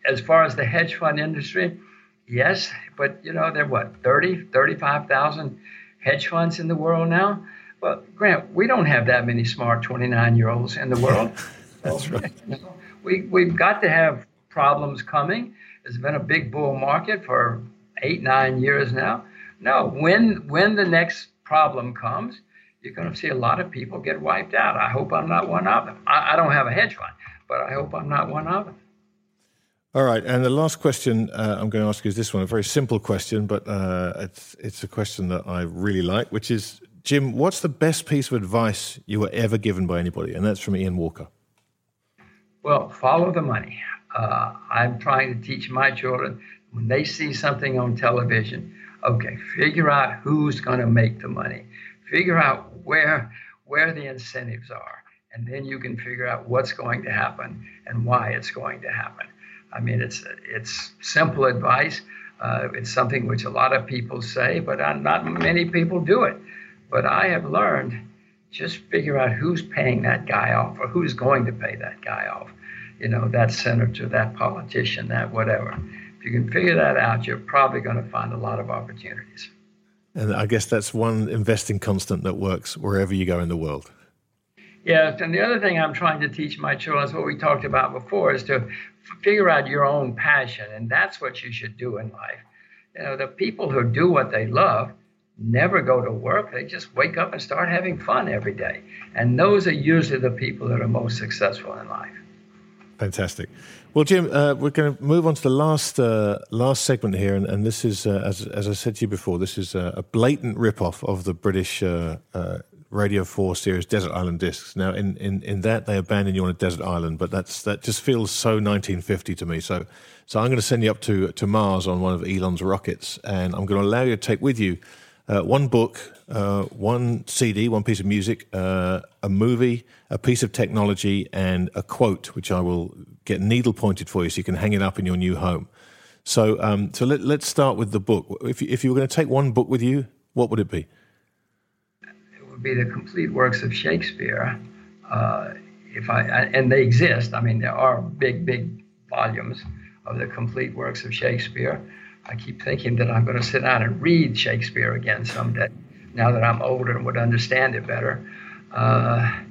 as 0.08 0.20
far 0.22 0.44
as 0.44 0.56
the 0.56 0.66
hedge 0.66 0.96
fund 0.96 1.20
industry, 1.20 1.80
yes, 2.28 2.72
but 2.98 3.20
you 3.24 3.34
know, 3.34 3.52
there 3.52 3.64
are 3.64 3.68
what, 3.68 4.04
30, 4.04 4.46
35,000 4.54 5.60
hedge 6.00 6.28
funds 6.28 6.60
in 6.60 6.68
the 6.68 6.76
world 6.76 7.10
now? 7.10 7.46
Well, 7.82 8.04
Grant, 8.16 8.54
we 8.54 8.68
don't 8.68 8.86
have 8.86 9.08
that 9.08 9.26
many 9.26 9.44
smart 9.44 9.84
29 9.84 10.36
year 10.36 10.50
olds 10.50 10.78
in 10.78 10.90
the 10.90 11.00
world. 11.00 11.32
That's 11.82 12.10
right. 12.10 12.32
We, 13.04 13.22
we've 13.24 13.56
got 13.56 13.82
to 13.84 13.90
have 13.90 14.26
problems 14.50 15.04
coming. 15.04 15.54
There's 15.84 15.98
been 15.98 16.16
a 16.16 16.20
big 16.20 16.52
bull 16.52 16.76
market 16.76 17.24
for 17.26 17.62
eight, 18.02 18.24
nine 18.24 18.60
years 18.60 18.92
now. 18.92 19.26
No, 19.60 19.88
when 19.88 20.48
when 20.48 20.76
the 20.76 20.86
next 20.86 21.28
problem 21.44 21.94
comes, 21.94 22.42
you're 22.82 22.94
going 22.94 23.12
to 23.12 23.16
see 23.16 23.30
a 23.30 23.36
lot 23.36 23.60
of 23.60 23.70
people 23.70 24.00
get 24.00 24.20
wiped 24.20 24.54
out. 24.54 24.76
I 24.78 24.90
hope 24.90 25.14
I'm 25.14 25.30
not 25.30 25.48
one 25.48 25.68
of 25.68 25.86
them. 25.86 25.98
I, 26.08 26.34
I 26.34 26.36
don't 26.36 26.52
have 26.52 26.68
a 26.68 26.72
hedge 26.72 26.96
fund, 26.96 27.14
but 27.48 27.62
I 27.62 27.74
hope 27.74 27.94
I'm 27.94 28.10
not 28.10 28.30
one 28.30 28.48
of 28.48 28.66
them. 28.66 28.76
All 29.96 30.04
right, 30.04 30.26
and 30.26 30.44
the 30.44 30.50
last 30.50 30.82
question 30.82 31.30
uh, 31.30 31.56
I'm 31.58 31.70
going 31.70 31.82
to 31.82 31.88
ask 31.88 32.04
you 32.04 32.10
is 32.10 32.18
this 32.18 32.34
one, 32.34 32.44
a 32.44 32.46
very 32.46 32.66
simple 32.66 33.00
question, 33.00 33.48
but 33.48 33.66
uh, 33.66 34.12
it's 34.18 34.54
it's 34.60 34.84
a 34.84 34.90
question 34.90 35.30
that 35.30 35.48
I 35.48 35.62
really 35.62 36.02
like, 36.02 36.34
which 36.34 36.52
is, 36.52 36.82
Jim, 37.04 37.32
what's 37.32 37.62
the 37.62 37.70
best 37.70 38.06
piece 38.06 38.28
of 38.30 38.34
advice 38.34 39.00
you 39.06 39.22
were 39.22 39.30
ever 39.32 39.58
given 39.58 39.88
by 39.88 40.00
anybody? 40.02 40.34
And 40.34 40.44
that's 40.46 40.60
from 40.60 40.76
Ian 40.76 40.98
Walker. 40.98 41.30
Well, 42.62 42.90
follow 42.90 43.32
the 43.32 43.42
money. 43.42 43.80
Uh, 44.14 44.56
I'm 44.70 45.00
trying 45.00 45.34
to 45.34 45.48
teach 45.48 45.70
my 45.70 45.92
children 45.92 46.42
when 46.72 46.90
they 46.90 47.06
see 47.06 47.32
something 47.32 47.80
on 47.80 47.96
television, 47.96 48.76
okay, 49.06 49.38
figure 49.56 49.90
out 49.90 50.16
who's 50.16 50.60
going 50.60 50.80
to 50.80 50.88
make 50.88 51.22
the 51.22 51.30
money, 51.30 51.68
figure 52.12 52.38
out 52.38 52.70
where 52.84 53.32
where 53.64 53.94
the 53.94 54.08
incentives 54.08 54.72
are, 54.72 55.04
and 55.34 55.48
then 55.48 55.64
you 55.64 55.80
can 55.80 55.96
figure 55.96 56.28
out 56.28 56.50
what's 56.50 56.74
going 56.74 57.02
to 57.04 57.12
happen 57.14 57.66
and 57.88 58.06
why 58.06 58.32
it's 58.32 58.52
going 58.52 58.82
to 58.82 58.90
happen. 58.92 59.28
I 59.76 59.80
mean, 59.82 60.02
it's 60.02 60.24
it's 60.48 60.92
simple 61.02 61.46
advice. 61.46 62.02
Uh, 62.42 62.70
it's 62.74 62.94
something 62.94 63.28
which 63.28 63.44
a 63.44 63.50
lot 63.50 63.74
of 63.74 63.86
people 63.86 64.22
say, 64.22 64.60
but 64.60 64.78
not 65.02 65.26
many 65.26 65.66
people 65.66 66.00
do 66.00 66.24
it. 66.24 66.38
But 66.90 67.06
I 67.06 67.28
have 67.28 67.46
learned 67.46 68.00
just 68.52 68.78
figure 68.90 69.18
out 69.18 69.34
who's 69.34 69.62
paying 69.62 70.02
that 70.04 70.26
guy 70.26 70.54
off 70.54 70.78
or 70.80 70.88
who's 70.88 71.14
going 71.14 71.46
to 71.46 71.52
pay 71.52 71.76
that 71.76 72.02
guy 72.02 72.28
off. 72.28 72.50
You 73.00 73.10
know, 73.10 73.28
that 73.30 73.52
senator, 73.52 74.08
that 74.08 74.36
politician, 74.36 75.10
that 75.10 75.34
whatever 75.34 75.78
If 76.18 76.26
you 76.26 76.32
can 76.32 76.50
figure 76.50 76.76
that 76.76 76.96
out, 76.96 77.28
you're 77.28 77.38
probably 77.38 77.82
going 77.82 78.02
to 78.02 78.10
find 78.10 78.32
a 78.32 78.38
lot 78.38 78.60
of 78.60 78.70
opportunities. 78.70 79.50
And 80.14 80.34
I 80.34 80.46
guess 80.46 80.66
that's 80.66 80.94
one 80.94 81.28
investing 81.28 81.80
constant 81.80 82.24
that 82.24 82.36
works 82.36 82.78
wherever 82.78 83.14
you 83.14 83.26
go 83.26 83.42
in 83.42 83.50
the 83.50 83.58
world. 83.58 83.92
Yes, 84.86 85.20
and 85.20 85.34
the 85.34 85.42
other 85.42 85.60
thing 85.60 85.80
I'm 85.80 85.94
trying 85.94 86.22
to 86.22 86.30
teach 86.30 86.60
my 86.60 86.76
children 86.76 87.04
is 87.06 87.14
what 87.14 87.26
we 87.26 87.36
talked 87.36 87.66
about 87.66 87.92
before 87.92 88.36
is 88.36 88.44
to 88.44 88.70
figure 89.24 89.50
out 89.50 89.66
your 89.68 89.84
own 89.84 90.16
passion, 90.16 90.68
and 90.72 90.88
that's 90.88 91.20
what 91.20 91.42
you 91.44 91.52
should 91.52 91.76
do 91.76 91.98
in 91.98 92.12
life. 92.12 92.40
You 92.96 93.04
know, 93.04 93.18
the 93.18 93.26
people 93.26 93.72
who 93.72 93.84
do 93.84 94.12
what 94.12 94.30
they 94.30 94.46
love 94.46 94.92
never 95.40 95.82
go 95.82 96.02
to 96.06 96.12
work; 96.12 96.52
they 96.52 96.66
just 96.66 96.96
wake 96.96 97.18
up 97.18 97.34
and 97.34 97.42
start 97.42 97.68
having 97.68 97.98
fun 97.98 98.30
every 98.30 98.54
day, 98.54 98.84
and 99.16 99.40
those 99.40 99.66
are 99.66 99.74
usually 99.74 100.20
the 100.20 100.30
people 100.30 100.68
that 100.68 100.80
are 100.80 100.88
most 100.88 101.18
successful 101.18 101.74
in 101.80 101.90
life. 101.90 102.16
Fantastic. 103.00 103.50
Well, 103.96 104.06
Jim, 104.06 104.32
uh, 104.32 104.54
we're 104.54 104.70
going 104.70 104.96
to 104.96 105.04
move 105.04 105.26
on 105.26 105.34
to 105.34 105.42
the 105.42 105.50
last 105.50 106.00
uh, 106.00 106.38
last 106.52 106.86
segment 106.86 107.16
here, 107.16 107.34
and, 107.34 107.48
and 107.48 107.66
this 107.66 107.84
is, 107.84 108.06
uh, 108.06 108.22
as, 108.24 108.46
as 108.46 108.68
I 108.68 108.74
said 108.74 108.98
to 108.98 109.02
you 109.02 109.08
before, 109.08 109.40
this 109.40 109.58
is 109.58 109.74
a, 109.74 109.96
a 109.98 110.04
blatant 110.04 110.58
rip-off 110.58 111.04
of 111.04 111.24
the 111.24 111.34
British 111.34 111.82
uh, 111.82 112.18
uh, 112.36 112.60
Radio 112.90 113.24
4 113.24 113.56
series 113.56 113.86
Desert 113.86 114.12
Island 114.12 114.40
Discs. 114.40 114.76
Now, 114.76 114.94
in, 114.94 115.18
in, 115.18 115.42
in 115.44 115.62
that, 115.62 115.86
they 115.86 115.98
abandon 115.98 116.36
you 116.36 116.44
on 116.44 116.50
a 116.50 116.54
desert 116.54 116.84
island, 116.84 117.18
but 117.18 117.32
that's 117.32 117.64
that 117.64 117.82
just 117.82 118.02
feels 118.02 118.32
so 118.32 118.52
1950 118.52 119.36
to 119.36 119.46
me. 119.46 119.60
So, 119.60 119.86
so 120.26 120.40
I'm 120.40 120.48
going 120.48 120.58
to 120.58 120.62
send 120.62 120.84
you 120.84 120.92
up 120.92 121.02
to, 121.02 121.32
to 121.32 121.48
Mars 121.48 121.88
on 121.88 122.02
one 122.02 122.14
of 122.14 122.24
Elon's 122.28 122.62
rockets, 122.62 123.20
and 123.24 123.54
I'm 123.54 123.66
going 123.66 123.82
to 123.82 123.88
allow 123.88 124.04
you 124.04 124.16
to 124.16 124.18
take 124.18 124.42
with 124.42 124.60
you 124.60 124.78
uh, 125.28 125.42
one 125.42 125.68
book, 125.68 126.00
uh, 126.30 126.64
one 126.64 127.26
CD, 127.28 127.68
one 127.68 127.84
piece 127.84 128.00
of 128.00 128.06
music, 128.06 128.48
uh, 128.54 129.02
a 129.24 129.30
movie, 129.30 129.86
a 130.10 130.18
piece 130.18 130.44
of 130.44 130.52
technology, 130.52 131.28
and 131.34 131.70
a 131.76 131.84
quote, 131.84 132.36
which 132.36 132.52
I 132.52 132.62
will 132.62 132.96
get 133.26 133.42
needle 133.42 133.74
pointed 133.74 134.10
for 134.10 134.24
you 134.24 134.30
so 134.30 134.38
you 134.38 134.44
can 134.44 134.56
hang 134.56 134.74
it 134.74 134.82
up 134.82 135.00
in 135.00 135.06
your 135.06 135.18
new 135.18 135.36
home. 135.36 135.68
So, 136.24 136.62
um, 136.62 136.94
so 136.94 137.06
let, 137.06 137.22
us 137.22 137.48
start 137.48 137.78
with 137.78 137.92
the 137.92 138.00
book. 138.00 138.26
If 138.42 138.62
you, 138.62 138.68
if 138.70 138.84
you 138.84 138.92
were 138.92 138.96
going 138.96 139.08
to 139.08 139.16
take 139.16 139.30
one 139.30 139.52
book 139.52 139.68
with 139.68 139.82
you, 139.82 140.08
what 140.34 140.50
would 140.50 140.60
it 140.60 140.70
be? 140.70 140.88
Would 142.56 142.64
be 142.64 142.74
the 142.74 142.86
complete 142.86 143.34
works 143.34 143.64
of 143.64 143.76
Shakespeare. 143.76 144.58
Uh, 145.12 145.56
if 145.94 146.10
I 146.10 146.22
and 146.22 146.72
they 146.72 146.84
exist. 146.84 147.34
I 147.34 147.42
mean, 147.42 147.60
there 147.60 147.76
are 147.76 148.02
big, 148.02 148.46
big 148.46 148.82
volumes 149.10 149.62
of 150.06 150.20
the 150.20 150.28
complete 150.28 150.74
works 150.74 151.04
of 151.04 151.14
Shakespeare. 151.14 151.82
I 152.26 152.36
keep 152.36 152.62
thinking 152.62 152.96
that 152.96 153.12
I'm 153.12 153.26
going 153.26 153.36
to 153.36 153.44
sit 153.44 153.64
down 153.64 153.84
and 153.84 154.02
read 154.02 154.38
Shakespeare 154.38 154.94
again 154.94 155.26
someday. 155.26 155.68
now 156.14 156.32
that 156.32 156.46
I'm 156.46 156.62
older 156.62 156.96
and 156.96 157.06
would 157.06 157.18
understand 157.18 157.76
it 157.76 157.86
better. 157.86 158.26
Uh, 158.72 159.42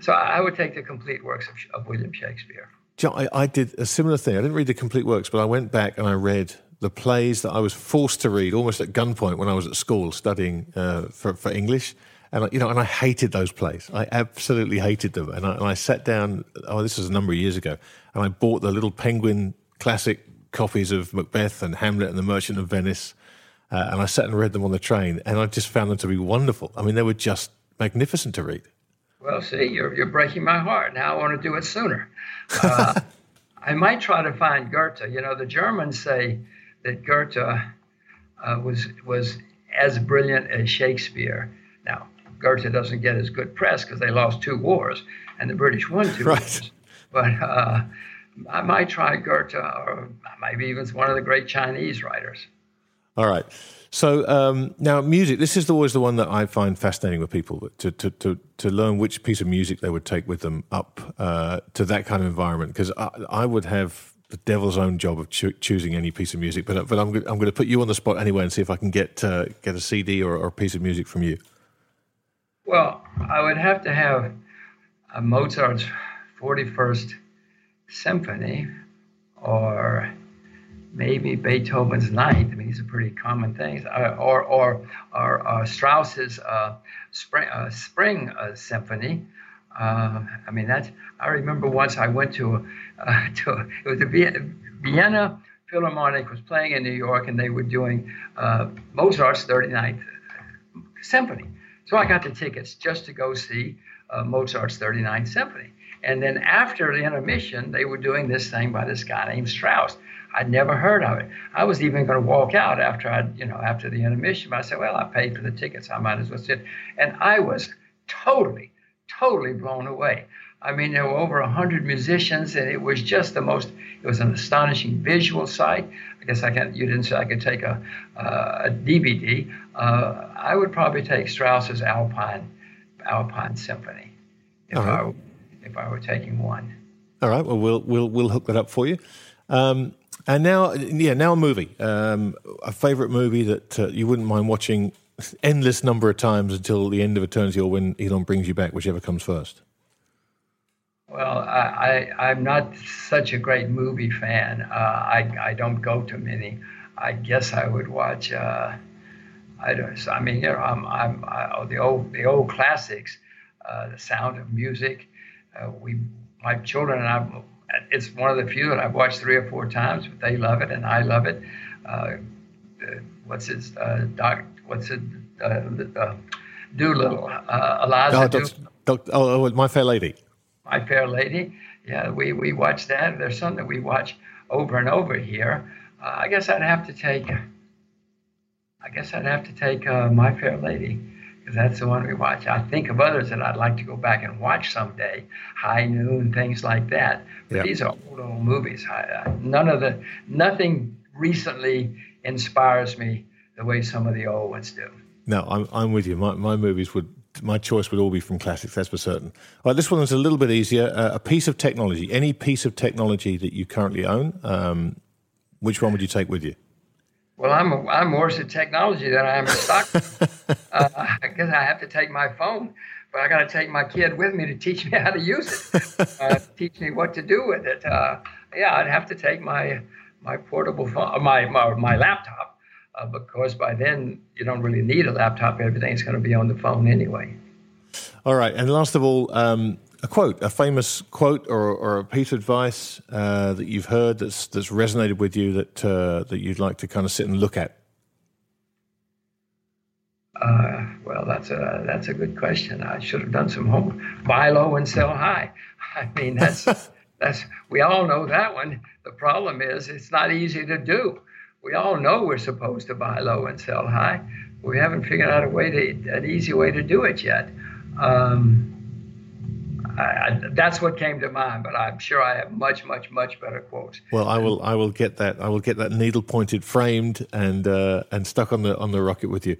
so 0.00 0.12
I 0.12 0.40
would 0.40 0.56
take 0.56 0.74
the 0.74 0.82
complete 0.82 1.22
works 1.22 1.48
of, 1.48 1.80
of 1.82 1.86
William 1.86 2.12
Shakespeare. 2.14 2.70
John, 2.96 3.12
I, 3.14 3.28
I, 3.42 3.46
did 3.46 3.78
a 3.78 3.84
similar 3.84 4.16
thing. 4.16 4.38
I 4.38 4.40
didn't 4.40 4.54
read 4.54 4.68
the 4.68 4.74
complete 4.74 5.04
works, 5.04 5.28
but 5.28 5.38
I 5.38 5.44
went 5.44 5.70
back 5.70 5.98
and 5.98 6.06
I 6.06 6.14
read 6.14 6.54
the 6.80 6.88
plays 6.88 7.42
that 7.42 7.50
I 7.50 7.60
was 7.60 7.74
forced 7.74 8.22
to 8.22 8.30
read 8.30 8.54
almost 8.54 8.80
at 8.80 8.88
gunpoint 8.88 9.36
when 9.36 9.48
I 9.48 9.54
was 9.54 9.66
at 9.66 9.76
school 9.76 10.12
studying 10.12 10.72
uh, 10.74 11.02
for, 11.02 11.34
for 11.34 11.52
English. 11.52 11.94
And 12.32 12.48
you 12.52 12.58
know, 12.58 12.68
and 12.68 12.78
I 12.78 12.84
hated 12.84 13.32
those 13.32 13.52
plays. 13.52 13.90
I 13.92 14.06
absolutely 14.12 14.78
hated 14.78 15.14
them. 15.14 15.30
And 15.30 15.46
I, 15.46 15.54
and 15.54 15.64
I 15.64 15.74
sat 15.74 16.04
down. 16.04 16.44
Oh, 16.66 16.82
this 16.82 16.98
was 16.98 17.08
a 17.08 17.12
number 17.12 17.32
of 17.32 17.38
years 17.38 17.56
ago, 17.56 17.76
and 18.14 18.24
I 18.24 18.28
bought 18.28 18.62
the 18.62 18.70
little 18.70 18.90
Penguin 18.90 19.54
classic 19.78 20.24
copies 20.52 20.92
of 20.92 21.14
Macbeth 21.14 21.62
and 21.62 21.76
Hamlet 21.76 22.08
and 22.08 22.18
The 22.18 22.22
Merchant 22.22 22.58
of 22.58 22.68
Venice, 22.68 23.14
uh, 23.70 23.88
and 23.92 24.00
I 24.00 24.06
sat 24.06 24.26
and 24.26 24.34
read 24.34 24.52
them 24.52 24.64
on 24.64 24.72
the 24.72 24.78
train, 24.78 25.20
and 25.24 25.38
I 25.38 25.46
just 25.46 25.68
found 25.68 25.90
them 25.90 25.98
to 25.98 26.06
be 26.06 26.16
wonderful. 26.16 26.72
I 26.76 26.82
mean, 26.82 26.94
they 26.94 27.02
were 27.02 27.14
just 27.14 27.50
magnificent 27.78 28.34
to 28.36 28.42
read. 28.42 28.62
Well, 29.20 29.42
see, 29.42 29.64
you're, 29.64 29.94
you're 29.94 30.06
breaking 30.06 30.44
my 30.44 30.58
heart. 30.58 30.94
Now 30.94 31.14
I 31.14 31.18
want 31.18 31.40
to 31.40 31.48
do 31.48 31.54
it 31.56 31.64
sooner. 31.64 32.08
Uh, 32.62 33.00
I 33.62 33.74
might 33.74 34.00
try 34.00 34.22
to 34.22 34.32
find 34.32 34.70
Goethe. 34.70 35.12
You 35.12 35.20
know, 35.20 35.34
the 35.34 35.46
Germans 35.46 36.02
say 36.02 36.38
that 36.84 37.04
Goethe 37.04 37.36
uh, 37.36 38.60
was 38.62 38.86
was 39.04 39.36
as 39.76 39.98
brilliant 39.98 40.50
as 40.50 40.70
Shakespeare. 40.70 41.50
Goethe 42.38 42.72
doesn't 42.72 43.00
get 43.00 43.16
as 43.16 43.30
good 43.30 43.54
press 43.54 43.84
because 43.84 44.00
they 44.00 44.10
lost 44.10 44.42
two 44.42 44.56
wars 44.56 45.02
and 45.38 45.48
the 45.50 45.54
British 45.54 45.88
won 45.88 46.12
two 46.14 46.24
right. 46.24 46.40
wars. 46.40 46.70
But 47.12 47.42
uh, 47.42 47.84
I 48.50 48.62
might 48.62 48.88
try 48.88 49.16
Goethe 49.16 49.54
or 49.54 50.10
maybe 50.40 50.66
even 50.66 50.86
one 50.88 51.08
of 51.08 51.16
the 51.16 51.22
great 51.22 51.48
Chinese 51.48 52.02
writers. 52.02 52.46
All 53.16 53.26
right. 53.26 53.44
So 53.90 54.28
um, 54.28 54.74
now, 54.78 55.00
music. 55.00 55.38
This 55.38 55.56
is 55.56 55.70
always 55.70 55.92
the 55.92 56.00
one 56.00 56.16
that 56.16 56.28
I 56.28 56.46
find 56.46 56.78
fascinating 56.78 57.20
with 57.20 57.30
people 57.30 57.70
to 57.78 57.90
to 57.90 58.10
to, 58.10 58.38
to 58.58 58.70
learn 58.70 58.98
which 58.98 59.22
piece 59.22 59.40
of 59.40 59.46
music 59.46 59.80
they 59.80 59.88
would 59.88 60.04
take 60.04 60.28
with 60.28 60.40
them 60.40 60.64
up 60.70 61.14
uh, 61.18 61.60
to 61.74 61.84
that 61.86 62.06
kind 62.06 62.22
of 62.22 62.28
environment. 62.28 62.74
Because 62.74 62.92
I, 62.96 63.08
I, 63.30 63.46
would 63.46 63.64
have 63.64 64.12
the 64.28 64.36
devil's 64.36 64.76
own 64.76 64.98
job 64.98 65.18
of 65.18 65.30
cho- 65.30 65.52
choosing 65.52 65.94
any 65.94 66.10
piece 66.10 66.34
of 66.34 66.40
music, 66.40 66.66
but 66.66 66.86
but 66.86 66.98
I'm 66.98 67.08
I'm 67.16 67.38
going 67.38 67.46
to 67.46 67.52
put 67.52 67.66
you 67.66 67.80
on 67.80 67.88
the 67.88 67.94
spot 67.94 68.18
anyway 68.18 68.42
and 68.42 68.52
see 68.52 68.60
if 68.60 68.68
I 68.68 68.76
can 68.76 68.90
get 68.90 69.24
uh, 69.24 69.46
get 69.62 69.74
a 69.74 69.80
CD 69.80 70.22
or, 70.22 70.36
or, 70.36 70.48
a 70.48 70.52
piece 70.52 70.74
of 70.74 70.82
music 70.82 71.06
from 71.08 71.22
you. 71.22 71.38
Well, 72.68 73.02
I 73.30 73.40
would 73.40 73.56
have 73.56 73.84
to 73.84 73.94
have 73.94 74.30
Mozart's 75.22 75.86
41st 76.38 77.14
Symphony 77.88 78.68
or 79.40 80.12
maybe 80.92 81.34
Beethoven's 81.34 82.10
Ninth. 82.10 82.52
I 82.52 82.56
mean, 82.56 82.66
these 82.66 82.78
are 82.78 82.84
pretty 82.84 83.08
common 83.08 83.54
things. 83.54 83.86
Uh, 83.86 84.16
or 84.18 84.42
or 84.42 84.86
or 85.14 85.48
uh, 85.48 85.64
Strauss's 85.64 86.38
uh, 86.40 86.74
Spring 87.10 87.48
uh, 87.48 87.70
Spring 87.70 88.28
uh, 88.38 88.54
Symphony. 88.54 89.24
Uh, 89.74 90.24
I 90.46 90.50
mean, 90.52 90.68
that's. 90.68 90.90
I 91.18 91.28
remember 91.28 91.68
once 91.68 91.96
I 91.96 92.08
went 92.08 92.34
to 92.34 92.68
to 93.36 93.66
it 93.82 93.88
was 93.88 93.98
the 93.98 94.52
Vienna 94.82 95.40
Philharmonic 95.70 96.30
was 96.30 96.42
playing 96.42 96.72
in 96.72 96.82
New 96.82 96.90
York, 96.92 97.28
and 97.28 97.40
they 97.40 97.48
were 97.48 97.62
doing 97.62 98.12
Mozart's 98.92 99.46
39th 99.46 100.04
Symphony. 101.00 101.46
So 101.88 101.96
I 101.96 102.04
got 102.04 102.22
the 102.22 102.30
tickets 102.30 102.74
just 102.74 103.06
to 103.06 103.14
go 103.14 103.32
see 103.32 103.76
Mozart's 104.26 104.76
39th 104.76 105.28
Symphony. 105.28 105.70
And 106.04 106.22
then 106.22 106.36
after 106.38 106.94
the 106.94 107.02
intermission, 107.02 107.72
they 107.72 107.86
were 107.86 107.96
doing 107.96 108.28
this 108.28 108.50
thing 108.50 108.72
by 108.72 108.84
this 108.84 109.04
guy 109.04 109.32
named 109.34 109.48
Strauss. 109.48 109.96
I'd 110.36 110.50
never 110.50 110.76
heard 110.76 111.02
of 111.02 111.18
it. 111.18 111.30
I 111.54 111.64
was 111.64 111.82
even 111.82 112.04
going 112.04 112.20
to 112.20 112.26
walk 112.26 112.54
out 112.54 112.78
after 112.78 113.08
I, 113.08 113.26
you 113.36 113.46
know, 113.46 113.56
after 113.56 113.88
the 113.88 114.04
intermission. 114.04 114.50
But 114.50 114.58
I 114.58 114.62
said, 114.62 114.78
well, 114.78 114.96
I 114.96 115.04
paid 115.04 115.34
for 115.34 115.42
the 115.42 115.50
tickets. 115.50 115.88
I 115.90 115.98
might 115.98 116.18
as 116.18 116.28
well 116.28 116.38
sit. 116.38 116.62
And 116.98 117.16
I 117.20 117.38
was 117.38 117.70
totally, 118.06 118.70
totally 119.18 119.54
blown 119.54 119.86
away. 119.86 120.26
I 120.60 120.72
mean, 120.72 120.92
there 120.92 121.04
were 121.04 121.16
over 121.16 121.40
100 121.40 121.86
musicians, 121.86 122.56
and 122.56 122.68
it 122.68 122.82
was 122.82 123.00
just 123.00 123.32
the 123.32 123.40
most, 123.40 123.70
it 124.02 124.06
was 124.06 124.18
an 124.18 124.34
astonishing 124.34 125.02
visual 125.02 125.46
sight. 125.46 125.88
I 126.20 126.24
guess 126.24 126.42
I 126.42 126.50
can't—you 126.50 126.84
didn't 126.84 127.04
say 127.04 127.14
I 127.14 127.24
could 127.24 127.40
take 127.40 127.62
a, 127.62 127.80
uh, 128.16 128.62
a 128.64 128.70
DVD. 128.70 129.48
Uh, 129.78 130.28
I 130.36 130.56
would 130.56 130.72
probably 130.72 131.02
take 131.02 131.28
Strauss's 131.28 131.82
Alpine, 131.82 132.50
Alpine 133.06 133.56
Symphony 133.56 134.10
if, 134.68 134.78
uh-huh. 134.78 135.12
I, 135.12 135.66
if 135.66 135.76
I 135.76 135.88
were 135.88 136.00
taking 136.00 136.38
one. 136.42 136.74
All 137.22 137.28
right. 137.28 137.44
Well, 137.44 137.58
we'll 137.58 137.80
we'll 137.80 138.08
we'll 138.08 138.28
hook 138.28 138.46
that 138.46 138.56
up 138.56 138.70
for 138.70 138.86
you. 138.86 138.98
Um, 139.48 139.94
and 140.26 140.42
now, 140.42 140.72
yeah, 140.74 141.14
now 141.14 141.32
a 141.32 141.36
movie, 141.36 141.74
um, 141.80 142.34
a 142.62 142.72
favorite 142.72 143.10
movie 143.10 143.44
that 143.44 143.78
uh, 143.78 143.86
you 143.88 144.06
wouldn't 144.06 144.28
mind 144.28 144.48
watching 144.48 144.92
endless 145.42 145.82
number 145.82 146.10
of 146.10 146.16
times 146.16 146.54
until 146.54 146.90
the 146.90 147.02
end 147.02 147.16
of 147.16 147.22
eternity, 147.22 147.60
or 147.60 147.70
when 147.70 147.96
Elon 147.98 148.24
brings 148.24 148.46
you 148.46 148.54
back, 148.54 148.72
whichever 148.72 149.00
comes 149.00 149.22
first. 149.22 149.62
Well, 151.08 151.38
I, 151.38 152.10
I 152.18 152.30
am 152.30 152.42
not 152.42 152.76
such 152.76 153.32
a 153.32 153.38
great 153.38 153.68
movie 153.68 154.10
fan. 154.10 154.62
Uh, 154.62 154.74
I 154.74 155.30
I 155.40 155.54
don't 155.54 155.80
go 155.80 156.02
to 156.02 156.18
many. 156.18 156.58
I 156.96 157.12
guess 157.12 157.52
I 157.52 157.66
would 157.66 157.88
watch. 157.88 158.32
Uh, 158.32 158.76
I 159.64 159.74
don't. 159.74 160.08
I 160.08 160.20
mean, 160.20 160.36
you 160.36 160.42
know, 160.42 160.56
I'm 160.56 160.86
I'm 160.86 161.24
I, 161.24 161.52
oh, 161.56 161.66
the 161.66 161.78
old 161.78 162.12
the 162.12 162.24
old 162.24 162.48
classics, 162.50 163.18
uh, 163.68 163.90
The 163.90 163.98
Sound 163.98 164.40
of 164.40 164.52
Music. 164.52 165.08
Uh, 165.58 165.70
we 165.70 165.98
my 166.42 166.56
children 166.56 166.98
and 166.98 167.08
I 167.08 167.42
it's 167.90 168.10
one 168.14 168.30
of 168.30 168.36
the 168.36 168.50
few 168.50 168.68
that 168.70 168.78
I've 168.78 168.94
watched 168.94 169.20
three 169.20 169.36
or 169.36 169.48
four 169.50 169.68
times, 169.68 170.06
but 170.06 170.20
they 170.20 170.36
love 170.36 170.62
it 170.62 170.70
and 170.70 170.86
I 170.86 171.02
love 171.02 171.26
it. 171.26 171.42
Uh, 171.84 172.16
what's 173.26 173.46
his 173.46 173.76
uh, 173.76 174.06
doc? 174.14 174.44
What's 174.66 174.90
it? 174.90 175.00
Uh, 175.42 175.60
uh 175.98 176.16
Dolittle. 176.76 177.30
Uh, 177.48 177.84
Eliza. 177.84 178.16
Oh, 178.16 178.28
Doc, 178.28 178.50
Doc, 178.84 179.08
oh, 179.12 179.46
oh, 179.46 179.50
My 179.50 179.68
Fair 179.68 179.84
Lady. 179.84 180.14
My 180.64 180.84
Fair 180.84 181.08
Lady. 181.08 181.54
Yeah, 181.86 182.10
we 182.10 182.32
we 182.32 182.52
watch 182.52 182.86
that. 182.88 183.18
There's 183.18 183.38
some 183.38 183.56
that 183.56 183.66
we 183.66 183.80
watch 183.80 184.16
over 184.50 184.76
and 184.76 184.88
over 184.88 185.14
here. 185.14 185.70
Uh, 186.02 186.14
I 186.18 186.28
guess 186.28 186.48
I'd 186.48 186.62
have 186.62 186.86
to 186.86 186.92
take. 186.92 187.30
I 188.80 188.90
guess 188.90 189.12
I'd 189.12 189.24
have 189.24 189.44
to 189.44 189.52
take 189.52 189.86
uh, 189.86 190.08
My 190.08 190.38
Fair 190.38 190.56
Lady 190.56 191.00
because 191.40 191.54
that's 191.54 191.80
the 191.80 191.88
one 191.88 192.06
we 192.06 192.14
watch. 192.14 192.46
I 192.46 192.62
think 192.62 192.88
of 192.90 193.00
others 193.00 193.30
that 193.30 193.42
I'd 193.42 193.56
like 193.56 193.76
to 193.78 193.82
go 193.82 193.96
back 193.96 194.22
and 194.22 194.38
watch 194.38 194.72
someday, 194.72 195.24
High 195.56 195.86
Noon, 195.86 196.32
things 196.32 196.62
like 196.62 196.90
that. 196.90 197.24
But 197.48 197.56
yep. 197.56 197.64
these 197.64 197.82
are 197.82 197.88
old, 197.88 198.20
old 198.20 198.42
movies. 198.42 198.86
I, 198.90 199.34
none 199.40 199.68
of 199.68 199.80
the, 199.80 200.02
nothing 200.26 200.96
recently 201.14 201.96
inspires 202.22 202.98
me 202.98 203.26
the 203.56 203.64
way 203.64 203.82
some 203.82 204.06
of 204.06 204.14
the 204.14 204.26
old 204.26 204.50
ones 204.50 204.70
do. 204.70 204.88
No, 205.26 205.44
I'm, 205.48 205.68
I'm 205.72 205.92
with 205.92 206.06
you. 206.06 206.16
My, 206.16 206.34
my 206.34 206.56
movies 206.56 206.94
would, 206.94 207.12
my 207.42 207.58
choice 207.58 207.90
would 207.90 208.00
all 208.00 208.10
be 208.10 208.20
from 208.20 208.38
classics, 208.38 208.74
that's 208.74 208.88
for 208.88 208.96
certain. 208.96 209.32
All 209.64 209.70
right, 209.70 209.76
this 209.76 209.90
one 209.90 210.02
is 210.02 210.12
a 210.12 210.16
little 210.16 210.38
bit 210.38 210.50
easier. 210.50 210.92
Uh, 210.94 211.10
a 211.14 211.18
piece 211.20 211.48
of 211.48 211.56
technology, 211.56 212.12
any 212.12 212.32
piece 212.32 212.64
of 212.64 212.76
technology 212.76 213.36
that 213.38 213.52
you 213.52 213.66
currently 213.66 214.04
own, 214.04 214.38
um, 214.44 215.00
which 215.60 215.82
one 215.82 215.92
would 215.92 216.00
you 216.00 216.08
take 216.08 216.28
with 216.28 216.44
you? 216.44 216.54
Well, 217.38 217.52
I'm 217.52 217.88
I'm 217.88 218.12
worse 218.12 218.40
at 218.40 218.48
technology 218.50 219.08
than 219.08 219.24
I 219.24 219.36
am 219.36 219.46
at 219.46 219.56
stock. 219.56 219.88
uh, 220.72 220.88
I 221.22 221.28
guess 221.28 221.54
I 221.54 221.62
have 221.62 221.78
to 221.80 221.86
take 221.86 222.10
my 222.10 222.28
phone, 222.36 222.74
but 223.12 223.20
I 223.20 223.28
got 223.28 223.38
to 223.38 223.48
take 223.48 223.70
my 223.70 223.84
kid 223.84 224.18
with 224.18 224.34
me 224.34 224.44
to 224.46 224.56
teach 224.56 224.84
me 224.84 224.98
how 224.98 225.10
to 225.10 225.20
use 225.20 225.70
it, 225.72 226.20
uh, 226.20 226.40
teach 226.56 226.80
me 226.80 226.90
what 226.90 227.14
to 227.14 227.22
do 227.22 227.46
with 227.46 227.64
it. 227.64 227.84
Uh, 227.86 228.16
yeah, 228.56 228.74
I'd 228.74 228.88
have 228.88 229.06
to 229.06 229.14
take 229.14 229.40
my 229.40 229.80
my 230.20 230.36
portable 230.36 230.88
phone, 230.88 231.22
my 231.22 231.46
my, 231.46 231.72
my 231.74 231.96
laptop, 231.96 232.58
uh, 232.96 233.06
because 233.06 233.54
by 233.54 233.72
then 233.72 234.20
you 234.34 234.44
don't 234.44 234.60
really 234.60 234.82
need 234.82 235.06
a 235.06 235.12
laptop. 235.12 235.60
Everything's 235.60 236.02
going 236.02 236.16
to 236.16 236.20
be 236.20 236.34
on 236.34 236.48
the 236.48 236.56
phone 236.56 236.88
anyway. 236.88 237.36
All 238.26 238.34
right, 238.34 238.52
and 238.52 238.68
last 238.68 238.96
of 238.96 239.04
all, 239.04 239.30
um, 239.32 239.78
a 240.02 240.08
quote, 240.08 240.42
a 240.42 240.50
famous 240.50 241.02
quote 241.02 241.46
or, 241.48 241.74
or 241.74 241.98
a 241.98 242.04
piece 242.04 242.32
of 242.32 242.38
advice 242.38 243.00
uh, 243.10 243.52
that 243.54 243.66
you've 243.66 243.86
heard 243.86 244.18
that's 244.18 244.46
that's 244.46 244.70
resonated 244.70 245.18
with 245.18 245.36
you 245.36 245.52
that 245.54 245.84
uh, 245.84 246.24
that 246.24 246.40
you'd 246.40 246.58
like 246.58 246.78
to 246.78 246.88
kind 246.88 247.04
of 247.04 247.12
sit 247.12 247.26
and 247.26 247.38
look 247.38 247.56
at? 247.56 247.76
Uh, 250.40 250.86
well, 251.04 251.24
that's 251.26 251.50
a 251.50 251.82
that's 251.84 252.08
a 252.08 252.14
good 252.14 252.38
question. 252.38 252.82
I 252.82 253.00
should 253.00 253.22
have 253.22 253.32
done 253.32 253.48
some 253.48 253.66
homework. 253.66 253.96
Buy 254.24 254.50
low 254.50 254.76
and 254.76 254.88
sell 254.88 255.08
high. 255.08 255.50
I 255.96 256.08
mean, 256.14 256.36
that's 256.36 256.64
that's 257.20 257.44
we 257.68 257.80
all 257.80 258.06
know 258.06 258.26
that 258.26 258.54
one. 258.54 258.80
The 259.04 259.10
problem 259.10 259.62
is 259.62 259.88
it's 259.88 260.12
not 260.12 260.32
easy 260.32 260.64
to 260.66 260.78
do. 260.78 261.20
We 261.62 261.74
all 261.74 261.98
know 261.98 262.22
we're 262.22 262.38
supposed 262.38 262.86
to 262.86 262.94
buy 262.94 263.18
low 263.18 263.46
and 263.46 263.60
sell 263.60 263.86
high. 263.86 264.20
We 264.62 264.78
haven't 264.78 265.04
figured 265.04 265.28
out 265.28 265.44
a 265.44 265.48
way 265.48 265.70
to 265.70 266.16
an 266.16 266.24
easy 266.24 266.52
way 266.52 266.70
to 266.70 266.82
do 266.82 267.02
it 267.02 267.22
yet. 267.22 267.48
Um, 268.00 268.77
I, 269.98 270.40
that's 270.52 270.80
what 270.80 270.96
came 270.96 271.18
to 271.20 271.30
mind, 271.30 271.64
but 271.64 271.74
I'm 271.74 271.98
sure 271.98 272.22
I 272.22 272.36
have 272.36 272.52
much, 272.52 272.84
much, 272.84 273.10
much 273.10 273.40
better 273.40 273.60
quotes. 273.60 274.00
Well, 274.12 274.28
I 274.28 274.38
will, 274.38 274.62
I 274.62 274.74
will 274.74 274.90
get 274.90 275.16
that. 275.16 275.40
I 275.40 275.48
will 275.48 275.60
get 275.60 275.76
that 275.78 275.92
needle 275.92 276.22
pointed, 276.22 276.64
framed, 276.64 277.26
and 277.32 277.66
uh, 277.66 278.04
and 278.12 278.26
stuck 278.26 278.52
on 278.52 278.62
the 278.62 278.76
on 278.78 278.92
the 278.92 279.02
rocket 279.02 279.28
with 279.28 279.46
you. 279.46 279.56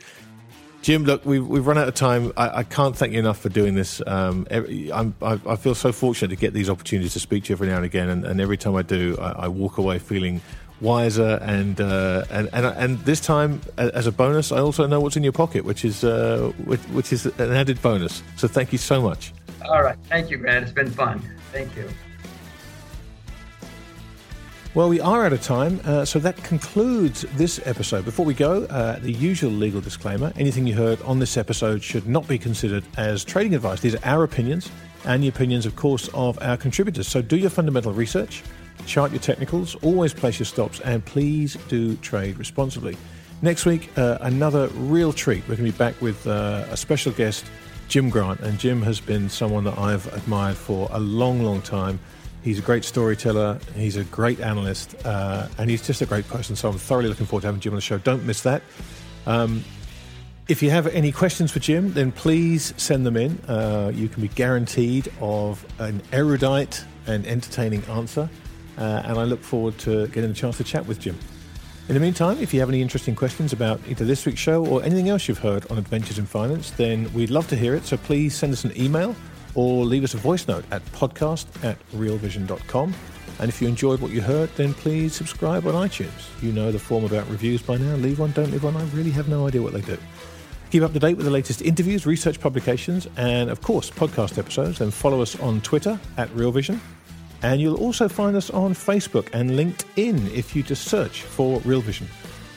Jim, 0.80 1.04
look, 1.04 1.26
we've, 1.26 1.44
we've 1.44 1.66
run 1.66 1.76
out 1.76 1.88
of 1.88 1.94
time. 1.94 2.32
I, 2.36 2.58
I 2.58 2.62
can't 2.62 2.96
thank 2.96 3.12
you 3.12 3.18
enough 3.18 3.40
for 3.40 3.48
doing 3.48 3.74
this. 3.74 4.00
Um, 4.06 4.46
every, 4.48 4.92
I, 4.92 5.10
I 5.20 5.56
feel 5.56 5.74
so 5.74 5.90
fortunate 5.90 6.28
to 6.28 6.36
get 6.36 6.54
these 6.54 6.70
opportunities 6.70 7.14
to 7.14 7.20
speak 7.20 7.44
to 7.44 7.48
you 7.48 7.56
every 7.56 7.66
now 7.66 7.76
and 7.76 7.84
again, 7.84 8.08
and, 8.08 8.24
and 8.24 8.40
every 8.40 8.56
time 8.56 8.76
I 8.76 8.82
do, 8.82 9.16
I, 9.20 9.30
I 9.30 9.48
walk 9.48 9.78
away 9.78 9.98
feeling 9.98 10.40
wiser, 10.80 11.40
and 11.42 11.80
uh, 11.80 12.24
and, 12.30 12.48
and 12.52 12.66
and 12.66 12.98
this 13.00 13.20
time, 13.20 13.60
as 13.76 14.06
a 14.06 14.12
bonus, 14.12 14.52
I 14.52 14.60
also 14.60 14.86
know 14.86 15.00
what's 15.00 15.16
in 15.16 15.24
your 15.24 15.32
pocket, 15.32 15.64
which 15.64 15.84
is 15.84 16.04
uh, 16.04 16.52
which, 16.64 16.80
which 16.92 17.12
is 17.12 17.26
an 17.26 17.52
added 17.52 17.82
bonus. 17.82 18.22
So 18.36 18.46
thank 18.46 18.70
you 18.70 18.78
so 18.78 19.02
much. 19.02 19.32
All 19.64 19.82
right, 19.82 19.98
thank 20.04 20.30
you, 20.30 20.36
Grant. 20.38 20.64
It's 20.64 20.72
been 20.72 20.90
fun. 20.90 21.22
Thank 21.52 21.76
you. 21.76 21.88
Well, 24.74 24.88
we 24.88 25.00
are 25.00 25.24
out 25.24 25.32
of 25.32 25.42
time, 25.42 25.80
uh, 25.84 26.04
so 26.04 26.18
that 26.20 26.36
concludes 26.44 27.22
this 27.34 27.58
episode. 27.66 28.04
Before 28.04 28.24
we 28.24 28.34
go, 28.34 28.64
uh, 28.64 28.98
the 29.00 29.10
usual 29.10 29.50
legal 29.50 29.80
disclaimer 29.80 30.32
anything 30.36 30.66
you 30.66 30.74
heard 30.74 31.00
on 31.02 31.18
this 31.18 31.36
episode 31.36 31.82
should 31.82 32.06
not 32.06 32.28
be 32.28 32.38
considered 32.38 32.84
as 32.96 33.24
trading 33.24 33.54
advice. 33.54 33.80
These 33.80 33.96
are 33.96 34.04
our 34.04 34.24
opinions 34.24 34.70
and 35.04 35.22
the 35.22 35.28
opinions, 35.28 35.66
of 35.66 35.74
course, 35.74 36.08
of 36.14 36.38
our 36.42 36.56
contributors. 36.56 37.08
So 37.08 37.22
do 37.22 37.36
your 37.36 37.50
fundamental 37.50 37.92
research, 37.92 38.44
chart 38.86 39.10
your 39.10 39.20
technicals, 39.20 39.74
always 39.76 40.12
place 40.12 40.38
your 40.38 40.46
stops, 40.46 40.80
and 40.80 41.04
please 41.04 41.56
do 41.68 41.96
trade 41.96 42.38
responsibly. 42.38 42.96
Next 43.40 43.64
week, 43.66 43.90
uh, 43.96 44.18
another 44.20 44.68
real 44.74 45.12
treat. 45.12 45.42
We're 45.48 45.56
going 45.56 45.66
to 45.66 45.72
be 45.72 45.78
back 45.78 46.00
with 46.00 46.26
uh, 46.26 46.66
a 46.70 46.76
special 46.76 47.12
guest, 47.12 47.46
Jim 47.88 48.10
Grant. 48.10 48.40
And 48.40 48.58
Jim 48.58 48.82
has 48.82 49.00
been 49.00 49.28
someone 49.28 49.64
that 49.64 49.78
I've 49.78 50.06
admired 50.14 50.56
for 50.56 50.88
a 50.92 51.00
long, 51.00 51.42
long 51.42 51.62
time. 51.62 51.98
He's 52.42 52.58
a 52.58 52.62
great 52.62 52.84
storyteller, 52.84 53.58
he's 53.74 53.96
a 53.96 54.04
great 54.04 54.40
analyst, 54.40 54.94
uh, 55.04 55.48
and 55.58 55.68
he's 55.68 55.84
just 55.84 56.00
a 56.02 56.06
great 56.06 56.26
person. 56.28 56.54
So 56.54 56.68
I'm 56.68 56.78
thoroughly 56.78 57.08
looking 57.08 57.26
forward 57.26 57.42
to 57.42 57.48
having 57.48 57.60
Jim 57.60 57.72
on 57.72 57.76
the 57.76 57.82
show. 57.82 57.98
Don't 57.98 58.24
miss 58.24 58.42
that. 58.42 58.62
Um, 59.26 59.64
if 60.46 60.62
you 60.62 60.70
have 60.70 60.86
any 60.86 61.12
questions 61.12 61.50
for 61.50 61.58
Jim, 61.58 61.92
then 61.92 62.12
please 62.12 62.72
send 62.76 63.04
them 63.04 63.16
in. 63.16 63.38
Uh, 63.48 63.90
you 63.94 64.08
can 64.08 64.22
be 64.22 64.28
guaranteed 64.28 65.12
of 65.20 65.66
an 65.78 66.00
erudite 66.12 66.84
and 67.06 67.26
entertaining 67.26 67.82
answer. 67.84 68.30
Uh, 68.78 69.02
and 69.04 69.18
I 69.18 69.24
look 69.24 69.42
forward 69.42 69.76
to 69.78 70.06
getting 70.08 70.30
a 70.30 70.34
chance 70.34 70.56
to 70.58 70.64
chat 70.64 70.86
with 70.86 71.00
Jim. 71.00 71.18
In 71.88 71.94
the 71.94 72.00
meantime, 72.00 72.36
if 72.38 72.52
you 72.52 72.60
have 72.60 72.68
any 72.68 72.82
interesting 72.82 73.16
questions 73.16 73.54
about 73.54 73.80
either 73.88 74.04
this 74.04 74.26
week's 74.26 74.40
show 74.40 74.62
or 74.66 74.82
anything 74.82 75.08
else 75.08 75.26
you've 75.26 75.38
heard 75.38 75.66
on 75.70 75.78
Adventures 75.78 76.18
in 76.18 76.26
Finance, 76.26 76.72
then 76.72 77.10
we'd 77.14 77.30
love 77.30 77.48
to 77.48 77.56
hear 77.56 77.74
it. 77.74 77.86
So 77.86 77.96
please 77.96 78.36
send 78.36 78.52
us 78.52 78.64
an 78.64 78.78
email 78.78 79.16
or 79.54 79.86
leave 79.86 80.04
us 80.04 80.12
a 80.12 80.18
voice 80.18 80.46
note 80.46 80.66
at 80.70 80.84
podcast 80.92 81.46
at 81.64 81.78
realvision.com. 81.92 82.94
And 83.38 83.48
if 83.48 83.62
you 83.62 83.68
enjoyed 83.68 84.00
what 84.00 84.10
you 84.10 84.20
heard, 84.20 84.50
then 84.56 84.74
please 84.74 85.14
subscribe 85.14 85.66
on 85.66 85.72
iTunes. 85.72 86.42
You 86.42 86.52
know 86.52 86.70
the 86.70 86.78
form 86.78 87.04
about 87.04 87.26
reviews 87.30 87.62
by 87.62 87.78
now. 87.78 87.94
Leave 87.96 88.18
one, 88.18 88.32
don't 88.32 88.50
leave 88.50 88.64
one. 88.64 88.76
I 88.76 88.84
really 88.90 89.12
have 89.12 89.28
no 89.28 89.46
idea 89.46 89.62
what 89.62 89.72
they 89.72 89.80
do. 89.80 89.96
Keep 90.70 90.82
up 90.82 90.92
to 90.92 90.98
date 90.98 91.16
with 91.16 91.24
the 91.24 91.32
latest 91.32 91.62
interviews, 91.62 92.04
research 92.04 92.38
publications, 92.38 93.08
and 93.16 93.48
of 93.48 93.62
course, 93.62 93.90
podcast 93.90 94.36
episodes. 94.36 94.80
Then 94.80 94.90
follow 94.90 95.22
us 95.22 95.40
on 95.40 95.62
Twitter 95.62 95.98
at 96.18 96.30
Real 96.34 96.52
Vision. 96.52 96.82
And 97.42 97.60
you'll 97.60 97.76
also 97.76 98.08
find 98.08 98.36
us 98.36 98.50
on 98.50 98.74
Facebook 98.74 99.28
and 99.32 99.50
LinkedIn 99.50 100.30
if 100.32 100.56
you 100.56 100.62
just 100.62 100.84
search 100.86 101.22
for 101.22 101.60
Real 101.60 101.80
Vision. 101.80 102.08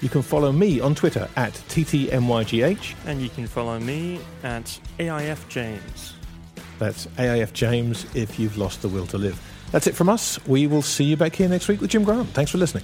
You 0.02 0.10
can 0.10 0.24
follow 0.24 0.52
me 0.52 0.80
on 0.80 0.96
Twitter 0.96 1.30
at 1.36 1.54
TTMYGH. 1.54 2.96
And 3.06 3.22
you 3.22 3.30
can 3.30 3.46
follow 3.46 3.80
me 3.80 4.20
at 4.44 4.80
AIF 5.00 5.48
James. 5.48 6.16
That's 6.80 7.06
AIF 7.18 7.54
James 7.54 8.08
if 8.16 8.40
you've 8.40 8.58
lost 8.58 8.82
the 8.82 8.90
will 8.90 9.06
to 9.08 9.20
live. 9.20 9.40
That's 9.72 9.86
it 9.86 9.96
from 9.96 10.10
us. 10.10 10.44
We 10.48 10.66
will 10.66 10.82
see 10.82 11.04
you 11.04 11.16
back 11.16 11.36
here 11.36 11.48
next 11.48 11.68
week 11.68 11.82
with 11.82 11.92
Jim 11.92 12.04
Grant. 12.04 12.30
Thanks 12.30 12.52
for 12.52 12.58
listening. 12.58 12.84